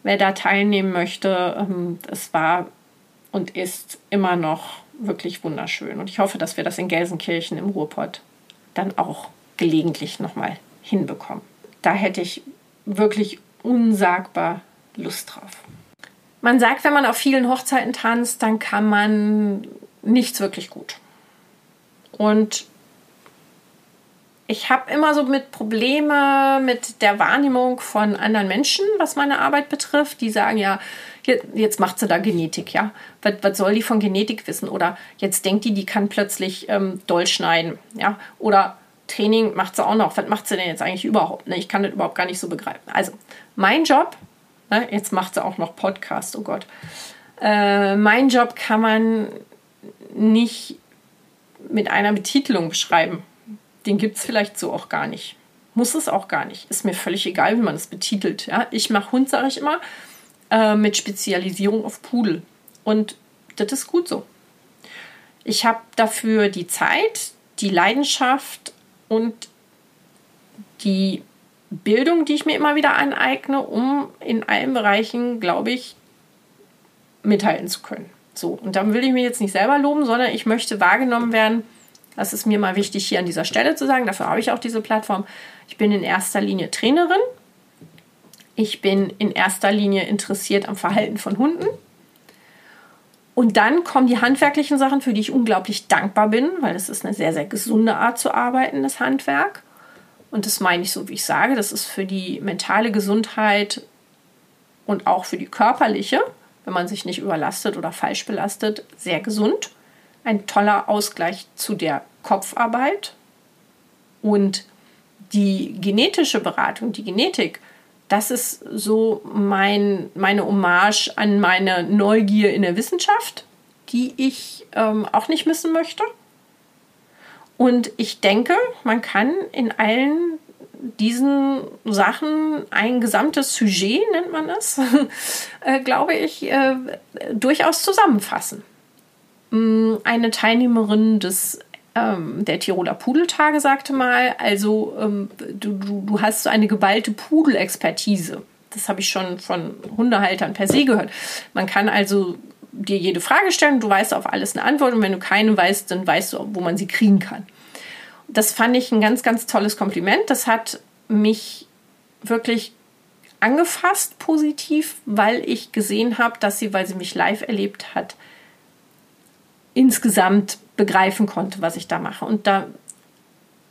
Wer 0.04 0.18
da 0.18 0.32
teilnehmen 0.32 0.92
möchte, 0.92 1.58
ähm, 1.60 2.00
es 2.10 2.34
war 2.34 2.68
und 3.32 3.56
ist 3.56 4.00
immer 4.10 4.36
noch 4.36 4.82
wirklich 5.00 5.44
wunderschön. 5.44 6.00
Und 6.00 6.10
ich 6.10 6.20
hoffe, 6.20 6.38
dass 6.38 6.58
wir 6.58 6.64
das 6.64 6.78
in 6.78 6.88
Gelsenkirchen 6.88 7.58
im 7.58 7.70
Ruhrpott 7.70 8.22
dann 8.74 8.98
auch 8.98 9.30
gelegentlich 9.58 10.20
nochmal 10.20 10.58
hinbekommen. 10.82 11.44
Da 11.82 11.94
hätte 11.94 12.22
ich 12.22 12.42
wirklich 12.86 13.40
unsagbar 13.64 14.62
Lust 14.96 15.36
drauf. 15.36 15.52
Man 16.42 16.60
sagt, 16.60 16.84
wenn 16.84 16.94
man 16.94 17.06
auf 17.06 17.18
vielen 17.18 17.50
Hochzeiten 17.50 17.94
tanzt, 17.94 18.42
dann 18.42 18.60
kann 18.60 18.88
man 18.88 19.68
nichts 20.02 20.40
wirklich 20.40 20.70
gut. 20.70 20.96
Und 22.12 22.66
ich 24.48 24.70
habe 24.70 24.92
immer 24.92 25.14
so 25.14 25.24
mit 25.24 25.52
Probleme 25.52 26.60
mit 26.64 27.02
der 27.02 27.20
Wahrnehmung 27.20 27.80
von 27.80 28.16
anderen 28.16 28.48
Menschen, 28.48 28.84
was 28.98 29.16
meine 29.16 29.40
Arbeit 29.40 29.70
betrifft. 29.70 30.22
Die 30.22 30.32
sagen 30.32 30.58
ja, 30.58 30.80
jetzt 31.54 31.80
macht 31.80 32.00
sie 32.00 32.08
da 32.08 32.18
Genetik, 32.18 32.74
ja. 32.74 32.92
Was, 33.22 33.36
was 33.42 33.58
soll 33.58 33.74
die 33.74 33.82
von 33.82 34.00
Genetik 34.00 34.48
wissen? 34.48 34.70
Oder 34.70 34.98
jetzt 35.18 35.46
denkt 35.46 35.66
die, 35.66 35.74
die 35.74 35.86
kann 35.86 36.10
plötzlich 36.10 36.68
ähm, 36.70 37.02
doll 37.08 37.28
schneiden, 37.28 37.78
ja. 37.96 38.18
Oder 38.40 38.78
Training 39.08 39.56
macht 39.56 39.76
sie 39.76 39.86
auch 39.86 39.96
noch. 39.96 40.16
Was 40.16 40.28
macht 40.28 40.48
sie 40.48 40.56
denn 40.56 40.68
jetzt 40.68 40.82
eigentlich 40.82 41.06
überhaupt? 41.06 41.48
Ne? 41.48 41.58
Ich 41.58 41.68
kann 41.68 41.84
das 41.84 41.92
überhaupt 41.92 42.16
gar 42.16 42.26
nicht 42.26 42.40
so 42.40 42.48
begreifen. 42.48 42.82
Also, 42.94 43.12
mein 43.56 43.84
Job, 43.84 44.16
ne, 44.70 44.88
jetzt 44.92 45.12
macht 45.12 45.34
sie 45.34 45.44
auch 45.44 45.58
noch 45.58 45.76
Podcast, 45.76 46.36
oh 46.38 46.42
Gott. 46.42 46.66
Äh, 47.42 47.96
mein 47.96 48.30
Job 48.30 48.56
kann 48.56 48.82
man 48.82 49.28
nicht 50.14 50.76
mit 51.70 51.90
einer 51.90 52.14
Betitelung 52.14 52.70
beschreiben. 52.70 53.24
Den 53.86 53.98
gibt 53.98 54.18
es 54.18 54.26
vielleicht 54.26 54.58
so 54.60 54.72
auch 54.72 54.90
gar 54.90 55.08
nicht. 55.08 55.36
Muss 55.74 55.96
es 55.96 56.08
auch 56.08 56.28
gar 56.28 56.46
nicht. 56.46 56.70
Ist 56.70 56.86
mir 56.86 56.94
völlig 56.94 57.26
egal, 57.26 57.58
wie 57.58 57.62
man 57.62 57.76
es 57.76 57.88
betitelt. 57.88 58.48
Ja? 58.48 58.68
Ich 58.72 58.90
mache 58.90 59.12
Hund, 59.12 59.30
sage 59.30 59.48
ich 59.48 59.58
immer, 59.58 59.80
äh, 60.52 60.76
mit 60.76 60.98
Spezialisierung 60.98 61.86
auf 61.86 62.02
Pudel. 62.02 62.42
Und 62.84 63.16
das 63.56 63.72
ist 63.72 63.88
gut 63.88 64.08
so. 64.08 64.26
Ich 65.44 65.66
habe 65.66 65.80
dafür 65.96 66.50
die 66.50 66.68
Zeit, 66.68 67.32
die 67.60 67.70
Leidenschaft 67.70 68.74
und 69.08 69.50
die 70.82 71.24
Bildung, 71.70 72.26
die 72.26 72.34
ich 72.34 72.46
mir 72.46 72.56
immer 72.56 72.76
wieder 72.76 72.96
aneigne, 72.96 73.62
um 73.62 74.10
in 74.20 74.44
allen 74.44 74.74
Bereichen, 74.74 75.40
glaube 75.40 75.72
ich, 75.72 75.96
mithalten 77.24 77.68
zu 77.68 77.82
können. 77.82 78.10
So, 78.34 78.50
und 78.50 78.76
dann 78.76 78.94
will 78.94 79.04
ich 79.04 79.12
mich 79.12 79.24
jetzt 79.24 79.42
nicht 79.42 79.52
selber 79.52 79.78
loben, 79.78 80.06
sondern 80.06 80.32
ich 80.32 80.46
möchte 80.46 80.80
wahrgenommen 80.80 81.34
werden. 81.34 81.64
Das 82.16 82.34
ist 82.34 82.46
mir 82.46 82.60
mal 82.60 82.76
wichtig 82.76 83.08
hier 83.08 83.20
an 83.20 83.26
dieser 83.26 83.46
Stelle 83.46 83.76
zu 83.76 83.86
sagen. 83.86 84.06
Dafür 84.06 84.28
habe 84.28 84.40
ich 84.40 84.52
auch 84.52 84.60
diese 84.60 84.82
Plattform. 84.82 85.26
Ich 85.68 85.78
bin 85.78 85.92
in 85.92 86.04
erster 86.04 86.42
Linie 86.42 86.72
Trainerin. 86.72 87.20
Ich 88.60 88.82
bin 88.82 89.14
in 89.20 89.32
erster 89.32 89.72
Linie 89.72 90.04
interessiert 90.04 90.68
am 90.68 90.76
Verhalten 90.76 91.18
von 91.18 91.38
Hunden. 91.38 91.66
Und 93.34 93.56
dann 93.56 93.86
kommen 93.86 94.08
die 94.08 94.20
handwerklichen 94.20 94.78
Sachen, 94.78 95.00
für 95.00 95.14
die 95.14 95.22
ich 95.22 95.32
unglaublich 95.32 95.88
dankbar 95.88 96.28
bin, 96.28 96.50
weil 96.60 96.74
das 96.74 96.90
ist 96.90 97.06
eine 97.06 97.14
sehr, 97.14 97.32
sehr 97.32 97.46
gesunde 97.46 97.96
Art 97.96 98.20
zu 98.20 98.34
arbeiten, 98.34 98.84
das 98.84 99.00
Handwerk. 99.00 99.64
Und 100.30 100.46
das 100.46 100.60
meine 100.60 100.84
ich 100.84 100.92
so, 100.92 101.08
wie 101.08 101.14
ich 101.14 101.24
sage. 101.24 101.56
Das 101.56 101.72
ist 101.72 101.86
für 101.86 102.04
die 102.04 102.42
mentale 102.42 102.92
Gesundheit 102.92 103.84
und 104.86 105.08
auch 105.08 105.24
für 105.24 105.38
die 105.38 105.46
körperliche, 105.46 106.20
wenn 106.66 106.74
man 106.74 106.90
sich 106.90 107.06
nicht 107.06 107.20
überlastet 107.20 107.78
oder 107.78 107.94
falsch 107.94 108.26
belastet, 108.26 108.84
sehr 108.98 109.22
gesund. 109.22 109.70
Ein 110.26 110.48
toller 110.48 110.90
Ausgleich 110.90 111.48
zu 111.56 111.76
der 111.76 112.04
Kopfarbeit. 112.24 113.14
Und 114.22 114.66
die 115.32 115.80
genetische 115.80 116.42
Beratung, 116.42 116.92
die 116.92 117.06
Genetik, 117.06 117.62
das 118.10 118.32
ist 118.32 118.64
so 118.72 119.22
mein, 119.24 120.10
meine 120.16 120.46
Hommage 120.46 121.12
an 121.16 121.40
meine 121.40 121.84
Neugier 121.84 122.54
in 122.54 122.64
der 122.64 122.76
Wissenschaft, 122.76 123.46
die 123.90 124.14
ich 124.18 124.66
ähm, 124.74 125.06
auch 125.12 125.28
nicht 125.28 125.46
missen 125.46 125.72
möchte. 125.72 126.04
Und 127.58 127.92
ich 127.98 128.20
denke, 128.20 128.56
man 128.84 129.02
kann 129.02 129.34
in 129.52 129.72
allen 129.72 130.40
diesen 130.74 131.62
Sachen 131.86 132.64
ein 132.72 133.02
gesamtes 133.02 133.54
Sujet, 133.54 134.02
nennt 134.12 134.32
man 134.32 134.50
es, 134.50 134.80
äh, 135.62 135.80
glaube 135.82 136.14
ich, 136.14 136.50
äh, 136.50 136.76
durchaus 137.34 137.84
zusammenfassen. 137.84 138.64
Mm, 139.52 139.96
eine 140.04 140.32
Teilnehmerin 140.32 141.20
des 141.20 141.60
ähm, 141.96 142.46
der 142.46 142.60
Tiroler 142.60 142.94
Pudeltage 142.94 143.60
sagte 143.60 143.94
mal, 143.94 144.36
also 144.38 144.96
ähm, 145.00 145.30
du, 145.38 145.74
du, 145.74 146.04
du 146.06 146.22
hast 146.22 146.44
so 146.44 146.50
eine 146.50 146.68
geballte 146.68 147.12
Pudelexpertise. 147.12 148.42
Das 148.70 148.88
habe 148.88 149.00
ich 149.00 149.10
schon 149.10 149.40
von 149.40 149.74
Hundehaltern 149.98 150.54
per 150.54 150.68
se 150.68 150.86
gehört. 150.86 151.10
Man 151.54 151.66
kann 151.66 151.90
also 151.90 152.38
dir 152.72 152.98
jede 152.98 153.20
Frage 153.20 153.52
stellen, 153.52 153.80
du 153.80 153.90
weißt 153.90 154.14
auf 154.14 154.32
alles 154.32 154.56
eine 154.56 154.64
Antwort 154.64 154.94
und 154.94 155.02
wenn 155.02 155.12
du 155.12 155.20
keine 155.20 155.56
weißt, 155.56 155.90
dann 155.92 156.06
weißt 156.06 156.34
du, 156.34 156.50
wo 156.54 156.62
man 156.62 156.78
sie 156.78 156.88
kriegen 156.88 157.20
kann. 157.20 157.46
Das 158.28 158.54
fand 158.54 158.76
ich 158.76 158.92
ein 158.92 159.02
ganz, 159.02 159.24
ganz 159.24 159.48
tolles 159.48 159.76
Kompliment. 159.76 160.22
Das 160.28 160.46
hat 160.46 160.80
mich 161.08 161.66
wirklich 162.22 162.74
angefasst 163.40 164.20
positiv, 164.20 164.96
weil 165.06 165.42
ich 165.50 165.72
gesehen 165.72 166.18
habe, 166.18 166.38
dass 166.40 166.60
sie, 166.60 166.74
weil 166.74 166.86
sie 166.86 166.96
mich 166.96 167.16
live 167.16 167.42
erlebt 167.42 167.96
hat, 167.96 168.16
insgesamt 169.74 170.58
begreifen 170.80 171.26
konnte, 171.26 171.62
was 171.62 171.76
ich 171.76 171.90
da 171.90 172.00
mache. 172.00 172.24
Und 172.24 172.48
da 172.48 172.68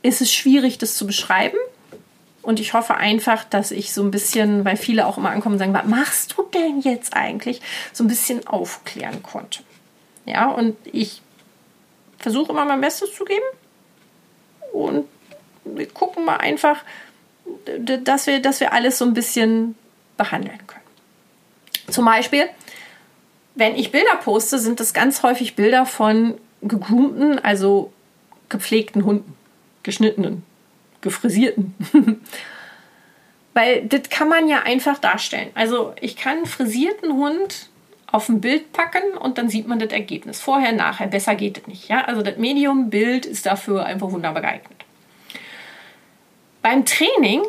ist 0.03 0.21
es 0.21 0.31
schwierig, 0.31 0.77
das 0.77 0.93
zu 0.93 1.07
beschreiben. 1.07 1.57
Und 2.43 2.59
ich 2.59 2.73
hoffe 2.73 2.95
einfach, 2.95 3.43
dass 3.43 3.71
ich 3.71 3.93
so 3.93 4.03
ein 4.03 4.11
bisschen, 4.11 4.63
weil 4.63 4.77
viele 4.77 5.07
auch 5.07 5.17
immer 5.17 5.31
ankommen 5.31 5.53
und 5.53 5.59
sagen, 5.59 5.73
was 5.73 5.85
machst 5.85 6.35
du 6.37 6.43
denn 6.53 6.81
jetzt 6.81 7.15
eigentlich, 7.15 7.61
so 7.93 8.03
ein 8.03 8.07
bisschen 8.07 8.45
aufklären 8.45 9.23
konnte. 9.23 9.63
Ja, 10.27 10.49
und 10.49 10.77
ich 10.85 11.23
versuche 12.19 12.51
immer 12.51 12.63
mein 12.63 12.79
Bestes 12.79 13.15
zu 13.15 13.25
geben. 13.25 13.45
Und 14.71 15.07
wir 15.65 15.87
gucken 15.87 16.25
mal 16.25 16.37
einfach, 16.37 16.77
dass 17.79 18.27
wir, 18.27 18.39
dass 18.39 18.59
wir 18.59 18.71
alles 18.71 18.99
so 18.99 19.05
ein 19.05 19.15
bisschen 19.15 19.73
behandeln 20.15 20.59
können. 20.67 20.79
Zum 21.89 22.05
Beispiel, 22.05 22.47
wenn 23.55 23.75
ich 23.75 23.91
Bilder 23.91 24.17
poste, 24.17 24.59
sind 24.59 24.79
das 24.79 24.93
ganz 24.93 25.23
häufig 25.23 25.55
Bilder 25.55 25.87
von 25.87 26.39
gegroomten, 26.61 27.39
also 27.39 27.91
gepflegten 28.49 29.05
Hunden, 29.05 29.35
geschnittenen, 29.83 30.43
gefrisierten. 31.01 31.75
Weil 33.53 33.85
das 33.85 34.09
kann 34.09 34.29
man 34.29 34.47
ja 34.47 34.61
einfach 34.63 34.99
darstellen. 34.99 35.49
Also 35.55 35.93
ich 35.99 36.15
kann 36.15 36.37
einen 36.37 36.45
frisierten 36.45 37.13
Hund 37.13 37.69
auf 38.11 38.29
ein 38.29 38.41
Bild 38.41 38.73
packen 38.73 39.17
und 39.17 39.37
dann 39.37 39.49
sieht 39.49 39.67
man 39.67 39.79
das 39.79 39.91
Ergebnis. 39.91 40.39
Vorher, 40.39 40.71
nachher. 40.71 41.07
Besser 41.07 41.35
geht 41.35 41.57
es 41.57 41.67
nicht. 41.67 41.89
Ja? 41.89 42.05
Also 42.05 42.21
das 42.21 42.37
Medium-Bild 42.37 43.25
ist 43.25 43.45
dafür 43.45 43.85
einfach 43.85 44.11
wunderbar 44.11 44.41
geeignet. 44.41 44.85
Beim 46.61 46.85
Training, 46.85 47.43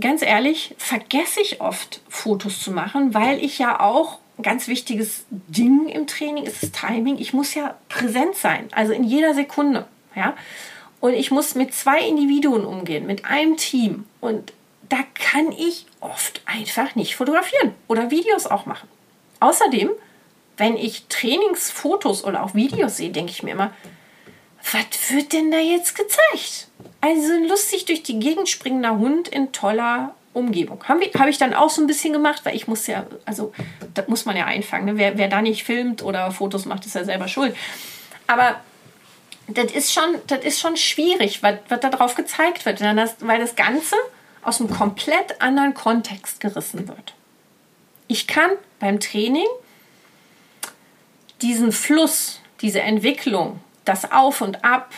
ganz 0.00 0.22
ehrlich, 0.22 0.74
vergesse 0.78 1.40
ich 1.40 1.60
oft 1.60 2.00
Fotos 2.08 2.60
zu 2.60 2.72
machen, 2.72 3.14
weil 3.14 3.42
ich 3.42 3.58
ja 3.58 3.80
auch 3.80 4.18
ganz 4.42 4.68
wichtiges 4.68 5.24
Ding 5.30 5.88
im 5.88 6.06
Training 6.06 6.44
ist 6.44 6.62
das 6.62 6.72
Timing. 6.72 7.18
Ich 7.18 7.32
muss 7.32 7.54
ja 7.54 7.76
präsent 7.88 8.36
sein, 8.36 8.68
also 8.72 8.92
in 8.92 9.04
jeder 9.04 9.34
Sekunde. 9.34 9.86
Ja? 10.14 10.34
Und 11.00 11.14
ich 11.14 11.30
muss 11.30 11.54
mit 11.54 11.74
zwei 11.74 12.00
Individuen 12.00 12.64
umgehen, 12.64 13.06
mit 13.06 13.24
einem 13.24 13.56
Team. 13.56 14.06
Und 14.20 14.52
da 14.88 14.98
kann 15.14 15.52
ich 15.52 15.86
oft 16.00 16.42
einfach 16.46 16.94
nicht 16.94 17.16
fotografieren 17.16 17.74
oder 17.88 18.10
Videos 18.10 18.46
auch 18.46 18.66
machen. 18.66 18.88
Außerdem, 19.40 19.90
wenn 20.56 20.76
ich 20.76 21.06
Trainingsfotos 21.08 22.24
oder 22.24 22.42
auch 22.42 22.54
Videos 22.54 22.96
sehe, 22.96 23.10
denke 23.10 23.32
ich 23.32 23.42
mir 23.42 23.52
immer, 23.52 23.72
was 24.72 25.12
wird 25.12 25.32
denn 25.32 25.50
da 25.50 25.58
jetzt 25.58 25.94
gezeigt? 25.94 26.68
Also 27.00 27.34
ein 27.34 27.46
lustig 27.46 27.84
durch 27.84 28.02
die 28.02 28.18
Gegend 28.18 28.48
springender 28.48 28.98
Hund 28.98 29.28
in 29.28 29.52
toller 29.52 30.15
Umgebung. 30.36 30.84
Habe 30.84 31.10
hab 31.18 31.28
ich 31.28 31.38
dann 31.38 31.54
auch 31.54 31.70
so 31.70 31.80
ein 31.80 31.86
bisschen 31.86 32.12
gemacht, 32.12 32.42
weil 32.44 32.54
ich 32.54 32.68
muss 32.68 32.86
ja, 32.86 33.06
also 33.24 33.52
das 33.94 34.06
muss 34.08 34.26
man 34.26 34.36
ja 34.36 34.44
einfangen. 34.44 34.84
Ne? 34.84 34.96
Wer, 34.98 35.16
wer 35.18 35.28
da 35.28 35.40
nicht 35.40 35.64
filmt 35.64 36.02
oder 36.02 36.30
Fotos 36.30 36.66
macht, 36.66 36.84
ist 36.84 36.94
ja 36.94 37.04
selber 37.04 37.26
schuld. 37.26 37.56
Aber 38.26 38.60
das 39.48 39.72
ist 39.72 39.92
schon, 39.92 40.16
das 40.26 40.44
ist 40.44 40.60
schon 40.60 40.76
schwierig, 40.76 41.42
was, 41.42 41.54
was 41.68 41.80
da 41.80 41.88
drauf 41.88 42.14
gezeigt 42.14 42.66
wird, 42.66 42.80
weil 42.80 43.38
das 43.38 43.56
Ganze 43.56 43.96
aus 44.42 44.60
einem 44.60 44.70
komplett 44.70 45.40
anderen 45.40 45.74
Kontext 45.74 46.40
gerissen 46.40 46.86
wird. 46.86 47.14
Ich 48.06 48.26
kann 48.26 48.50
beim 48.78 49.00
Training 49.00 49.46
diesen 51.42 51.72
Fluss, 51.72 52.40
diese 52.60 52.80
Entwicklung, 52.80 53.60
das 53.84 54.12
Auf 54.12 54.40
und 54.40 54.64
Ab, 54.64 54.92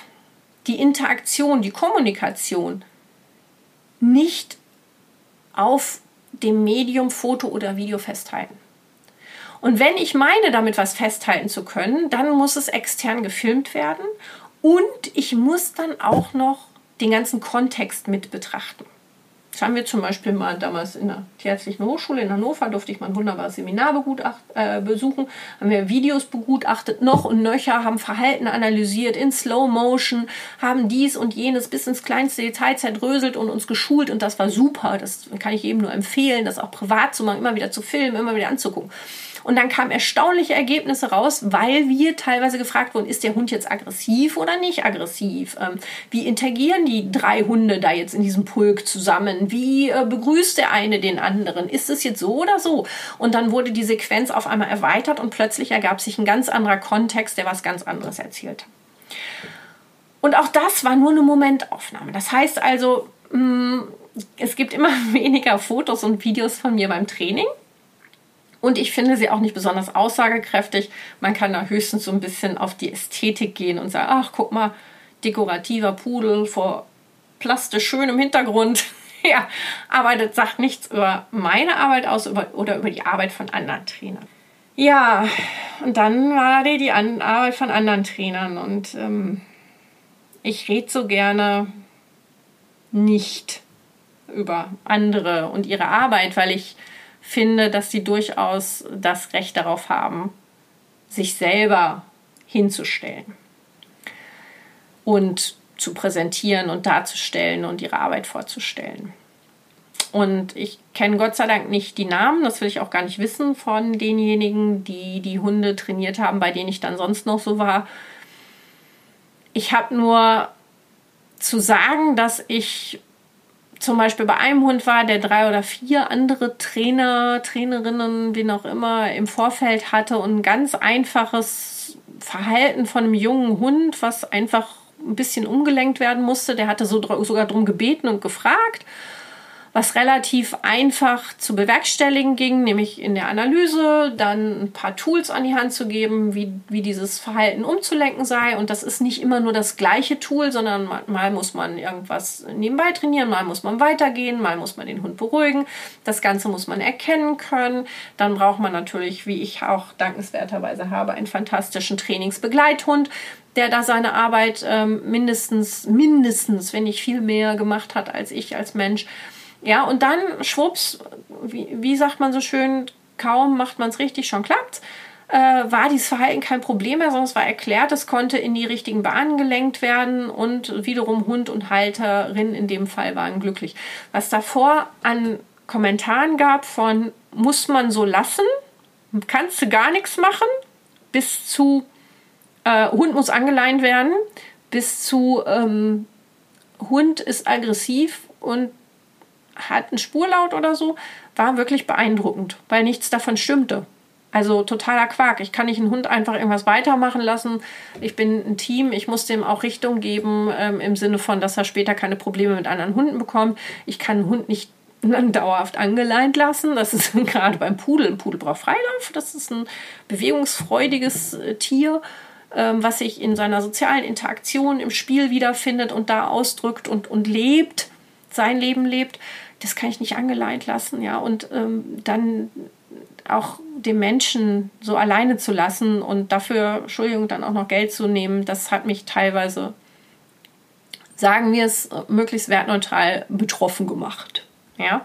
die 0.66 0.80
Interaktion, 0.80 1.62
die 1.62 1.70
Kommunikation 1.70 2.84
nicht 4.01 4.59
auf 5.59 6.01
dem 6.33 6.65
Medium 6.65 7.11
Foto 7.11 7.49
oder 7.49 7.77
Video 7.77 7.99
festhalten. 7.99 8.57
Und 9.61 9.81
wenn 9.81 9.97
ich 9.97 10.15
meine, 10.15 10.53
damit 10.53 10.79
was 10.79 10.95
festhalten 10.95 11.49
zu 11.49 11.65
können, 11.65 12.11
dann 12.11 12.31
muss 12.31 12.57
es 12.57 12.69
extern 12.69 13.23
gefilmt 13.23 13.75
werden 13.75 14.05
und 14.63 15.11
ich 15.15 15.35
muss 15.35 15.73
dann 15.73 16.01
auch 16.01 16.33
noch 16.33 16.69
den 17.01 17.11
ganzen 17.11 17.41
Kontext 17.41 18.09
mit 18.09 18.31
betrachten. 18.31 18.85
Das 19.59 19.67
haben 19.67 19.75
wir 19.75 19.85
zum 19.85 20.03
Beispiel 20.03 20.33
mal 20.33 20.57
damals 20.57 20.95
in 20.95 21.09
der 21.09 21.25
Tierärztlichen 21.39 21.85
Hochschule 21.85 22.23
in 22.23 22.31
Hannover, 22.31 22.69
durfte 22.69 22.93
ich 22.93 23.01
mal 23.01 23.07
ein 23.07 23.17
wunderbares 23.17 23.57
Seminar 23.57 24.05
äh, 24.55 24.81
besuchen, 24.81 25.27
haben 25.59 25.71
wir 25.71 25.89
Videos 25.89 26.27
begutachtet, 26.27 27.03
noch 27.03 27.25
und 27.25 27.43
nöcher, 27.43 27.83
haben 27.83 27.99
Verhalten 27.99 28.47
analysiert 28.47 29.17
in 29.17 29.33
Slow 29.33 29.69
Motion, 29.69 30.29
haben 30.63 30.89
dies 30.89 31.17
und 31.17 31.35
jenes 31.35 31.67
bis 31.67 31.89
ins 31.89 32.05
kleinste 32.05 32.43
Detail 32.43 32.77
zerdröselt 32.77 33.37
und 33.37 33.51
uns 33.51 33.67
geschult 33.67 34.11
und 34.11 34.23
das 34.23 34.39
war 34.39 34.49
super. 34.49 34.97
Das 34.97 35.29
kann 35.41 35.53
ich 35.53 35.65
jedem 35.65 35.81
nur 35.81 35.93
empfehlen, 35.93 36.45
das 36.45 36.61
auch 36.61 36.71
privat 36.71 37.17
zu 37.17 37.25
machen, 37.25 37.39
immer 37.39 37.57
wieder 37.57 37.73
zu 37.73 37.83
filmen, 37.83 38.15
immer 38.15 38.37
wieder 38.37 38.51
anzugucken. 38.51 38.93
Und 39.49 39.57
dann 39.57 39.70
kamen 39.70 39.90
erstaunliche 39.90 40.53
Ergebnisse 40.53 41.11
raus, 41.11 41.40
weil 41.46 41.88
wir 41.88 42.16
teilweise 42.16 42.59
gefragt 42.59 42.94
wurden, 42.94 43.07
ist 43.07 43.24
der 43.24 43.34
Hund 43.34 43.51
jetzt 43.51 43.72
aggressiv 43.72 44.36
oder 44.36 44.59
nicht 44.59 44.84
aggressiv? 44.84 45.57
Ähm, 45.59 45.78
wie 46.11 46.26
interagieren 46.26 46.84
die 46.84 47.11
drei 47.11 47.40
Hunde 47.40 47.80
da 47.80 47.90
jetzt 47.90 48.12
in 48.12 48.20
diesem 48.20 48.44
Pulk 48.44 48.86
zusammen? 48.86 49.51
Wie 49.51 49.88
äh, 49.88 50.05
begrüßt 50.05 50.59
der 50.59 50.70
eine 50.70 51.01
den 51.01 51.18
anderen? 51.18 51.70
Ist 51.70 51.88
es 51.88 52.05
jetzt 52.05 52.20
so 52.20 52.42
oder 52.42 52.59
so? 52.59 52.86
Und 53.16 53.34
dann 53.34 53.51
wurde 53.51 53.72
die 53.72 53.84
Sequenz 53.84 54.30
auf 54.30 54.46
einmal 54.46 54.68
erweitert 54.68 55.18
und 55.18 55.30
plötzlich 55.30 55.70
ergab 55.70 56.03
sich 56.03 56.18
ein 56.18 56.26
ganz 56.26 56.51
anderer 56.51 56.76
Kontext, 56.76 57.38
der 57.38 57.46
was 57.46 57.62
ganz 57.62 57.84
anderes 57.84 58.18
erzählt. 58.18 58.66
Und 60.20 60.36
auch 60.36 60.49
das 60.49 60.84
war 60.84 60.94
nur 60.94 61.12
eine 61.12 61.22
Momentaufnahme. 61.22 62.12
Das 62.12 62.32
heißt 62.32 62.62
also, 62.62 63.09
mm, 63.32 63.78
es 64.36 64.57
gibt 64.57 64.74
immer 64.74 64.90
weniger 65.12 65.59
Fotos 65.59 66.05
und 66.05 66.22
Videos 66.22 66.59
von 66.59 66.74
mir 66.74 66.88
beim 66.88 67.07
Training. 67.07 67.46
Und 68.61 68.77
ich 68.77 68.93
finde 68.93 69.17
sie 69.17 69.31
auch 69.31 69.41
nicht 69.41 69.55
besonders 69.55 69.95
aussagekräftig. 69.95 70.91
Man 71.21 71.33
kann 71.33 71.53
da 71.53 71.67
höchstens 71.67 72.05
so 72.05 72.11
ein 72.11 72.21
bisschen 72.21 72.59
auf 72.59 72.77
die 72.77 72.93
Ästhetik 72.93 73.55
gehen 73.55 73.79
und 73.79 73.91
sagen, 73.91 74.09
ach, 74.11 74.33
guck 74.33 74.51
mal, 74.51 74.73
dekorativer 75.25 75.93
Pudel 75.93 76.47
vor 76.47 76.87
plastisch 77.39 77.89
schönem 77.89 78.19
Hintergrund. 78.19 78.85
ja, 79.23 79.49
aber 79.89 80.17
das 80.17 80.35
sagt 80.35 80.59
nichts 80.59 80.89
über 80.89 81.27
meine 81.31 81.77
Arbeit 81.77 82.07
aus 82.07 82.27
oder 82.27 82.77
über 82.77 82.91
die 82.91 83.03
Arbeit 83.03 83.33
von 83.33 83.49
anderen 83.51 83.87
Trainern. 83.87 84.27
Ja, 84.75 85.29
und 85.85 85.97
dann 85.97 86.31
war 86.37 86.63
die, 86.63 86.79
die 86.79 86.93
Arbeit 86.93 87.55
von 87.55 87.71
anderen 87.71 88.05
Trainern 88.05 88.59
und 88.59 88.95
ähm, 88.95 89.41
ich 90.43 90.69
rede 90.69 90.89
so 90.89 91.09
gerne 91.09 91.67
nicht 92.93 93.61
über 94.33 94.71
andere 94.85 95.49
und 95.49 95.67
ihre 95.67 95.87
Arbeit, 95.87 96.37
weil 96.37 96.53
ich 96.53 96.77
finde, 97.29 97.68
dass 97.68 97.91
sie 97.91 98.03
durchaus 98.03 98.87
das 98.91 99.35
Recht 99.35 99.55
darauf 99.59 99.91
haben, 99.91 100.33
sich 101.11 101.35
selber 101.35 102.03
hinzustellen 102.47 103.37
und 105.05 105.55
zu 105.76 105.93
präsentieren 105.93 106.70
und 106.70 106.87
darzustellen 106.87 107.66
und 107.66 107.83
ihre 107.83 107.99
Arbeit 107.99 108.26
vorzustellen. 108.26 109.12
Und 110.11 110.57
ich 110.57 110.79
kenne 110.95 111.18
Gott 111.18 111.37
sei 111.37 111.47
Dank 111.47 111.68
nicht 111.68 111.99
die 111.99 112.07
Namen, 112.07 112.45
das 112.45 112.62
will 112.62 112.68
ich 112.68 112.81
auch 112.81 112.89
gar 112.89 113.03
nicht 113.03 113.18
wissen 113.18 113.55
von 113.55 113.99
denjenigen, 113.99 114.83
die 114.85 115.20
die 115.20 115.39
Hunde 115.39 115.76
trainiert 115.76 116.18
haben, 116.18 116.41
bei 116.41 116.51
denen 116.51 116.70
ich 116.70 116.81
dann 116.81 116.97
sonst 116.97 117.26
noch 117.26 117.41
so 117.41 117.59
war. 117.59 117.87
Ich 119.53 119.74
habe 119.74 119.95
nur 119.95 120.49
zu 121.39 121.61
sagen, 121.61 122.16
dass 122.16 122.43
ich 122.49 123.01
zum 123.79 123.99
Beispiel 123.99 124.26
bei 124.26 124.37
einem 124.37 124.62
Hund 124.62 124.87
war, 124.87 125.05
der 125.05 125.18
drei 125.18 125.49
oder 125.49 125.62
vier 125.62 126.11
andere 126.11 126.59
Trainer, 126.59 127.43
Trainerinnen, 127.43 128.35
wie 128.35 128.51
auch 128.51 128.64
immer, 128.64 129.12
im 129.12 129.26
Vorfeld 129.26 129.93
hatte 129.93 130.18
und 130.18 130.37
ein 130.37 130.43
ganz 130.43 130.74
einfaches 130.74 131.99
Verhalten 132.20 132.87
von 132.87 133.05
einem 133.05 133.14
jungen 133.14 133.61
Hund, 133.61 134.03
was 134.03 134.31
einfach 134.31 134.68
ein 135.01 135.14
bisschen 135.14 135.47
umgelenkt 135.47 136.01
werden 136.01 136.24
musste. 136.24 136.57
Der 136.57 136.66
hatte 136.66 136.87
so, 136.87 137.01
sogar 137.24 137.47
darum 137.47 137.64
gebeten 137.64 138.09
und 138.09 138.20
gefragt 138.20 138.85
was 139.79 139.95
relativ 139.95 140.57
einfach 140.62 141.39
zu 141.39 141.55
bewerkstelligen 141.55 142.35
ging, 142.35 142.64
nämlich 142.64 143.01
in 143.01 143.14
der 143.14 143.29
Analyse 143.29 144.12
dann 144.16 144.62
ein 144.62 144.72
paar 144.72 144.97
Tools 144.97 145.31
an 145.31 145.45
die 145.45 145.55
Hand 145.55 145.72
zu 145.72 145.87
geben, 145.87 146.35
wie, 146.35 146.53
wie 146.68 146.83
dieses 146.83 147.20
Verhalten 147.20 147.64
umzulenken 147.64 148.24
sei. 148.24 148.57
Und 148.57 148.70
das 148.70 148.83
ist 148.83 149.01
nicht 149.01 149.22
immer 149.22 149.39
nur 149.39 149.53
das 149.53 149.76
gleiche 149.76 150.18
Tool, 150.18 150.51
sondern 150.51 150.89
mal, 151.07 151.31
muss 151.31 151.55
man 151.55 151.79
irgendwas 151.79 152.45
nebenbei 152.57 152.91
trainieren, 152.91 153.29
mal 153.29 153.45
muss 153.45 153.62
man 153.62 153.79
weitergehen, 153.79 154.43
mal 154.43 154.57
muss 154.57 154.76
man 154.76 154.89
den 154.89 155.05
Hund 155.05 155.16
beruhigen. 155.16 155.64
Das 156.03 156.22
Ganze 156.22 156.49
muss 156.49 156.66
man 156.66 156.81
erkennen 156.81 157.37
können. 157.37 157.87
Dann 158.16 158.35
braucht 158.35 158.59
man 158.59 158.72
natürlich, 158.72 159.29
wie 159.29 159.43
ich 159.43 159.62
auch 159.62 159.93
dankenswerterweise 159.97 160.91
habe, 160.91 161.12
einen 161.12 161.29
fantastischen 161.29 161.97
Trainingsbegleithund, 161.97 163.11
der 163.55 163.68
da 163.68 163.85
seine 163.85 164.14
Arbeit 164.14 164.66
ähm, 164.68 165.09
mindestens, 165.09 165.87
mindestens, 165.87 166.72
wenn 166.72 166.83
nicht 166.83 167.01
viel 167.01 167.20
mehr 167.20 167.55
gemacht 167.55 167.95
hat 167.95 168.12
als 168.12 168.33
ich 168.33 168.57
als 168.57 168.74
Mensch. 168.74 169.07
Ja, 169.63 169.85
und 169.85 170.03
dann 170.03 170.21
schwupps, 170.43 170.99
wie, 171.43 171.69
wie 171.73 171.97
sagt 171.97 172.21
man 172.21 172.33
so 172.33 172.41
schön, 172.41 172.87
kaum 173.17 173.57
macht 173.57 173.79
man 173.79 173.89
es 173.89 173.99
richtig, 173.99 174.29
schon 174.29 174.43
klappt. 174.43 174.81
Äh, 175.29 175.37
war 175.37 175.91
dieses 175.91 176.09
Verhalten 176.09 176.41
kein 176.41 176.63
Problem 176.63 177.01
mehr, 177.01 177.11
sondern 177.11 177.25
es 177.25 177.35
war 177.35 177.45
erklärt, 177.45 177.93
es 177.93 178.07
konnte 178.07 178.39
in 178.39 178.55
die 178.55 178.65
richtigen 178.65 179.03
Bahnen 179.03 179.37
gelenkt 179.37 179.83
werden 179.83 180.31
und 180.31 180.87
wiederum 180.87 181.27
Hund 181.27 181.51
und 181.51 181.69
Halterin 181.69 182.55
in 182.55 182.67
dem 182.67 182.87
Fall 182.87 183.15
waren 183.15 183.39
glücklich. 183.41 183.75
Was 184.13 184.31
davor 184.31 184.89
an 185.03 185.39
Kommentaren 185.67 186.39
gab 186.39 186.65
von 186.65 187.13
muss 187.33 187.69
man 187.69 187.91
so 187.91 188.07
lassen, 188.07 188.45
kannst 189.27 189.61
du 189.61 189.69
gar 189.69 189.91
nichts 189.91 190.17
machen, 190.17 190.47
bis 191.13 191.47
zu 191.47 191.85
äh, 192.65 192.91
Hund 192.91 193.13
muss 193.13 193.29
angeleint 193.29 193.83
werden, 193.83 194.13
bis 194.71 195.05
zu 195.05 195.43
ähm, 195.47 196.07
Hund 196.81 197.21
ist 197.21 197.47
aggressiv 197.47 198.23
und 198.41 198.71
hat 199.59 199.93
einen 199.93 199.99
Spurlaut 199.99 200.55
oder 200.55 200.75
so, 200.75 200.97
war 201.37 201.57
wirklich 201.57 201.87
beeindruckend, 201.87 202.57
weil 202.69 202.85
nichts 202.85 203.11
davon 203.11 203.37
stimmte. 203.37 203.87
Also 204.31 204.63
totaler 204.63 205.07
Quark. 205.07 205.41
Ich 205.41 205.53
kann 205.53 205.67
nicht 205.67 205.81
einen 205.81 205.91
Hund 205.91 206.07
einfach 206.07 206.35
irgendwas 206.35 206.67
weitermachen 206.67 207.21
lassen. 207.21 207.61
Ich 208.01 208.15
bin 208.15 208.45
ein 208.47 208.57
Team. 208.59 208.93
Ich 208.93 209.09
muss 209.09 209.25
dem 209.25 209.43
auch 209.43 209.63
Richtung 209.63 210.01
geben 210.01 210.51
ähm, 210.57 210.81
im 210.81 210.97
Sinne 210.97 211.19
von, 211.19 211.41
dass 211.41 211.57
er 211.57 211.65
später 211.65 211.95
keine 211.95 212.17
Probleme 212.17 212.55
mit 212.55 212.67
anderen 212.67 212.95
Hunden 212.95 213.19
bekommt. 213.19 213.59
Ich 213.87 213.99
kann 213.99 214.19
einen 214.19 214.29
Hund 214.29 214.49
nicht 214.49 214.71
dauerhaft 215.03 215.79
angeleint 215.79 216.37
lassen. 216.37 216.77
Das 216.77 216.93
ist 216.93 217.13
gerade 217.27 217.57
beim 217.57 217.79
Pudel. 217.79 218.07
Ein 218.07 218.19
Pudel 218.19 218.39
braucht 218.39 218.61
Freilauf. 218.61 219.11
Das 219.15 219.35
ist 219.35 219.51
ein 219.51 219.67
bewegungsfreudiges 220.09 221.35
äh, 221.35 221.55
Tier, 221.55 222.03
ähm, 222.55 222.83
was 222.83 222.99
sich 222.99 223.23
in 223.23 223.35
seiner 223.35 223.63
sozialen 223.63 224.05
Interaktion 224.05 224.79
im 224.79 224.91
Spiel 224.91 225.31
wiederfindet 225.31 225.91
und 225.91 226.11
da 226.11 226.27
ausdrückt 226.27 226.87
und, 226.87 227.11
und 227.11 227.27
lebt, 227.27 227.89
sein 228.31 228.61
Leben 228.61 228.85
lebt 228.85 229.19
das 229.61 229.75
kann 229.75 229.91
ich 229.91 230.01
nicht 230.01 230.17
angeleint 230.17 230.67
lassen, 230.67 231.03
ja, 231.03 231.19
und 231.19 231.49
ähm, 231.53 232.03
dann 232.05 232.51
auch 233.29 233.61
den 233.77 233.99
Menschen 233.99 234.71
so 234.81 234.97
alleine 234.97 235.37
zu 235.37 235.53
lassen 235.53 236.03
und 236.03 236.33
dafür, 236.33 236.81
Entschuldigung, 236.83 237.29
dann 237.29 237.45
auch 237.45 237.53
noch 237.53 237.69
Geld 237.69 237.93
zu 237.93 238.09
nehmen, 238.09 238.45
das 238.45 238.71
hat 238.71 238.87
mich 238.87 239.05
teilweise, 239.05 239.75
sagen 241.17 241.53
wir 241.53 241.65
es, 241.65 241.91
möglichst 242.09 242.49
wertneutral 242.49 243.27
betroffen 243.29 243.87
gemacht, 243.87 244.47
ja. 244.77 245.05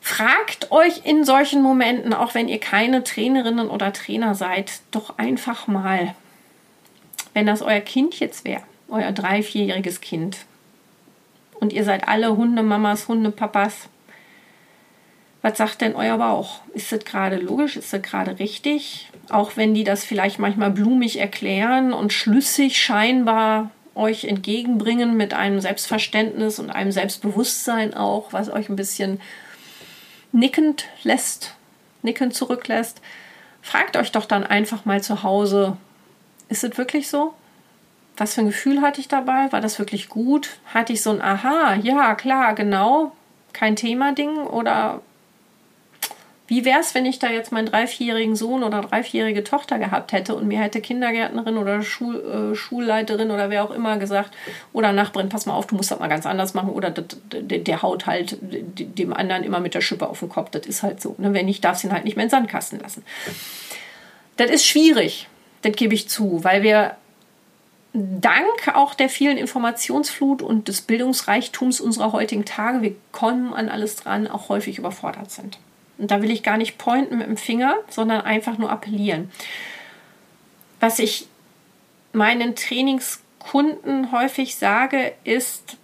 Fragt 0.00 0.70
euch 0.70 1.04
in 1.04 1.24
solchen 1.24 1.62
Momenten, 1.62 2.14
auch 2.14 2.34
wenn 2.34 2.48
ihr 2.48 2.60
keine 2.60 3.02
Trainerinnen 3.02 3.68
oder 3.68 3.92
Trainer 3.92 4.36
seid, 4.36 4.80
doch 4.92 5.18
einfach 5.18 5.66
mal, 5.66 6.14
wenn 7.34 7.46
das 7.46 7.60
euer 7.60 7.80
Kind 7.80 8.20
jetzt 8.20 8.44
wäre, 8.44 8.62
euer 8.88 9.10
drei-, 9.10 9.42
vierjähriges 9.42 10.00
Kind, 10.00 10.38
und 11.60 11.72
ihr 11.72 11.84
seid 11.84 12.08
alle 12.08 12.36
Hundemamas, 12.36 13.08
Hundepapas. 13.08 13.88
Was 15.42 15.58
sagt 15.58 15.80
denn 15.80 15.94
euer 15.94 16.18
Bauch? 16.18 16.60
Ist 16.74 16.90
das 16.90 17.04
gerade 17.04 17.36
logisch? 17.36 17.76
Ist 17.76 17.92
das 17.92 18.02
gerade 18.02 18.38
richtig? 18.38 19.10
Auch 19.28 19.56
wenn 19.56 19.74
die 19.74 19.84
das 19.84 20.04
vielleicht 20.04 20.38
manchmal 20.38 20.70
blumig 20.70 21.18
erklären 21.18 21.92
und 21.92 22.12
schlüssig 22.12 22.82
scheinbar 22.82 23.70
euch 23.94 24.24
entgegenbringen 24.24 25.16
mit 25.16 25.34
einem 25.34 25.60
Selbstverständnis 25.60 26.58
und 26.58 26.70
einem 26.70 26.92
Selbstbewusstsein 26.92 27.94
auch, 27.94 28.32
was 28.32 28.50
euch 28.50 28.68
ein 28.68 28.76
bisschen 28.76 29.20
nickend 30.32 30.86
lässt, 31.02 31.54
nickend 32.02 32.34
zurücklässt. 32.34 33.00
Fragt 33.62 33.96
euch 33.96 34.12
doch 34.12 34.26
dann 34.26 34.44
einfach 34.44 34.84
mal 34.84 35.02
zu 35.02 35.22
Hause, 35.22 35.76
ist 36.48 36.62
es 36.62 36.76
wirklich 36.76 37.08
so? 37.08 37.34
Was 38.16 38.34
für 38.34 38.40
ein 38.40 38.46
Gefühl 38.46 38.80
hatte 38.80 39.00
ich 39.00 39.08
dabei? 39.08 39.50
War 39.52 39.60
das 39.60 39.78
wirklich 39.78 40.08
gut? 40.08 40.58
Hatte 40.72 40.92
ich 40.92 41.02
so 41.02 41.10
ein 41.10 41.20
Aha, 41.20 41.74
ja, 41.82 42.14
klar, 42.14 42.54
genau, 42.54 43.12
kein 43.52 43.76
Thema-Ding? 43.76 44.38
Oder 44.38 45.02
wie 46.48 46.64
wäre 46.64 46.78
es, 46.78 46.94
wenn 46.94 47.06
ich 47.06 47.18
da 47.18 47.28
jetzt 47.28 47.50
meinen 47.50 47.66
drei-, 47.66 47.88
vierjährigen 47.88 48.36
Sohn 48.36 48.62
oder 48.62 48.82
drei-, 48.82 49.02
vierjährige 49.02 49.42
Tochter 49.42 49.78
gehabt 49.78 50.12
hätte 50.12 50.34
und 50.36 50.46
mir 50.46 50.60
hätte 50.60 50.80
Kindergärtnerin 50.80 51.58
oder 51.58 51.82
Schul, 51.82 52.52
äh, 52.52 52.54
Schulleiterin 52.54 53.30
oder 53.30 53.50
wer 53.50 53.64
auch 53.64 53.72
immer 53.72 53.98
gesagt, 53.98 54.30
oder 54.72 54.92
Nachbarin, 54.92 55.28
pass 55.28 55.46
mal 55.46 55.54
auf, 55.54 55.66
du 55.66 55.74
musst 55.74 55.90
das 55.90 55.98
mal 55.98 56.08
ganz 56.08 56.24
anders 56.24 56.54
machen, 56.54 56.70
oder 56.70 56.90
der, 56.90 57.58
der 57.58 57.82
haut 57.82 58.06
halt 58.06 58.38
dem 58.40 59.12
anderen 59.12 59.42
immer 59.42 59.58
mit 59.58 59.74
der 59.74 59.80
Schippe 59.80 60.08
auf 60.08 60.20
den 60.20 60.28
Kopf, 60.28 60.50
das 60.50 60.66
ist 60.66 60.82
halt 60.84 61.02
so. 61.02 61.16
Ne? 61.18 61.34
Wenn 61.34 61.46
nicht, 61.46 61.64
darfst 61.64 61.82
du 61.82 61.88
ihn 61.88 61.92
halt 61.92 62.04
nicht 62.04 62.16
mehr 62.16 62.24
in 62.24 62.28
den 62.28 62.36
Sandkasten 62.38 62.78
lassen. 62.78 63.04
Das 64.36 64.50
ist 64.50 64.64
schwierig, 64.64 65.28
das 65.62 65.72
gebe 65.72 65.94
ich 65.94 66.08
zu, 66.08 66.44
weil 66.44 66.62
wir 66.62 66.96
dank 67.96 68.74
auch 68.74 68.94
der 68.94 69.08
vielen 69.08 69.38
Informationsflut 69.38 70.42
und 70.42 70.68
des 70.68 70.82
Bildungsreichtums 70.82 71.80
unserer 71.80 72.12
heutigen 72.12 72.44
Tage, 72.44 72.82
wir 72.82 72.94
kommen 73.10 73.54
an 73.54 73.70
alles 73.70 73.96
dran, 73.96 74.28
auch 74.28 74.50
häufig 74.50 74.76
überfordert 74.78 75.30
sind. 75.30 75.58
Und 75.98 76.10
da 76.10 76.20
will 76.20 76.30
ich 76.30 76.42
gar 76.42 76.58
nicht 76.58 76.76
pointen 76.76 77.16
mit 77.18 77.26
dem 77.26 77.38
Finger, 77.38 77.76
sondern 77.88 78.20
einfach 78.20 78.58
nur 78.58 78.70
appellieren. 78.70 79.30
Was 80.78 80.98
ich 80.98 81.26
meinen 82.12 82.54
Trainingskunden 82.54 84.12
häufig 84.12 84.56
sage, 84.56 85.14
ist, 85.24 85.78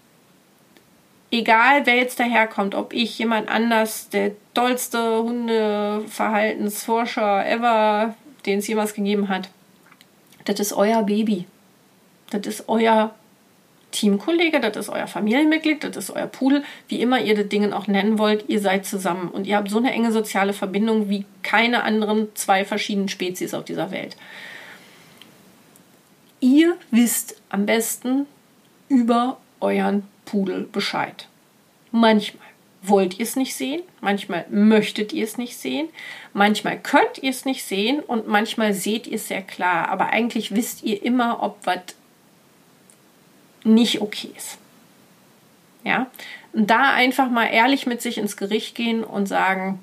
egal 1.30 1.86
wer 1.86 1.96
jetzt 1.96 2.20
daherkommt, 2.20 2.74
ob 2.74 2.92
ich 2.92 3.18
jemand 3.18 3.48
anders, 3.48 4.10
der 4.10 4.32
tollste 4.52 5.22
Hundeverhaltensforscher 5.22 7.46
ever, 7.46 8.14
den 8.44 8.58
es 8.58 8.68
jemals 8.68 8.92
gegeben 8.92 9.30
hat, 9.30 9.48
das 10.44 10.60
ist 10.60 10.74
euer 10.74 11.04
Baby. 11.04 11.46
Das 12.32 12.46
ist 12.46 12.68
euer 12.68 13.14
Teamkollege, 13.92 14.58
das 14.60 14.76
ist 14.76 14.88
euer 14.88 15.06
Familienmitglied, 15.06 15.84
das 15.84 15.96
ist 15.96 16.10
euer 16.10 16.26
Pudel, 16.26 16.64
wie 16.88 17.00
immer 17.00 17.20
ihr 17.20 17.36
das 17.36 17.48
Ding 17.48 17.72
auch 17.72 17.86
nennen 17.86 18.18
wollt, 18.18 18.48
ihr 18.48 18.60
seid 18.60 18.86
zusammen 18.86 19.28
und 19.28 19.46
ihr 19.46 19.56
habt 19.56 19.70
so 19.70 19.78
eine 19.78 19.92
enge 19.92 20.10
soziale 20.10 20.52
Verbindung 20.52 21.08
wie 21.08 21.24
keine 21.42 21.84
anderen 21.84 22.28
zwei 22.34 22.64
verschiedenen 22.64 23.08
Spezies 23.08 23.54
auf 23.54 23.64
dieser 23.64 23.90
Welt. 23.90 24.16
Ihr 26.40 26.76
wisst 26.90 27.40
am 27.50 27.66
besten 27.66 28.26
über 28.88 29.36
euren 29.60 30.02
Pudel 30.24 30.66
Bescheid. 30.72 31.28
Manchmal 31.92 32.46
wollt 32.82 33.18
ihr 33.20 33.24
es 33.24 33.36
nicht 33.36 33.54
sehen, 33.54 33.82
manchmal 34.00 34.44
möchtet 34.50 35.12
ihr 35.12 35.22
es 35.22 35.38
nicht 35.38 35.56
sehen, 35.56 35.88
manchmal 36.32 36.80
könnt 36.80 37.18
ihr 37.22 37.30
es 37.30 37.44
nicht 37.44 37.62
sehen 37.64 38.00
und 38.00 38.26
manchmal 38.26 38.74
seht 38.74 39.06
ihr 39.06 39.16
es 39.16 39.28
sehr 39.28 39.42
klar, 39.42 39.88
aber 39.88 40.08
eigentlich 40.08 40.54
wisst 40.56 40.82
ihr 40.82 41.00
immer, 41.04 41.42
ob 41.42 41.58
was 41.64 41.94
nicht 43.64 44.00
okay 44.00 44.30
ist. 44.36 44.58
Ja, 45.84 46.10
und 46.52 46.70
da 46.70 46.92
einfach 46.92 47.30
mal 47.30 47.46
ehrlich 47.46 47.86
mit 47.86 48.02
sich 48.02 48.18
ins 48.18 48.36
Gericht 48.36 48.74
gehen 48.74 49.02
und 49.02 49.26
sagen, 49.26 49.80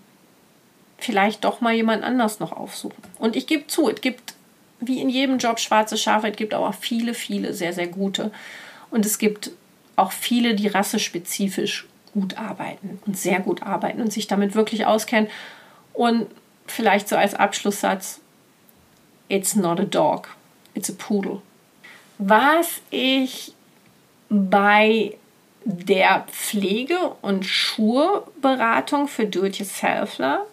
vielleicht 0.98 1.44
doch 1.44 1.62
mal 1.62 1.74
jemand 1.74 2.04
anders 2.04 2.40
noch 2.40 2.52
aufsuchen. 2.52 3.04
Und 3.18 3.36
ich 3.36 3.48
gebe 3.48 3.68
zu, 3.68 3.90
es 3.90 4.02
gibt 4.02 4.34
wie 4.80 5.02
in 5.02 5.10
jedem 5.10 5.38
Job 5.38 5.60
schwarze 5.60 5.98
Schafe, 5.98 6.30
es 6.30 6.38
gibt 6.38 6.54
aber 6.54 6.74
viele, 6.74 7.14
viele 7.14 7.54
sehr, 7.54 7.74
sehr 7.74 7.88
gute. 7.88 8.32
Und 8.92 9.06
es 9.06 9.18
gibt 9.18 9.52
auch 9.96 10.12
viele, 10.12 10.56
die 10.56 10.68
rassespezifisch 10.68 11.88
gut 12.14 12.38
arbeiten 12.38 13.00
und 13.06 13.18
sehr 13.18 13.40
gut 13.40 13.62
arbeiten 13.64 14.02
und 14.02 14.14
sich 14.14 14.28
damit 14.28 14.56
wirklich 14.56 14.86
auskennen. 14.86 15.30
Und 15.94 16.28
vielleicht 16.66 17.10
so 17.10 17.18
als 17.18 17.36
Abschlusssatz, 17.36 18.22
it's 19.28 19.56
not 19.56 19.80
a 19.80 19.86
dog, 19.86 20.30
it's 20.74 20.90
a 20.90 20.94
poodle. 20.98 21.42
Was 22.18 22.82
ich 22.90 23.54
bei 24.30 25.18
der 25.66 26.26
Pflege- 26.32 27.16
und 27.22 27.46
Schuhberatung 27.46 29.08
für 29.08 29.26
Do-it-yourselfler 29.26 30.46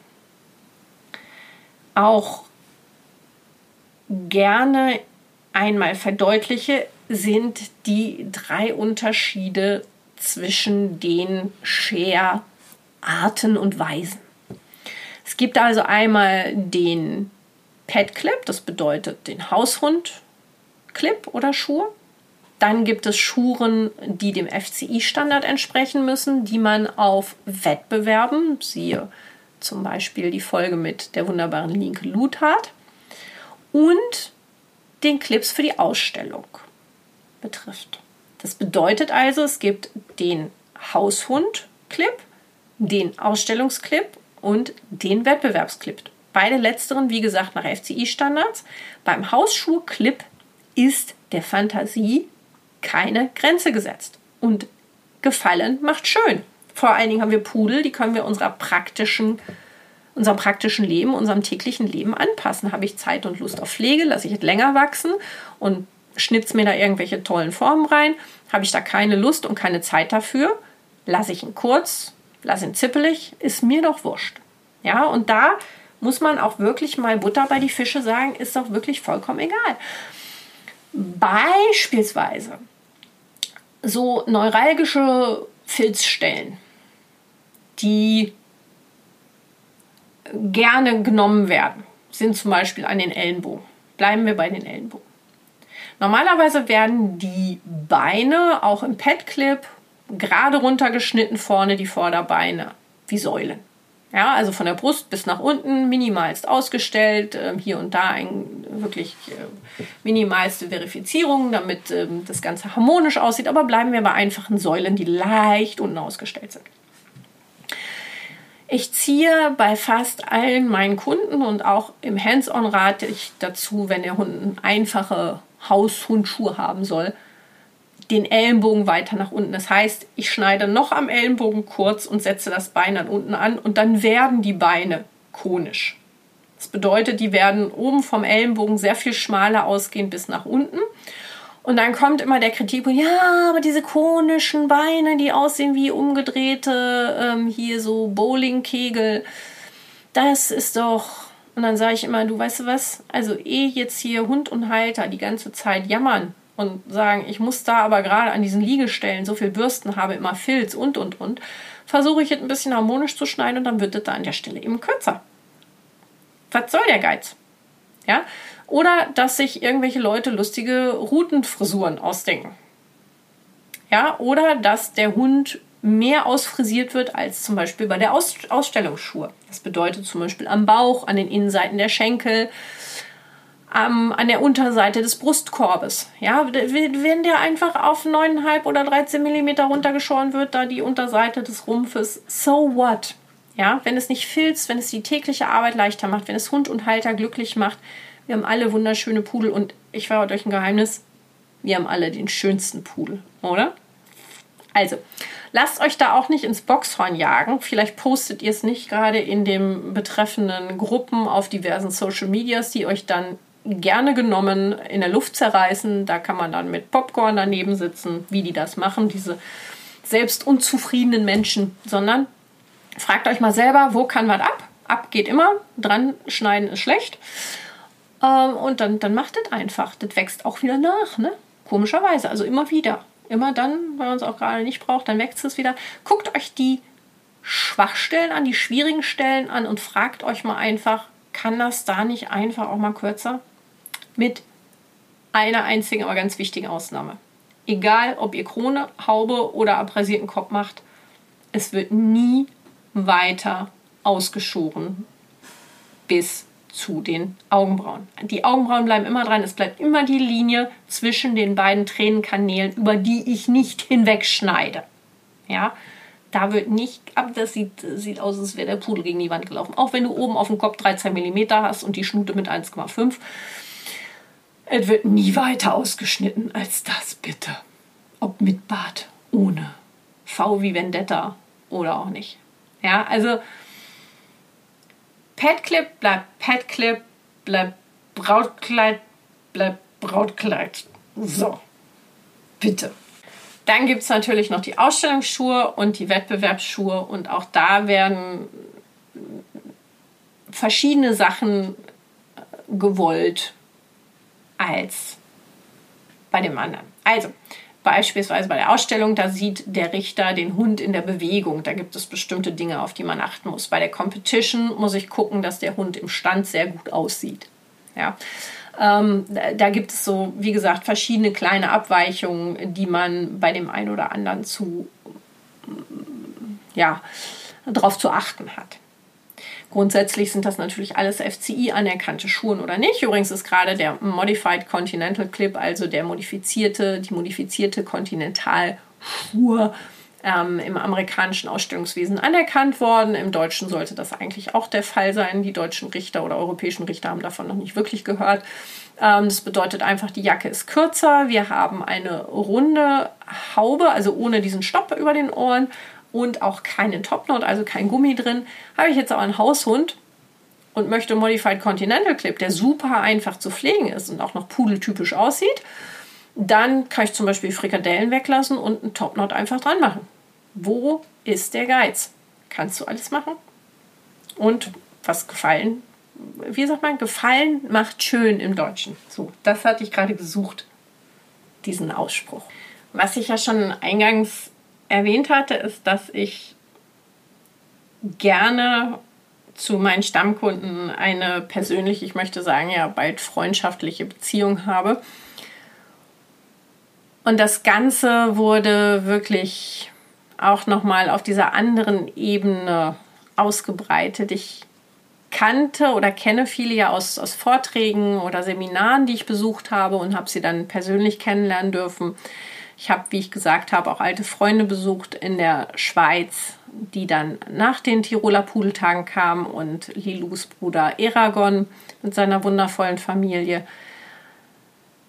auch 1.94 2.44
gerne 4.08 5.00
einmal 5.52 5.94
verdeutliche, 5.94 6.86
sind 7.08 7.70
die 7.86 8.26
drei 8.30 8.74
Unterschiede 8.74 9.84
zwischen 10.16 11.00
den 11.00 11.52
Share-Arten 11.62 13.56
und 13.56 13.78
Weisen. 13.78 14.20
Es 15.24 15.36
gibt 15.36 15.58
also 15.58 15.82
einmal 15.82 16.52
den 16.54 17.30
Pet 17.86 18.14
Clip, 18.14 18.44
das 18.44 18.60
bedeutet 18.60 19.26
den 19.28 19.50
Haushund 19.50 20.20
Clip 20.92 21.28
oder 21.32 21.52
Schuhe. 21.52 21.88
Dann 22.58 22.84
gibt 22.84 23.06
es 23.06 23.16
Schuren, 23.18 23.90
die 24.04 24.32
dem 24.32 24.48
FCI-Standard 24.48 25.44
entsprechen 25.44 26.04
müssen, 26.04 26.44
die 26.44 26.58
man 26.58 26.86
auf 26.86 27.36
Wettbewerben, 27.44 28.58
siehe 28.60 29.08
zum 29.60 29.82
Beispiel 29.82 30.30
die 30.30 30.40
Folge 30.40 30.76
mit 30.76 31.14
der 31.16 31.28
wunderbaren 31.28 31.70
Linke 31.70 32.08
Lut 32.08 32.40
hat, 32.40 32.72
und 33.72 34.32
den 35.02 35.18
Clips 35.18 35.52
für 35.52 35.62
die 35.62 35.78
Ausstellung 35.78 36.46
betrifft. 37.42 38.00
Das 38.38 38.54
bedeutet 38.54 39.10
also, 39.10 39.42
es 39.42 39.58
gibt 39.58 39.90
den 40.18 40.50
Haushund-Clip, 40.94 42.18
den 42.78 43.18
Ausstellungsclip 43.18 44.16
und 44.40 44.72
den 44.90 45.26
Wettbewerbsclip. 45.26 46.02
Beide 46.32 46.56
letzteren, 46.56 47.10
wie 47.10 47.20
gesagt, 47.20 47.54
nach 47.54 47.64
FCI-Standards. 47.64 48.64
Beim 49.04 49.32
Hausschuh-Clip 49.32 50.22
ist 50.74 51.14
der 51.32 51.42
Fantasie 51.42 52.28
keine 52.86 53.30
Grenze 53.34 53.72
gesetzt. 53.72 54.18
Und 54.40 54.66
gefallen 55.22 55.78
macht 55.82 56.06
schön. 56.06 56.42
Vor 56.72 56.90
allen 56.90 57.10
Dingen 57.10 57.22
haben 57.22 57.30
wir 57.30 57.42
Pudel, 57.42 57.82
die 57.82 57.90
können 57.90 58.14
wir 58.14 58.24
unserer 58.24 58.50
praktischen, 58.50 59.40
unserem 60.14 60.36
praktischen 60.36 60.84
Leben, 60.84 61.14
unserem 61.14 61.42
täglichen 61.42 61.86
Leben 61.86 62.14
anpassen. 62.14 62.70
Habe 62.70 62.84
ich 62.84 62.96
Zeit 62.96 63.26
und 63.26 63.40
Lust 63.40 63.60
auf 63.60 63.72
Pflege, 63.72 64.04
lasse 64.04 64.28
ich 64.28 64.34
es 64.34 64.42
länger 64.42 64.74
wachsen 64.74 65.12
und 65.58 65.86
schnitze 66.16 66.56
mir 66.56 66.64
da 66.64 66.74
irgendwelche 66.74 67.22
tollen 67.24 67.50
Formen 67.50 67.86
rein. 67.86 68.14
Habe 68.52 68.64
ich 68.64 68.70
da 68.70 68.80
keine 68.80 69.16
Lust 69.16 69.46
und 69.46 69.54
keine 69.54 69.80
Zeit 69.80 70.12
dafür, 70.12 70.58
lasse 71.06 71.32
ich 71.32 71.42
ihn 71.42 71.54
kurz, 71.54 72.12
lasse 72.42 72.66
ihn 72.66 72.74
zippelig, 72.74 73.34
ist 73.40 73.62
mir 73.62 73.82
doch 73.82 74.04
wurscht. 74.04 74.36
Ja, 74.82 75.04
und 75.04 75.28
da 75.28 75.58
muss 76.00 76.20
man 76.20 76.38
auch 76.38 76.58
wirklich 76.58 76.98
mal 76.98 77.18
Butter 77.18 77.46
bei 77.48 77.58
die 77.58 77.68
Fische 77.68 78.02
sagen, 78.02 78.36
ist 78.36 78.54
doch 78.54 78.70
wirklich 78.70 79.00
vollkommen 79.00 79.40
egal. 79.40 79.76
Beispielsweise 80.92 82.58
so 83.82 84.24
neuralgische 84.26 85.46
Filzstellen, 85.66 86.58
die 87.78 88.32
gerne 90.34 91.02
genommen 91.02 91.48
werden, 91.48 91.84
sind 92.10 92.36
zum 92.36 92.50
Beispiel 92.50 92.84
an 92.84 92.98
den 92.98 93.12
Ellenbogen. 93.12 93.64
Bleiben 93.96 94.26
wir 94.26 94.36
bei 94.36 94.50
den 94.50 94.64
Ellenbogen. 94.64 95.06
Normalerweise 95.98 96.68
werden 96.68 97.18
die 97.18 97.60
Beine 97.64 98.62
auch 98.62 98.82
im 98.82 98.96
Pet-Clip 98.96 99.66
gerade 100.10 100.58
runtergeschnitten, 100.58 101.36
vorne 101.36 101.76
die 101.76 101.86
Vorderbeine 101.86 102.72
wie 103.08 103.18
Säulen. 103.18 103.60
Ja, 104.16 104.32
also 104.32 104.50
von 104.50 104.64
der 104.64 104.72
Brust 104.72 105.10
bis 105.10 105.26
nach 105.26 105.40
unten 105.40 105.90
minimalst 105.90 106.48
ausgestellt, 106.48 107.34
äh, 107.34 107.52
hier 107.60 107.78
und 107.78 107.92
da 107.92 108.08
ein 108.08 108.64
wirklich 108.70 109.14
äh, 109.28 109.82
minimalste 110.04 110.70
Verifizierung, 110.70 111.52
damit 111.52 111.90
äh, 111.90 112.06
das 112.26 112.40
Ganze 112.40 112.74
harmonisch 112.74 113.18
aussieht. 113.18 113.46
Aber 113.46 113.64
bleiben 113.64 113.92
wir 113.92 114.00
bei 114.00 114.12
einfachen 114.12 114.56
Säulen, 114.56 114.96
die 114.96 115.04
leicht 115.04 115.82
unten 115.82 115.98
ausgestellt 115.98 116.52
sind. 116.52 116.64
Ich 118.68 118.90
ziehe 118.94 119.54
bei 119.58 119.76
fast 119.76 120.32
allen 120.32 120.66
meinen 120.66 120.96
Kunden 120.96 121.42
und 121.42 121.62
auch 121.62 121.92
im 122.00 122.18
Hands-on 122.18 122.64
rate 122.64 123.04
ich 123.04 123.32
dazu, 123.38 123.90
wenn 123.90 124.02
der 124.02 124.16
Hund 124.16 124.56
einfache 124.62 125.40
Haushundschuhe 125.68 126.56
haben 126.56 126.86
soll, 126.86 127.12
den 128.10 128.24
Ellenbogen 128.30 128.86
weiter 128.86 129.16
nach 129.16 129.32
unten. 129.32 129.52
Das 129.52 129.68
heißt, 129.68 130.06
ich 130.16 130.30
schneide 130.30 130.68
noch 130.68 130.92
am 130.92 131.08
Ellenbogen 131.08 131.66
kurz 131.66 132.06
und 132.06 132.22
setze 132.22 132.50
das 132.50 132.68
Bein 132.68 132.94
dann 132.94 133.08
unten 133.08 133.34
an 133.34 133.58
und 133.58 133.78
dann 133.78 134.02
werden 134.02 134.42
die 134.42 134.52
Beine 134.52 135.04
konisch. 135.32 135.98
Das 136.56 136.68
bedeutet, 136.68 137.20
die 137.20 137.32
werden 137.32 137.70
oben 137.70 138.02
vom 138.02 138.24
Ellenbogen 138.24 138.78
sehr 138.78 138.94
viel 138.94 139.12
schmaler 139.12 139.66
ausgehen 139.66 140.08
bis 140.08 140.28
nach 140.28 140.46
unten. 140.46 140.78
Und 141.62 141.76
dann 141.76 141.92
kommt 141.92 142.20
immer 142.20 142.38
der 142.38 142.50
Kritikpunkt, 142.50 142.98
ja, 142.98 143.50
aber 143.50 143.60
diese 143.60 143.82
konischen 143.82 144.68
Beine, 144.68 145.16
die 145.18 145.32
aussehen 145.32 145.74
wie 145.74 145.90
umgedrehte, 145.90 147.16
ähm, 147.20 147.48
hier 147.48 147.80
so 147.80 148.06
Bowlingkegel, 148.06 149.24
das 150.12 150.52
ist 150.52 150.76
doch. 150.76 151.26
Und 151.56 151.62
dann 151.62 151.76
sage 151.76 151.94
ich 151.94 152.04
immer, 152.04 152.24
du 152.24 152.38
weißt 152.38 152.60
du 152.60 152.66
was, 152.66 153.02
also 153.12 153.34
eh 153.34 153.66
jetzt 153.66 153.98
hier 153.98 154.28
Hund 154.28 154.48
und 154.48 154.68
Halter 154.68 155.08
die 155.08 155.18
ganze 155.18 155.50
Zeit 155.52 155.88
jammern 155.88 156.34
und 156.56 156.82
sagen, 156.90 157.24
ich 157.28 157.38
muss 157.38 157.64
da 157.64 157.78
aber 157.78 158.02
gerade 158.02 158.32
an 158.32 158.42
diesen 158.42 158.60
Liegestellen 158.60 159.24
so 159.24 159.34
viel 159.34 159.50
Bürsten 159.50 159.96
habe, 159.96 160.14
immer 160.14 160.34
Filz 160.34 160.74
und 160.74 160.96
und 160.96 161.20
und, 161.20 161.40
versuche 161.84 162.22
ich 162.22 162.32
es 162.32 162.40
ein 162.40 162.48
bisschen 162.48 162.74
harmonisch 162.74 163.16
zu 163.16 163.26
schneiden 163.26 163.58
und 163.58 163.64
dann 163.64 163.80
wird 163.80 163.94
es 163.94 164.02
da 164.02 164.12
an 164.12 164.24
der 164.24 164.32
Stelle 164.32 164.62
eben 164.62 164.80
kürzer. 164.80 165.22
Was 166.50 166.72
soll 166.72 166.80
der 166.88 166.98
Geiz? 166.98 167.36
Ja? 168.06 168.22
Oder 168.66 169.08
dass 169.14 169.36
sich 169.36 169.62
irgendwelche 169.62 170.00
Leute 170.00 170.30
lustige 170.30 170.90
Routenfrisuren 170.90 171.98
ausdenken. 171.98 172.54
Ja, 173.90 174.18
oder 174.18 174.56
dass 174.56 174.94
der 174.94 175.14
Hund 175.14 175.60
mehr 175.82 176.26
ausfrisiert 176.26 176.94
wird 176.94 177.14
als 177.14 177.44
zum 177.44 177.54
Beispiel 177.54 177.86
bei 177.86 177.98
der 177.98 178.12
Aus 178.12 178.34
Ausstellungsschuhe. 178.48 179.30
Das 179.46 179.60
bedeutet 179.60 180.04
zum 180.06 180.20
Beispiel 180.20 180.48
am 180.48 180.66
Bauch, 180.66 181.06
an 181.06 181.14
den 181.14 181.28
Innenseiten 181.28 181.78
der 181.78 181.88
Schenkel, 181.88 182.48
ähm, 183.76 184.12
an 184.16 184.28
der 184.28 184.42
Unterseite 184.42 185.02
des 185.02 185.16
Brustkorbes. 185.16 186.10
Ja, 186.20 186.48
wenn 186.52 187.22
der 187.22 187.38
einfach 187.40 187.74
auf 187.74 188.06
9,5 188.06 188.64
oder 188.64 188.84
13 188.84 189.22
mm 189.22 189.60
runtergeschoren 189.60 190.32
wird, 190.32 190.54
da 190.54 190.66
die 190.66 190.82
Unterseite 190.82 191.42
des 191.42 191.66
Rumpfes, 191.66 192.22
so 192.26 192.74
what? 192.74 193.14
Ja, 193.56 193.80
wenn 193.84 193.96
es 193.96 194.08
nicht 194.08 194.26
filzt, 194.26 194.68
wenn 194.68 194.78
es 194.78 194.90
die 194.90 195.02
tägliche 195.02 195.48
Arbeit 195.48 195.74
leichter 195.74 196.08
macht, 196.08 196.28
wenn 196.28 196.36
es 196.36 196.52
Hund 196.52 196.68
und 196.68 196.86
Halter 196.86 197.14
glücklich 197.14 197.56
macht. 197.56 197.78
Wir 198.26 198.34
haben 198.34 198.44
alle 198.44 198.72
wunderschöne 198.72 199.22
Pudel 199.22 199.50
und 199.50 199.74
ich 199.92 200.08
verrate 200.08 200.34
euch 200.34 200.44
ein 200.46 200.50
Geheimnis. 200.50 201.02
Wir 201.62 201.76
haben 201.76 201.86
alle 201.86 202.10
den 202.10 202.28
schönsten 202.28 202.84
Pudel, 202.84 203.22
oder? 203.42 203.74
Also, 204.74 204.98
lasst 205.52 205.80
euch 205.80 205.96
da 205.96 206.12
auch 206.12 206.28
nicht 206.28 206.44
ins 206.44 206.60
Boxhorn 206.60 207.14
jagen. 207.14 207.60
Vielleicht 207.60 207.96
postet 207.96 208.42
ihr 208.42 208.50
es 208.50 208.62
nicht 208.62 208.90
gerade 208.90 209.18
in 209.18 209.46
den 209.46 209.94
betreffenden 209.94 210.76
Gruppen 210.76 211.26
auf 211.26 211.48
diversen 211.48 211.90
Social 211.90 212.28
Medias, 212.28 212.72
die 212.72 212.84
euch 212.84 213.06
dann 213.06 213.38
gerne 213.66 214.14
genommen 214.14 214.72
in 214.72 215.00
der 215.00 215.10
Luft 215.10 215.36
zerreißen. 215.36 216.06
Da 216.06 216.18
kann 216.18 216.36
man 216.36 216.52
dann 216.52 216.70
mit 216.70 216.90
Popcorn 216.90 217.36
daneben 217.36 217.74
sitzen, 217.76 218.24
wie 218.30 218.42
die 218.42 218.52
das 218.52 218.76
machen, 218.76 219.08
diese 219.08 219.38
selbst 220.04 220.46
unzufriedenen 220.46 221.24
Menschen, 221.24 221.76
sondern 221.84 222.26
fragt 222.98 223.26
euch 223.28 223.40
mal 223.40 223.52
selber, 223.52 223.90
wo 223.92 224.04
kann 224.04 224.28
was 224.28 224.40
ab? 224.40 224.68
Ab 224.86 225.10
geht 225.10 225.28
immer, 225.28 225.50
dran 225.76 226.14
schneiden 226.28 226.68
ist 226.68 226.78
schlecht. 226.78 227.18
Ähm, 228.22 228.56
und 228.56 228.80
dann, 228.80 228.98
dann 228.98 229.14
macht 229.14 229.36
das 229.36 229.52
einfach. 229.52 229.94
Das 229.96 230.14
wächst 230.16 230.44
auch 230.44 230.62
wieder 230.62 230.78
nach, 230.78 231.18
ne? 231.18 231.32
Komischerweise, 231.68 232.30
also 232.30 232.44
immer 232.44 232.70
wieder. 232.70 233.04
Immer 233.28 233.52
dann, 233.52 233.72
wenn 233.98 234.06
man 234.06 234.16
es 234.16 234.22
auch 234.22 234.38
gerade 234.38 234.62
nicht 234.62 234.86
braucht, 234.86 235.08
dann 235.08 235.18
wächst 235.18 235.44
es 235.44 235.58
wieder. 235.58 235.74
Guckt 236.04 236.36
euch 236.36 236.54
die 236.54 236.80
Schwachstellen 237.42 238.30
an, 238.30 238.44
die 238.44 238.54
schwierigen 238.54 239.02
Stellen 239.02 239.50
an 239.50 239.66
und 239.66 239.80
fragt 239.80 240.22
euch 240.22 240.44
mal 240.44 240.56
einfach, 240.56 241.06
kann 241.32 241.58
das 241.58 241.84
da 241.84 242.04
nicht 242.04 242.30
einfach 242.30 242.68
auch 242.68 242.76
mal 242.76 242.92
kürzer? 242.92 243.40
Mit 244.16 244.42
einer 245.32 245.64
einzigen, 245.64 246.04
aber 246.04 246.14
ganz 246.14 246.38
wichtigen 246.38 246.66
Ausnahme. 246.66 247.18
Egal, 247.66 248.16
ob 248.18 248.34
ihr 248.34 248.44
Krone, 248.44 248.88
Haube 249.06 249.54
oder 249.54 249.76
abrasierten 249.76 250.26
Kopf 250.26 250.50
macht, 250.50 250.82
es 251.52 251.72
wird 251.72 251.90
nie 251.92 252.46
weiter 252.94 253.70
ausgeschoren 254.02 255.04
bis 256.08 256.46
zu 256.76 257.00
den 257.00 257.36
Augenbrauen. 257.50 258.06
Die 258.22 258.44
Augenbrauen 258.44 258.84
bleiben 258.84 259.06
immer 259.06 259.24
dran. 259.24 259.42
Es 259.42 259.54
bleibt 259.54 259.80
immer 259.80 260.04
die 260.04 260.18
Linie 260.18 260.70
zwischen 260.88 261.34
den 261.34 261.54
beiden 261.54 261.86
Tränenkanälen, 261.86 262.72
über 262.74 262.96
die 262.96 263.32
ich 263.32 263.48
nicht 263.48 263.80
hinwegschneide. 263.82 264.82
Ja, 265.48 265.72
da 266.30 266.52
wird 266.52 266.68
nicht 266.68 267.00
ab. 267.14 267.30
Das 267.34 267.54
sieht, 267.54 267.84
sieht 267.94 268.20
aus, 268.20 268.38
als 268.38 268.56
wäre 268.56 268.66
der 268.66 268.76
Pudel 268.76 269.04
gegen 269.04 269.18
die 269.18 269.30
Wand 269.30 269.46
gelaufen. 269.46 269.74
Auch 269.76 269.92
wenn 269.92 270.04
du 270.04 270.14
oben 270.14 270.36
auf 270.36 270.48
dem 270.48 270.58
Kopf 270.58 270.76
13 270.76 271.14
mm 271.14 271.50
hast 271.50 271.82
und 271.82 271.96
die 271.96 272.04
Schnute 272.04 272.34
mit 272.34 272.48
1,5. 272.48 273.14
Es 274.66 274.88
wird 274.88 275.04
nie 275.04 275.36
weiter 275.36 275.74
ausgeschnitten 275.74 276.52
als 276.54 276.82
das, 276.82 277.14
bitte. 277.14 277.56
Ob 278.18 278.40
mit 278.40 278.66
Bart, 278.66 279.08
ohne. 279.30 279.74
V 280.24 280.60
wie 280.60 280.74
Vendetta 280.74 281.36
oder 281.70 281.98
auch 281.98 282.10
nicht. 282.10 282.36
Ja, 282.82 283.04
also 283.04 283.38
Petclip 285.36 286.00
bleibt 286.00 286.38
Petclip, 286.38 287.02
bleibt 287.44 287.74
Brautkleid, 288.14 289.00
bleibt 289.52 289.78
Brautkleid. 290.00 290.84
So, 291.14 291.60
bitte. 292.58 292.92
Dann 293.66 293.86
gibt 293.86 294.02
es 294.02 294.08
natürlich 294.08 294.50
noch 294.50 294.60
die 294.60 294.78
Ausstellungsschuhe 294.78 295.72
und 295.72 295.98
die 295.98 296.08
Wettbewerbsschuhe 296.08 297.00
und 297.02 297.30
auch 297.30 297.44
da 297.44 297.86
werden 297.86 298.48
verschiedene 300.50 301.14
Sachen 301.14 301.74
gewollt 302.68 303.52
als 304.58 305.16
bei 306.30 306.40
dem 306.40 306.56
anderen. 306.58 306.86
Also, 307.04 307.32
Beispielsweise 307.86 308.48
bei 308.48 308.56
der 308.56 308.72
Ausstellung, 308.72 309.14
da 309.14 309.28
sieht 309.28 309.62
der 309.64 309.92
Richter 309.92 310.32
den 310.32 310.56
Hund 310.56 310.80
in 310.80 310.92
der 310.92 311.02
Bewegung. 311.02 311.62
Da 311.62 311.72
gibt 311.72 311.94
es 311.94 312.06
bestimmte 312.06 312.50
Dinge, 312.50 312.82
auf 312.82 312.94
die 312.94 313.04
man 313.04 313.20
achten 313.20 313.48
muss. 313.48 313.68
Bei 313.68 313.78
der 313.78 313.92
Competition 313.92 314.74
muss 314.76 314.94
ich 314.94 315.08
gucken, 315.08 315.40
dass 315.40 315.60
der 315.60 315.76
Hund 315.76 315.96
im 315.96 316.08
Stand 316.08 316.48
sehr 316.48 316.66
gut 316.66 316.92
aussieht. 316.92 317.46
Ja. 317.94 318.16
Ähm, 318.76 319.24
da 319.56 319.70
gibt 319.70 319.92
es 319.92 320.04
so, 320.04 320.32
wie 320.36 320.50
gesagt, 320.50 320.84
verschiedene 320.84 321.30
kleine 321.30 321.70
Abweichungen, 321.70 322.74
die 322.74 322.86
man 322.86 323.38
bei 323.38 323.52
dem 323.52 323.70
einen 323.70 323.90
oder 323.90 324.10
anderen 324.10 324.42
zu, 324.42 324.88
ja, 326.74 327.00
darauf 327.66 327.98
zu 327.98 328.10
achten 328.10 328.56
hat. 328.56 328.78
Grundsätzlich 329.70 330.32
sind 330.32 330.44
das 330.44 330.58
natürlich 330.58 330.96
alles 330.96 331.20
FCI 331.20 331.72
anerkannte 331.72 332.28
Schuhe 332.28 332.60
oder 332.60 332.78
nicht. 332.78 333.02
Übrigens 333.02 333.30
ist 333.30 333.44
gerade 333.44 333.76
der 333.76 333.98
Modified 334.00 334.68
Continental 334.68 335.28
Clip, 335.28 335.56
also 335.56 335.86
der 335.86 336.04
modifizierte, 336.04 337.00
die 337.00 337.12
modifizierte 337.12 337.82
Kontinentalschuhe 337.82 339.74
ähm, 340.22 340.58
im 340.58 340.76
amerikanischen 340.76 341.48
Ausstellungswesen 341.48 342.18
anerkannt 342.18 342.80
worden. 342.80 343.14
Im 343.14 343.32
Deutschen 343.32 343.68
sollte 343.68 343.94
das 343.94 344.12
eigentlich 344.12 344.54
auch 344.54 344.66
der 344.66 344.82
Fall 344.82 345.14
sein. 345.14 345.42
Die 345.42 345.52
deutschen 345.52 345.88
Richter 345.88 346.24
oder 346.24 346.36
europäischen 346.36 346.84
Richter 346.84 347.10
haben 347.10 347.22
davon 347.22 347.46
noch 347.46 347.54
nicht 347.54 347.76
wirklich 347.76 348.04
gehört. 348.04 348.42
Ähm, 349.00 349.24
das 349.24 349.40
bedeutet 349.40 349.82
einfach, 349.82 350.10
die 350.10 350.22
Jacke 350.22 350.48
ist 350.48 350.66
kürzer. 350.66 351.28
Wir 351.28 351.48
haben 351.48 351.84
eine 351.84 352.24
runde 352.24 353.10
Haube, 353.54 353.90
also 353.90 354.14
ohne 354.14 354.40
diesen 354.40 354.62
Stopp 354.62 354.96
über 354.98 355.12
den 355.12 355.30
Ohren 355.30 355.68
und 356.16 356.40
auch 356.40 356.62
keinen 356.62 357.02
Topknot, 357.02 357.44
also 357.44 357.62
kein 357.62 357.88
Gummi 357.88 358.14
drin. 358.14 358.46
Habe 358.76 358.88
ich 358.88 358.96
jetzt 358.96 359.12
aber 359.12 359.20
einen 359.20 359.36
Haushund 359.36 359.98
und 360.72 360.88
möchte 360.88 361.14
Modified 361.14 361.60
Continental 361.60 362.16
Clip, 362.16 362.38
der 362.38 362.50
super 362.50 363.00
einfach 363.02 363.38
zu 363.38 363.50
pflegen 363.50 363.88
ist 363.88 364.08
und 364.08 364.22
auch 364.22 364.32
noch 364.32 364.48
pudeltypisch 364.48 365.12
aussieht, 365.12 365.62
dann 366.34 366.88
kann 366.88 367.04
ich 367.04 367.12
zum 367.12 367.26
Beispiel 367.26 367.52
Frikadellen 367.52 368.10
weglassen 368.10 368.56
und 368.56 368.82
einen 368.82 368.94
Topknot 368.94 369.34
einfach 369.34 369.60
dran 369.60 369.78
machen. 369.78 370.08
Wo 370.54 371.02
ist 371.24 371.52
der 371.52 371.66
Geiz? 371.66 372.12
Kannst 372.48 372.80
du 372.80 372.86
alles 372.86 373.10
machen? 373.10 373.34
Und 374.36 374.70
was 375.04 375.28
gefallen, 375.28 375.82
wie 376.48 376.66
sagt 376.66 376.80
man, 376.80 376.96
gefallen 376.96 377.60
macht 377.68 378.02
schön 378.02 378.40
im 378.40 378.54
Deutschen. 378.54 378.96
So, 379.10 379.32
das 379.42 379.66
hatte 379.66 379.84
ich 379.84 379.90
gerade 379.90 380.14
gesucht, 380.14 380.66
diesen 381.66 381.92
Ausspruch. 381.92 382.44
Was 382.94 383.18
ich 383.18 383.28
ja 383.28 383.36
schon 383.36 383.72
eingangs 383.82 384.50
erwähnt 384.88 385.30
hatte, 385.30 385.54
ist, 385.54 385.86
dass 385.86 386.10
ich 386.10 386.54
gerne 388.18 388.98
zu 389.54 389.78
meinen 389.78 390.02
Stammkunden 390.02 390.90
eine 390.90 391.40
persönliche, 391.40 392.04
ich 392.04 392.14
möchte 392.14 392.42
sagen, 392.42 392.70
ja 392.70 392.88
bald 392.88 393.20
freundschaftliche 393.20 394.04
Beziehung 394.04 394.66
habe. 394.66 395.00
Und 397.24 397.40
das 397.40 397.62
Ganze 397.62 398.36
wurde 398.36 399.06
wirklich 399.06 399.90
auch 400.38 400.66
nochmal 400.66 401.10
auf 401.10 401.22
dieser 401.22 401.54
anderen 401.54 402.10
Ebene 402.16 402.96
ausgebreitet. 403.34 404.30
Ich 404.30 404.60
kannte 405.30 405.92
oder 405.92 406.12
kenne 406.12 406.46
viele 406.46 406.74
ja 406.74 406.90
aus, 406.90 407.18
aus 407.18 407.34
Vorträgen 407.34 408.20
oder 408.20 408.42
Seminaren, 408.42 409.06
die 409.06 409.14
ich 409.14 409.26
besucht 409.26 409.70
habe 409.70 409.96
und 409.96 410.16
habe 410.16 410.30
sie 410.30 410.40
dann 410.40 410.68
persönlich 410.68 411.18
kennenlernen 411.18 411.72
dürfen. 411.72 412.14
Ich 412.76 412.90
habe, 412.90 413.04
wie 413.10 413.18
ich 413.18 413.30
gesagt 413.30 413.72
habe, 413.72 413.90
auch 413.90 414.00
alte 414.00 414.22
Freunde 414.22 414.64
besucht 414.64 415.14
in 415.14 415.38
der 415.38 415.68
Schweiz, 415.76 416.54
die 416.66 417.06
dann 417.06 417.38
nach 417.50 417.80
den 417.80 418.02
Tiroler 418.02 418.42
Pudeltagen 418.42 419.06
kamen 419.06 419.46
und 419.46 419.94
Lilus 419.94 420.46
Bruder 420.46 420.98
Eragon 420.98 421.66
mit 422.02 422.14
seiner 422.14 422.44
wundervollen 422.44 422.98
Familie. 422.98 423.66